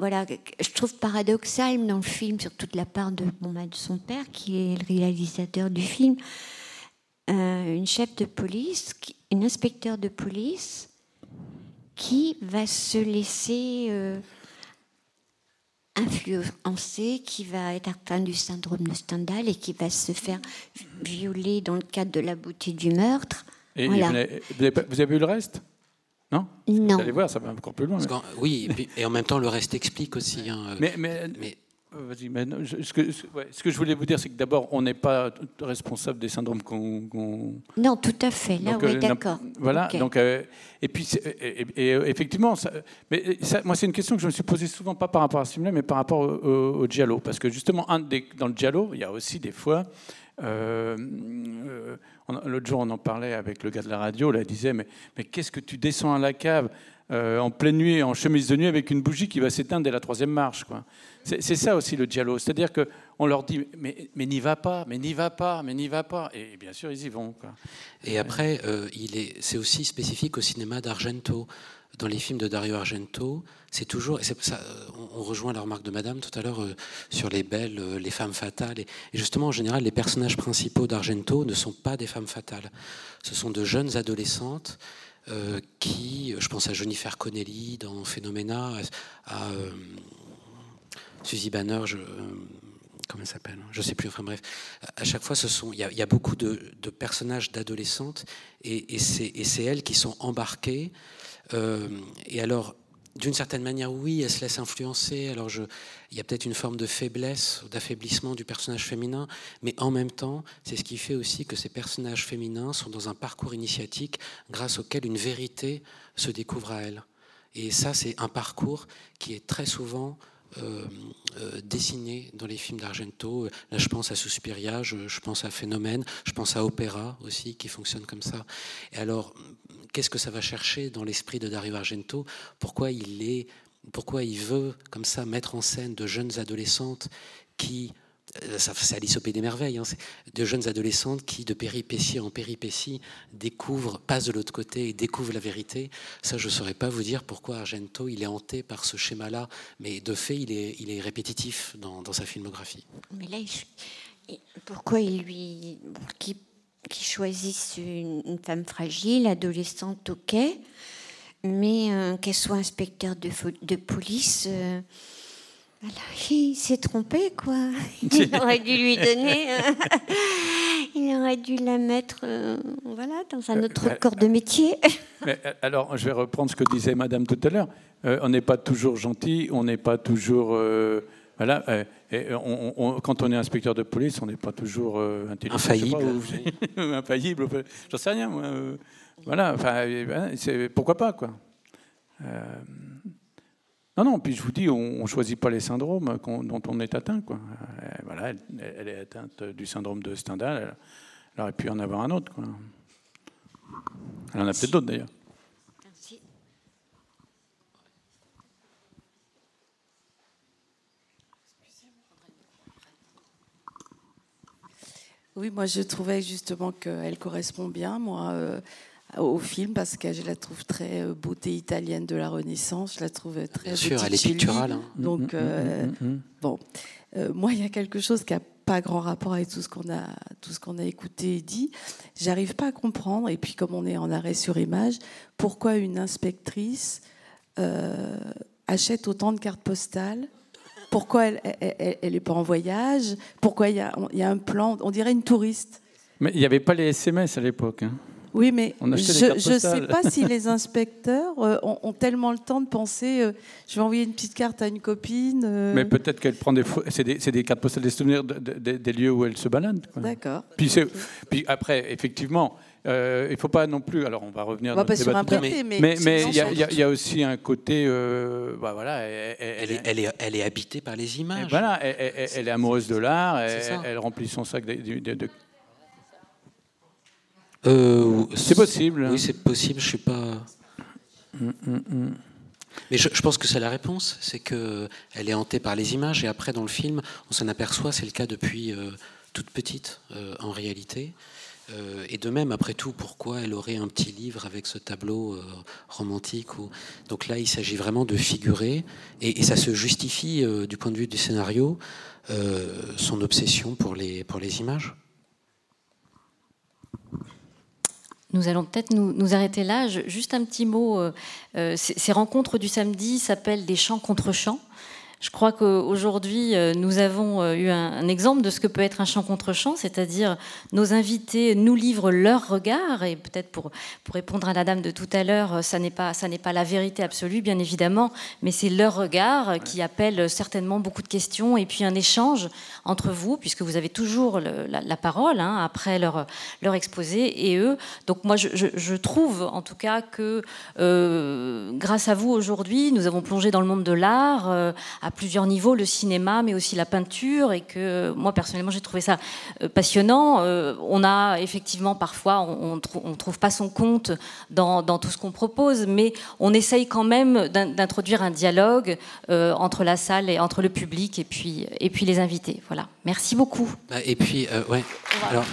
Voilà, 0.00 0.24
je 0.58 0.70
trouve 0.70 0.94
paradoxal 0.94 1.86
dans 1.86 1.96
le 1.96 2.02
film, 2.02 2.40
surtout 2.40 2.66
de 2.66 2.76
la 2.78 2.86
part 2.86 3.12
de, 3.12 3.24
bon, 3.42 3.52
bah, 3.52 3.66
de 3.66 3.74
son 3.74 3.98
père, 3.98 4.24
qui 4.32 4.56
est 4.56 4.76
le 4.76 4.96
réalisateur 4.96 5.68
du 5.68 5.82
film. 5.82 6.16
une 7.28 7.86
chef 7.86 8.16
de 8.16 8.24
police, 8.24 8.94
une 9.30 9.44
inspecteur 9.44 9.98
de 9.98 10.08
police, 10.08 10.88
qui 11.96 12.38
va 12.40 12.66
se 12.66 12.96
laisser 12.96 13.88
euh, 13.90 14.18
influencer, 15.96 17.20
qui 17.22 17.44
va 17.44 17.74
être 17.74 17.88
atteint 17.90 18.20
du 18.20 18.32
syndrome 18.32 18.88
de 18.88 18.94
Stendhal 18.94 19.50
et 19.50 19.54
qui 19.54 19.74
va 19.74 19.90
se 19.90 20.12
faire 20.12 20.40
violer 21.02 21.60
dans 21.60 21.74
le 21.74 21.82
cadre 21.82 22.10
de 22.10 22.20
la 22.20 22.36
beauté 22.36 22.72
du 22.72 22.90
meurtre. 22.90 23.44
Et 23.76 23.86
vous, 23.86 24.02
avez, 24.02 24.42
vous, 24.58 24.64
avez, 24.64 25.04
vu 25.04 25.18
le 25.18 25.26
reste? 25.26 25.60
Non 26.32 26.46
Non. 26.68 26.94
Vous 26.94 27.00
allez 27.00 27.10
voir, 27.10 27.28
ça 27.28 27.38
va 27.38 27.50
encore 27.50 27.74
plus 27.74 27.86
loin. 27.86 27.98
Oui, 28.38 28.68
et, 28.96 29.04
en 29.04 29.10
même 29.10 29.24
temps, 29.24 29.38
le 29.38 29.48
reste 29.48 29.74
explique 29.74 30.16
aussi. 30.16 30.48
Hein, 30.48 30.76
mais, 30.78 30.94
mais, 30.96 31.28
mais 31.38 31.56
euh, 31.92 32.06
vas-y, 32.06 32.28
mais 32.28 32.46
ce, 32.64 32.92
que, 32.92 33.10
ce, 33.10 33.62
que, 33.64 33.70
je 33.70 33.76
voulais 33.76 33.94
vous 33.94 34.06
dire, 34.06 34.16
c'est 34.18 34.28
que 34.28 34.36
d'abord, 34.36 34.68
on 34.70 34.80
n'est 34.80 34.94
pas 34.94 35.32
responsable 35.60 36.20
des 36.20 36.28
syndromes 36.28 36.62
qu'on. 36.62 37.60
Non, 37.76 37.96
tout 37.96 38.14
à 38.22 38.30
fait. 38.30 38.58
Là, 38.58 38.78
oui, 38.80 38.94
euh, 38.94 38.98
d'accord. 39.00 39.38
Voilà. 39.58 39.88
Donc, 39.98 40.16
euh, 40.16 40.44
et 40.80 40.86
puis, 40.86 41.08
et, 41.76 41.90
effectivement, 41.90 42.54
ça, 42.54 42.70
mais 43.10 43.38
ça, 43.42 43.62
moi, 43.64 43.74
c'est 43.74 43.86
une 43.86 43.92
question 43.92 44.14
que 44.14 44.22
je 44.22 44.26
me 44.26 44.30
suis 44.30 44.44
posée 44.44 44.68
souvent, 44.68 44.94
pas 44.94 45.08
par 45.08 45.22
rapport 45.22 45.40
à 45.40 45.44
ce 45.44 45.54
film-là, 45.54 45.72
mais 45.72 45.82
par 45.82 45.96
rapport 45.96 46.20
au, 46.20 46.82
au, 46.82 46.86
Giallo, 46.86 47.18
parce 47.18 47.40
que 47.40 47.50
justement, 47.50 47.90
un 47.90 47.98
des, 47.98 48.24
dans 48.38 48.46
le 48.46 48.54
Giallo, 48.54 48.90
il 48.92 49.00
y 49.00 49.04
a 49.04 49.10
aussi 49.10 49.40
des 49.40 49.52
fois 49.52 49.82
L'autre 52.44 52.66
jour, 52.66 52.80
on 52.80 52.90
en 52.90 52.98
parlait 52.98 53.34
avec 53.34 53.62
le 53.62 53.70
gars 53.70 53.82
de 53.82 53.88
la 53.88 53.98
radio, 53.98 54.30
là, 54.30 54.40
il 54.40 54.46
disait, 54.46 54.72
mais, 54.72 54.86
qu'est-ce 55.30 55.52
que 55.52 55.60
tu 55.60 55.78
descends 55.78 56.14
à 56.14 56.18
la 56.18 56.32
cave 56.32 56.68
en 57.10 57.50
pleine 57.50 57.76
nuit, 57.76 58.02
en 58.02 58.14
chemise 58.14 58.48
de 58.48 58.56
nuit, 58.56 58.66
avec 58.66 58.90
une 58.90 59.02
bougie 59.02 59.28
qui 59.28 59.40
va 59.40 59.50
s'éteindre 59.50 59.82
dès 59.82 59.90
la 59.90 59.98
troisième 59.98 60.30
marche. 60.30 60.64
C'est 61.24 61.56
ça 61.56 61.74
aussi 61.74 61.96
le 61.96 62.06
dialogue. 62.06 62.38
C'est-à-dire 62.38 62.68
qu'on 62.72 63.26
leur 63.26 63.42
dit 63.42 63.66
mais, 63.76 64.26
n'y 64.26 64.38
va 64.38 64.54
pas, 64.54 64.84
mais 64.86 64.96
n'y 64.98 65.12
va 65.12 65.28
pas, 65.30 65.62
mais 65.64 65.74
n'y 65.74 65.88
va 65.88 66.04
pas. 66.04 66.30
Et 66.32 66.56
bien 66.56 66.72
sûr, 66.72 66.92
ils 66.92 67.04
y 67.04 67.08
vont. 67.08 67.34
Et 68.04 68.18
après, 68.18 68.60
c'est 69.40 69.58
aussi 69.58 69.84
spécifique 69.84 70.38
au 70.38 70.40
cinéma 70.40 70.80
d'Argento 70.80 71.48
dans 72.00 72.08
les 72.08 72.18
films 72.18 72.38
de 72.38 72.48
Dario 72.48 72.74
Argento, 72.76 73.44
c'est 73.70 73.84
toujours, 73.84 74.18
euh, 74.18 74.54
on 75.14 75.22
rejoint 75.22 75.52
la 75.52 75.60
remarque 75.60 75.82
de 75.82 75.90
Madame 75.90 76.20
tout 76.20 76.36
à 76.38 76.42
l'heure 76.42 76.62
euh, 76.62 76.74
sur 77.10 77.28
les 77.28 77.42
belles, 77.42 77.78
euh, 77.78 77.98
les 77.98 78.10
femmes 78.10 78.32
fatales. 78.32 78.80
Et, 78.80 78.86
justement, 79.12 79.48
en 79.48 79.52
général, 79.52 79.84
les 79.84 79.90
personnages 79.90 80.36
principaux 80.36 80.86
d'Argento 80.86 81.44
ne 81.44 81.54
sont 81.54 81.72
pas 81.72 81.98
des 81.98 82.06
femmes 82.06 82.26
fatales. 82.26 82.70
Ce 83.22 83.34
sont 83.34 83.50
de 83.50 83.64
jeunes 83.64 83.96
adolescentes 83.96 84.78
qui, 85.78 86.34
je 86.36 86.48
pense 86.48 86.66
à 86.68 86.72
Jennifer 86.72 87.16
Connelly 87.16 87.78
dans 87.78 88.04
Phenomena, 88.04 88.72
à, 89.26 89.48
Suzy 91.22 91.50
Banner, 91.50 91.82
je, 91.84 91.98
comment 93.06 93.22
elle 93.22 93.28
s'appelle 93.28 93.58
Je 93.70 93.78
ne 93.78 93.84
sais 93.84 93.94
plus. 93.94 94.08
Enfin 94.08 94.24
bref, 94.24 94.40
à 94.96 95.04
chaque 95.04 95.22
fois, 95.22 95.36
ce 95.36 95.46
sont, 95.46 95.72
il 95.72 95.78
y, 95.78 96.02
a, 96.02 96.06
beaucoup 96.06 96.34
de, 96.34 96.72
personnages 96.90 97.52
d'adolescentes 97.52 98.24
et, 98.64 98.98
c'est 98.98 99.62
elles 99.62 99.84
qui 99.84 99.94
sont 99.94 100.16
embarquées 100.18 100.90
et 102.26 102.40
alors, 102.40 102.74
d'une 103.16 103.34
certaine 103.34 103.62
manière, 103.62 103.92
oui, 103.92 104.22
elle 104.22 104.30
se 104.30 104.40
laisse 104.40 104.58
influencer. 104.58 105.28
Alors, 105.28 105.50
il 106.10 106.16
y 106.16 106.20
a 106.20 106.24
peut-être 106.24 106.44
une 106.44 106.54
forme 106.54 106.76
de 106.76 106.86
faiblesse, 106.86 107.62
d'affaiblissement 107.70 108.34
du 108.34 108.44
personnage 108.44 108.84
féminin, 108.84 109.26
mais 109.62 109.74
en 109.78 109.90
même 109.90 110.10
temps, 110.10 110.44
c'est 110.64 110.76
ce 110.76 110.84
qui 110.84 110.96
fait 110.96 111.14
aussi 111.14 111.44
que 111.44 111.56
ces 111.56 111.68
personnages 111.68 112.24
féminins 112.24 112.72
sont 112.72 112.90
dans 112.90 113.08
un 113.08 113.14
parcours 113.14 113.52
initiatique 113.52 114.20
grâce 114.50 114.78
auquel 114.78 115.06
une 115.06 115.18
vérité 115.18 115.82
se 116.16 116.30
découvre 116.30 116.72
à 116.72 116.82
elles. 116.82 117.02
Et 117.54 117.70
ça, 117.70 117.94
c'est 117.94 118.14
un 118.18 118.28
parcours 118.28 118.86
qui 119.18 119.34
est 119.34 119.44
très 119.44 119.66
souvent 119.66 120.16
euh, 120.58 120.84
euh, 121.38 121.60
dessiné 121.62 122.30
dans 122.34 122.46
les 122.46 122.56
films 122.56 122.80
d'Argento. 122.80 123.48
Là, 123.70 123.78
je 123.78 123.88
pense 123.88 124.10
à 124.10 124.16
Suspiria, 124.16 124.82
je, 124.82 125.06
je, 125.06 125.20
pense 125.20 125.44
à 125.44 125.50
Phénomène, 125.50 126.04
je 126.26 126.32
pense 126.32 126.56
à 126.56 126.64
Opéra 126.64 127.18
aussi, 127.22 127.54
qui 127.54 127.68
fonctionne 127.68 128.04
comme 128.04 128.22
ça. 128.22 128.44
Et 128.92 128.96
alors, 128.96 129.32
qu'est-ce 129.92 130.10
que 130.10 130.18
ça 130.18 130.30
va 130.30 130.40
chercher 130.40 130.90
dans 130.90 131.04
l'esprit 131.04 131.38
de 131.38 131.48
Dario 131.48 131.74
Argento? 131.76 132.26
Pourquoi 132.58 132.90
il 132.90 133.22
est, 133.22 133.46
pourquoi 133.92 134.24
il 134.24 134.38
veut 134.38 134.74
comme 134.90 135.04
ça 135.04 135.24
mettre 135.24 135.54
en 135.54 135.60
scène 135.60 135.94
de 135.94 136.06
jeunes 136.06 136.38
adolescentes 136.38 137.08
qui 137.56 137.92
euh, 138.44 138.58
c'est 138.58 138.94
Alice 138.94 139.16
au 139.16 139.20
Pays 139.20 139.32
des 139.32 139.40
Merveilles, 139.40 139.78
hein, 139.78 139.82
de 140.34 140.44
jeunes 140.44 140.68
adolescentes 140.68 141.24
qui, 141.24 141.44
de 141.44 141.54
péripétie 141.54 142.20
en 142.20 142.30
péripétie, 142.30 143.00
découvrent, 143.32 143.98
passent 143.98 144.26
de 144.26 144.32
l'autre 144.32 144.52
côté 144.52 144.88
et 144.88 144.92
découvrent 144.92 145.32
la 145.32 145.40
vérité. 145.40 145.90
Ça, 146.22 146.38
je 146.38 146.46
ne 146.46 146.52
saurais 146.52 146.74
pas 146.74 146.88
vous 146.88 147.02
dire 147.02 147.24
pourquoi 147.24 147.58
Argento, 147.58 148.08
il 148.08 148.22
est 148.22 148.26
hanté 148.26 148.62
par 148.62 148.84
ce 148.84 148.96
schéma-là, 148.96 149.48
mais 149.80 150.00
de 150.00 150.14
fait, 150.14 150.36
il 150.36 150.52
est, 150.52 150.76
il 150.78 150.90
est 150.90 151.00
répétitif 151.00 151.76
dans, 151.78 152.12
sa 152.12 152.26
filmographie. 152.26 152.86
Mais 153.12 153.26
là, 153.26 153.38
pourquoi 154.64 155.00
il 155.00 155.22
lui 155.22 155.78
qui 156.88 157.04
choisissent 157.04 157.76
une, 157.78 158.38
femme 158.42 158.64
fragile, 158.64 159.26
adolescente, 159.26 160.10
ok, 160.10 160.36
mais 161.44 161.92
euh, 161.92 162.16
qu'elle 162.16 162.34
soit 162.34 162.56
inspecteur 162.56 163.16
de, 163.16 163.30
de 163.62 163.76
police, 163.76 164.46
euh, 164.48 164.80
il 166.30 166.54
s'est 166.54 166.76
trompé, 166.76 167.32
quoi. 167.36 167.70
Il 168.02 168.36
aurait 168.36 168.58
dû 168.58 168.76
lui 168.76 168.96
donner, 168.96 169.52
euh, 169.52 169.72
il 170.94 171.16
aurait 171.16 171.36
dû 171.36 171.56
la 171.56 171.78
mettre, 171.78 172.26
voilà, 172.84 173.22
dans 173.30 173.50
un 173.50 173.62
autre 173.62 173.98
corps 173.98 174.16
de 174.16 174.26
métier. 174.26 174.74
alors, 175.62 175.96
je 175.96 176.04
vais 176.04 176.12
reprendre 176.12 176.50
ce 176.50 176.56
que 176.56 176.64
disait 176.64 176.94
Madame 176.94 177.26
tout 177.26 177.38
à 177.42 177.48
l'heure. 177.48 177.68
on 178.04 178.28
n'est 178.28 178.40
pas 178.40 178.56
toujours 178.56 178.96
gentil, 178.96 179.48
on 179.52 179.64
n'est 179.64 179.76
pas 179.76 179.98
toujours 179.98 180.56
voilà, 181.40 181.64
euh, 181.70 181.84
et 182.12 182.26
quand 183.02 183.22
on 183.22 183.32
est 183.32 183.36
inspecteur 183.36 183.74
de 183.74 183.82
police, 183.82 184.20
on 184.20 184.26
n'est 184.26 184.36
pas 184.36 184.52
toujours 184.52 184.98
euh, 184.98 185.26
intelligent. 185.30 185.56
Infaillible. 185.56 186.02
infaillible, 186.76 187.48
j'en 187.90 187.96
sais 187.96 188.10
rien. 188.10 188.28
Moi. 188.28 188.42
Euh, 188.44 188.76
voilà, 189.24 189.54
enfin, 189.54 189.86
pourquoi 190.74 190.98
pas, 190.98 191.14
quoi. 191.14 191.30
Non, 194.04 194.12
non, 194.12 194.18
puis 194.18 194.34
je 194.34 194.42
vous 194.42 194.52
dis, 194.52 194.68
on 194.70 195.02
ne 195.02 195.06
choisit 195.06 195.38
pas 195.38 195.50
les 195.50 195.60
syndromes 195.60 196.18
dont 196.24 196.62
on 196.68 196.80
est 196.80 196.94
atteint. 196.94 197.20
Quoi. 197.20 197.38
voilà, 198.04 198.32
elle, 198.58 198.88
est 198.88 199.00
atteinte 199.00 199.42
du 199.42 199.66
syndrome 199.66 200.02
de 200.02 200.14
Stendhal, 200.14 200.74
elle, 201.36 201.42
aurait 201.42 201.52
pu 201.52 201.68
en 201.68 201.78
avoir 201.78 202.00
un 202.00 202.10
autre. 202.10 202.32
Quoi. 202.32 202.44
Elle 204.34 204.40
en 204.40 204.46
a 204.46 204.52
peut-être 204.52 204.70
d'autres 204.70 204.86
d'ailleurs. 204.86 205.08
Oui, 215.36 215.50
moi 215.50 215.66
je 215.66 215.82
trouvais 215.82 216.22
justement 216.22 216.72
qu'elle 216.72 217.18
correspond 217.18 217.68
bien, 217.68 217.98
moi, 217.98 218.30
euh, 218.30 218.60
au 219.18 219.38
film 219.38 219.72
parce 219.72 219.96
que 219.96 220.12
je 220.12 220.22
la 220.22 220.36
trouve 220.36 220.64
très 220.64 221.02
euh, 221.02 221.14
beauté 221.14 221.54
italienne 221.54 222.06
de 222.06 222.16
la 222.16 222.28
Renaissance. 222.28 222.96
Je 222.96 223.00
la 223.00 223.10
trouve 223.10 223.46
très. 223.48 223.70
Bien 223.70 223.76
sûr, 223.76 224.02
elle 224.04 224.14
est 224.14 224.22
picturale. 224.22 224.72
Hein. 224.72 224.82
Donc, 224.96 225.32
mm, 225.32 225.36
mm, 225.36 225.40
euh, 225.40 225.86
mm, 226.00 226.20
bon, 226.42 226.58
moi, 227.34 227.52
il 227.52 227.60
y 227.60 227.64
a 227.64 227.68
quelque 227.68 228.00
chose 228.00 228.24
qui 228.24 228.34
a 228.34 228.40
pas 228.64 228.80
grand 228.80 229.00
rapport 229.00 229.34
avec 229.34 229.48
tout 229.48 229.62
ce 229.62 229.68
qu'on 229.68 229.90
a, 229.92 230.06
tout 230.40 230.52
ce 230.52 230.60
qu'on 230.60 230.78
a 230.78 230.84
écouté 230.84 231.36
et 231.36 231.42
dit. 231.42 231.70
J'arrive 232.16 232.54
pas 232.54 232.68
à 232.68 232.72
comprendre. 232.72 233.28
Et 233.28 233.36
puis, 233.36 233.54
comme 233.54 233.74
on 233.74 233.84
est 233.86 233.96
en 233.96 234.10
arrêt 234.10 234.34
sur 234.34 234.58
image, 234.58 234.98
pourquoi 235.36 235.76
une 235.76 235.98
inspectrice 235.98 237.02
achète 238.66 239.08
autant 239.08 239.32
de 239.32 239.40
cartes 239.40 239.60
postales? 239.60 240.28
Pourquoi 240.90 241.26
elle 241.26 242.12
n'est 242.12 242.20
pas 242.20 242.32
en 242.32 242.42
voyage? 242.42 243.16
Pourquoi 243.40 243.68
il 243.68 243.76
y, 243.76 243.80
a, 243.80 244.30
un 244.30 244.38
plan 244.38 244.76
On 244.80 244.90
dirait 244.90 245.12
une 245.12 245.22
touriste. 245.22 245.82
Mais 246.18 246.30
il 246.34 246.38
n'y 246.38 246.46
avait 246.46 246.60
pas 246.60 246.74
les 246.74 246.88
SMS 246.88 247.38
à 247.38 247.40
l'époque. 247.40 247.82
Hein. 247.82 247.92
Oui, 248.32 248.52
mais 248.52 248.74
je 248.80 249.52
ne 249.52 249.58
sais 249.58 249.80
pas 249.86 250.02
si 250.08 250.24
les 250.28 250.46
inspecteurs 250.48 251.38
euh, 251.38 251.58
ont, 251.62 251.92
tellement 251.92 252.32
le 252.32 252.38
temps 252.38 252.60
de 252.60 252.68
penser 252.68 253.22
euh, 253.22 253.32
je 253.66 253.74
vais 253.76 253.80
envoyer 253.80 254.04
une 254.04 254.12
petite 254.12 254.34
carte 254.34 254.62
à 254.62 254.68
une 254.68 254.80
copine. 254.80 255.42
Euh. 255.44 255.72
Mais 255.74 255.84
peut-être 255.84 256.20
qu'elle 256.20 256.34
prend 256.34 256.52
des. 256.52 256.62
C'est 256.88 257.04
des, 257.04 257.18
des, 257.18 257.42
cartes 257.42 257.60
postales 257.60 257.82
des 257.82 257.90
souvenirs 257.90 258.24
des 258.24 258.92
lieux 258.92 259.10
où 259.10 259.24
elle 259.24 259.36
se 259.36 259.48
balade. 259.48 259.86
D'accord. 259.96 260.44
Puis, 260.56 260.72
puis 261.28 261.44
après, 261.46 261.92
effectivement, 261.92 262.56
euh, 262.86 263.26
il 263.28 263.34
ne 263.34 263.38
faut 263.38 263.48
pas 263.48 263.66
non 263.66 263.80
plus. 263.80 264.06
Alors, 264.06 264.22
on 264.22 264.30
va 264.30 264.42
revenir. 264.42 264.74
On 264.76 264.82
va 264.82 264.96
sur 264.96 265.14
un 265.14 265.22
mais, 265.40 265.62
mais, 265.64 265.96
mais 266.02 266.22
il 266.24 266.34
y, 266.34 266.82
a 266.82 266.88
aussi 266.88 267.22
un 267.22 267.36
côté. 267.36 267.84
Euh, 267.86 268.56
bah, 268.60 268.72
voilà, 268.72 269.00
elle, 269.02 269.70
est, 269.70 269.80
elle, 269.84 269.98
est, 269.98 270.12
elle, 270.18 270.36
est, 270.36 270.42
habitée 270.42 270.80
par 270.80 270.96
les 270.96 271.20
images. 271.20 271.46
voilà, 271.50 271.78
elle, 271.82 272.48
est 272.48 272.50
amoureuse 272.50 272.88
de 272.88 272.96
l'art. 272.96 273.38
Elle, 273.38 273.98
remplit 273.98 274.28
son 274.28 274.44
sac 274.44 274.64
de. 274.64 275.28
Euh, 277.66 278.26
c'est 278.34 278.54
possible. 278.54 279.08
Oui, 279.10 279.18
c'est 279.18 279.42
possible. 279.42 279.80
Je 279.80 279.86
suis 279.86 279.98
pas. 279.98 280.44
Mais 282.90 282.98
je, 282.98 283.08
je, 283.12 283.22
pense 283.22 283.38
que 283.38 283.46
c'est 283.46 283.60
la 283.60 283.70
réponse, 283.70 284.16
c'est 284.20 284.38
que 284.38 284.88
elle 285.14 285.28
est 285.28 285.34
hantée 285.34 285.60
par 285.60 285.76
les 285.76 285.94
images 285.94 286.24
et 286.24 286.28
après 286.28 286.52
dans 286.52 286.62
le 286.62 286.68
film, 286.68 287.02
on 287.30 287.34
s'en 287.34 287.48
aperçoit, 287.48 287.92
c'est 287.92 288.06
le 288.06 288.12
cas 288.12 288.26
depuis 288.26 288.74
toute 289.32 289.50
petite 289.50 290.00
en 290.40 290.50
réalité. 290.50 291.12
Euh, 291.72 292.04
et 292.08 292.18
de 292.18 292.30
même, 292.30 292.52
après 292.52 292.74
tout, 292.74 292.92
pourquoi 292.92 293.40
elle 293.40 293.54
aurait 293.54 293.76
un 293.76 293.88
petit 293.88 294.12
livre 294.12 294.46
avec 294.46 294.66
ce 294.66 294.78
tableau 294.78 295.34
euh, 295.34 295.42
romantique 295.88 296.58
ou... 296.58 296.70
Donc 297.08 297.28
là, 297.28 297.38
il 297.38 297.46
s'agit 297.46 297.76
vraiment 297.76 298.04
de 298.04 298.16
figurer, 298.16 298.84
et, 299.20 299.42
ça 299.42 299.56
se 299.56 299.74
justifie 299.74 300.44
euh, 300.44 300.66
du 300.66 300.76
point 300.76 300.90
de 300.90 300.96
vue 300.96 301.06
du 301.06 301.16
scénario, 301.16 301.78
son 302.96 303.22
obsession 303.22 303.74
pour 303.74 303.96
les, 303.96 304.22
pour 304.22 304.38
les 304.38 304.60
images. 304.60 304.94
Nous 308.32 308.48
allons 308.48 308.64
peut-être 308.64 308.92
nous, 308.92 309.12
nous, 309.12 309.34
arrêter 309.34 309.64
là. 309.64 309.88
juste 309.88 310.34
un 310.34 310.44
petit 310.44 310.66
mot. 310.66 311.00
ces 311.54 312.12
rencontres 312.12 312.58
du 312.58 312.68
samedi 312.68 313.18
s'appellent 313.18 313.66
des 313.66 313.76
chants 313.76 313.98
contre 313.98 314.32
chants. 314.32 314.60
Je 315.20 315.28
crois 315.28 315.52
qu'aujourd'hui, 315.52 316.56
euh, 316.56 316.72
nous 316.72 316.96
avons 316.96 317.42
euh, 317.42 317.52
eu 317.52 317.68
un, 317.68 318.08
exemple 318.08 318.40
de 318.40 318.48
ce 318.48 318.58
que 318.58 318.66
peut 318.66 318.80
être 318.80 319.02
un 319.02 319.04
chant 319.04 319.22
contre 319.22 319.52
chant, 319.52 319.76
c'est-à-dire 319.76 320.38
nos 320.72 320.94
invités 320.94 321.54
nous 321.54 321.74
livrent 321.74 322.10
leur 322.10 322.48
regard, 322.48 323.02
et 323.02 323.16
peut-être 323.16 323.50
pour, 323.50 323.70
pour 324.02 324.14
répondre 324.14 324.48
à 324.48 324.54
la 324.54 324.64
dame 324.64 324.80
de 324.80 324.90
tout 324.90 325.08
à 325.12 325.22
l'heure, 325.22 325.62
ça 325.62 325.78
n'est 325.78 325.90
pas, 325.90 326.14
ça 326.14 326.26
pas 326.42 326.54
la 326.54 326.64
vérité 326.64 327.02
absolue, 327.02 327.42
bien 327.42 327.58
évidemment, 327.58 328.10
mais 328.40 328.50
c'est 328.50 328.70
leur 328.70 328.96
regard 328.96 329.62
qui 329.62 329.82
appelle 329.82 330.30
certainement 330.30 330.80
beaucoup 330.80 331.02
de 331.02 331.08
questions, 331.08 331.58
et 331.58 331.66
puis 331.66 331.84
un 331.84 331.94
échange 331.94 332.48
entre 332.86 333.10
vous, 333.10 333.36
puisque 333.36 333.60
vous 333.60 333.76
avez 333.76 333.90
toujours 333.90 334.40
la, 334.40 334.96
parole 334.96 335.38
hein, 335.38 335.62
après 335.62 335.98
leur, 335.98 336.26
leur 336.62 336.74
exposé, 336.74 337.50
et 337.50 337.58
eux. 337.58 337.76
Donc 338.06 338.24
moi, 338.24 338.36
je, 338.36 338.48
je, 338.54 338.94
trouve 338.94 339.42
en 339.42 339.60
tout 339.60 339.74
cas 339.74 340.00
que 340.00 340.42
euh, 340.78 341.72
grâce 341.74 342.08
à 342.08 342.14
vous 342.14 342.30
aujourd'hui, 342.30 342.90
nous 342.92 343.06
avons 343.06 343.20
plongé 343.20 343.50
dans 343.50 343.60
le 343.60 343.66
monde 343.66 343.84
de 343.84 343.92
l'art 343.92 344.72
à 345.10 345.12
plusieurs 345.12 345.46
niveaux, 345.46 345.74
le 345.74 345.84
cinéma, 345.84 346.42
mais 346.42 346.54
aussi 346.54 346.76
la 346.76 346.86
peinture, 346.86 347.52
et 347.52 347.60
que 347.60 348.12
moi 348.16 348.32
personnellement 348.32 348.70
j'ai 348.70 348.80
trouvé 348.80 349.00
ça 349.00 349.18
passionnant. 349.74 350.42
on 350.44 351.04
a 351.04 351.38
effectivement 351.40 351.94
parfois, 351.94 352.40
on 352.40 352.76
ne 352.76 353.14
trouve 353.16 353.38
pas 353.38 353.50
son 353.50 353.68
compte 353.68 354.12
dans, 354.50 354.82
dans 354.82 354.98
tout 354.98 355.08
ce 355.08 355.18
qu'on 355.18 355.32
propose, 355.32 355.86
mais 355.86 356.12
on 356.38 356.54
essaye 356.54 356.86
quand 356.86 357.04
même 357.04 357.48
d'introduire 357.48 358.22
un 358.22 358.30
dialogue 358.30 358.96
entre 359.28 359.84
la 359.84 359.96
salle 359.96 360.30
et 360.30 360.38
entre 360.38 360.62
le 360.62 360.68
public 360.68 361.18
et 361.18 361.24
puis, 361.24 361.66
et 361.80 361.90
puis 361.90 362.06
les 362.06 362.18
invités. 362.20 362.62
Voilà. 362.68 362.86
Merci 363.04 363.34
beaucoup. 363.34 363.68
Bah, 363.88 363.96
et 364.04 364.16
puis, 364.16 364.46
ouais. 364.68 364.84
Alors. 365.28 365.44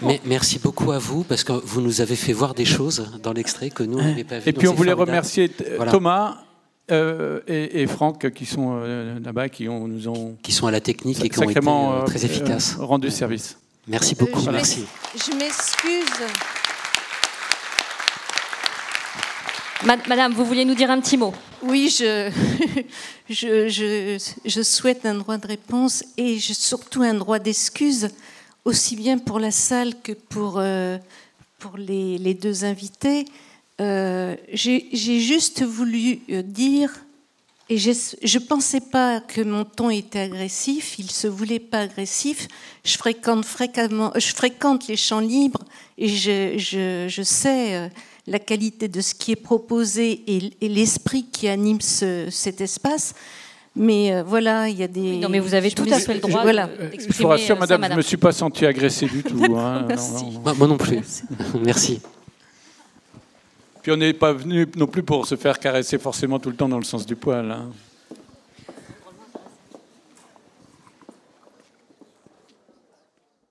Mais 0.00 0.20
merci 0.24 0.60
beaucoup 0.60 0.92
à 0.92 0.98
vous 0.98 1.24
parce 1.24 1.42
que 1.42 1.52
vous 1.52 1.80
nous 1.80 2.00
avez 2.00 2.14
fait 2.14 2.32
voir 2.32 2.54
des 2.54 2.64
choses 2.64 3.10
dans 3.20 3.32
l'extrait 3.32 3.70
que 3.70 3.82
nous 3.82 4.00
n'avions 4.00 4.24
pas 4.24 4.38
vues. 4.38 4.48
Et 4.50 4.52
puis 4.52 4.68
on 4.68 4.74
voulait 4.74 4.92
remercier 4.92 5.48
Thomas. 5.90 6.36
Euh, 6.90 7.40
et, 7.46 7.86
Franck 7.86 8.30
qui 8.30 8.46
sont 8.46 8.80
euh, 8.82 9.18
là-bas, 9.20 9.48
qui 9.48 9.68
ont, 9.68 9.86
nous 9.86 10.08
ont 10.08 10.36
qui 10.42 10.52
sont 10.52 10.66
à 10.66 10.70
la 10.70 10.80
technique 10.80 11.22
et 11.22 11.28
qui 11.28 11.38
ont 11.38 11.50
été 11.50 11.60
euh, 11.62 12.04
très 12.04 12.24
efficaces, 12.24 12.76
rendu 12.78 13.10
service. 13.10 13.58
Merci 13.86 14.14
beaucoup, 14.14 14.42
merci. 14.50 14.84
Je 15.14 15.34
m'excuse. 15.36 16.26
Madame, 19.84 20.32
vous 20.32 20.44
vouliez 20.44 20.64
nous 20.64 20.74
dire 20.74 20.90
un 20.90 21.00
petit 21.00 21.16
mot? 21.16 21.32
Oui, 21.62 21.88
je, 21.88 22.30
je, 23.30 23.68
je, 23.68 24.18
je, 24.44 24.62
souhaite 24.62 25.06
un 25.06 25.14
droit 25.14 25.38
de 25.38 25.46
réponse 25.46 26.04
et 26.16 26.38
surtout 26.40 27.02
un 27.02 27.14
droit 27.14 27.38
d'excuse 27.38 28.08
aussi 28.64 28.96
bien 28.96 29.18
pour 29.18 29.40
la 29.40 29.50
salle 29.50 29.94
que 30.02 30.12
pour, 30.12 30.56
euh, 30.58 30.98
pour 31.58 31.76
les, 31.76 32.34
deux 32.34 32.64
invités. 32.64 33.24
Euh, 33.80 34.34
j'ai 34.52 35.20
juste 35.20 35.62
voulu 35.62 36.20
euh, 36.30 36.42
dire, 36.42 36.90
et 37.68 37.78
je 37.78 37.90
ne 37.90 38.44
pensais 38.44 38.80
pas 38.80 39.20
que 39.20 39.40
mon 39.40 39.64
ton 39.64 39.90
était 39.90 40.20
agressif, 40.20 40.98
il 40.98 41.04
ne 41.04 41.10
se 41.10 41.26
voulait 41.26 41.60
pas 41.60 41.80
agressif. 41.80 42.48
Je 42.84 42.96
fréquente, 42.96 43.44
fréquemment, 43.44 44.10
je 44.16 44.34
fréquente 44.34 44.88
les 44.88 44.96
champs 44.96 45.20
libres 45.20 45.62
et 45.98 46.08
je, 46.08 46.56
je, 46.56 47.06
je 47.08 47.22
sais 47.22 47.90
la 48.26 48.38
qualité 48.38 48.88
de 48.88 49.00
ce 49.00 49.14
qui 49.14 49.32
est 49.32 49.36
proposé 49.36 50.22
et, 50.26 50.52
et 50.60 50.68
l'esprit 50.68 51.26
qui 51.30 51.48
anime 51.48 51.80
ce, 51.80 52.28
cet 52.30 52.60
espace. 52.60 53.14
Mais 53.74 54.12
euh, 54.12 54.22
voilà, 54.24 54.68
il 54.68 54.76
y 54.76 54.82
a 54.82 54.88
des. 54.88 55.18
non, 55.18 55.28
mais 55.28 55.38
vous 55.38 55.54
avez 55.54 55.70
tout 55.70 55.86
à 55.90 56.00
fait 56.00 56.14
le 56.14 56.20
droit 56.20 56.42
voilà. 56.42 56.68
Je 56.98 57.22
vous 57.22 57.28
rassure, 57.28 57.56
euh, 57.56 57.60
madame, 57.60 57.84
je 57.84 57.90
ne 57.90 57.96
me 57.96 58.02
suis 58.02 58.16
pas 58.16 58.32
senti 58.32 58.66
agressé 58.66 59.06
du 59.06 59.22
tout. 59.22 59.40
Hein. 59.56 59.86
moi 60.56 60.66
non 60.66 60.76
plus. 60.76 61.00
Merci. 61.62 62.00
Puis 63.82 63.92
on 63.92 63.96
n'est 63.96 64.12
pas 64.12 64.32
venu 64.32 64.66
non 64.76 64.86
plus 64.86 65.02
pour 65.02 65.26
se 65.26 65.36
faire 65.36 65.58
caresser 65.58 65.98
forcément 65.98 66.38
tout 66.38 66.50
le 66.50 66.56
temps 66.56 66.68
dans 66.68 66.78
le 66.78 66.84
sens 66.84 67.06
du 67.06 67.16
poil. 67.16 67.50
Hein. 67.50 67.70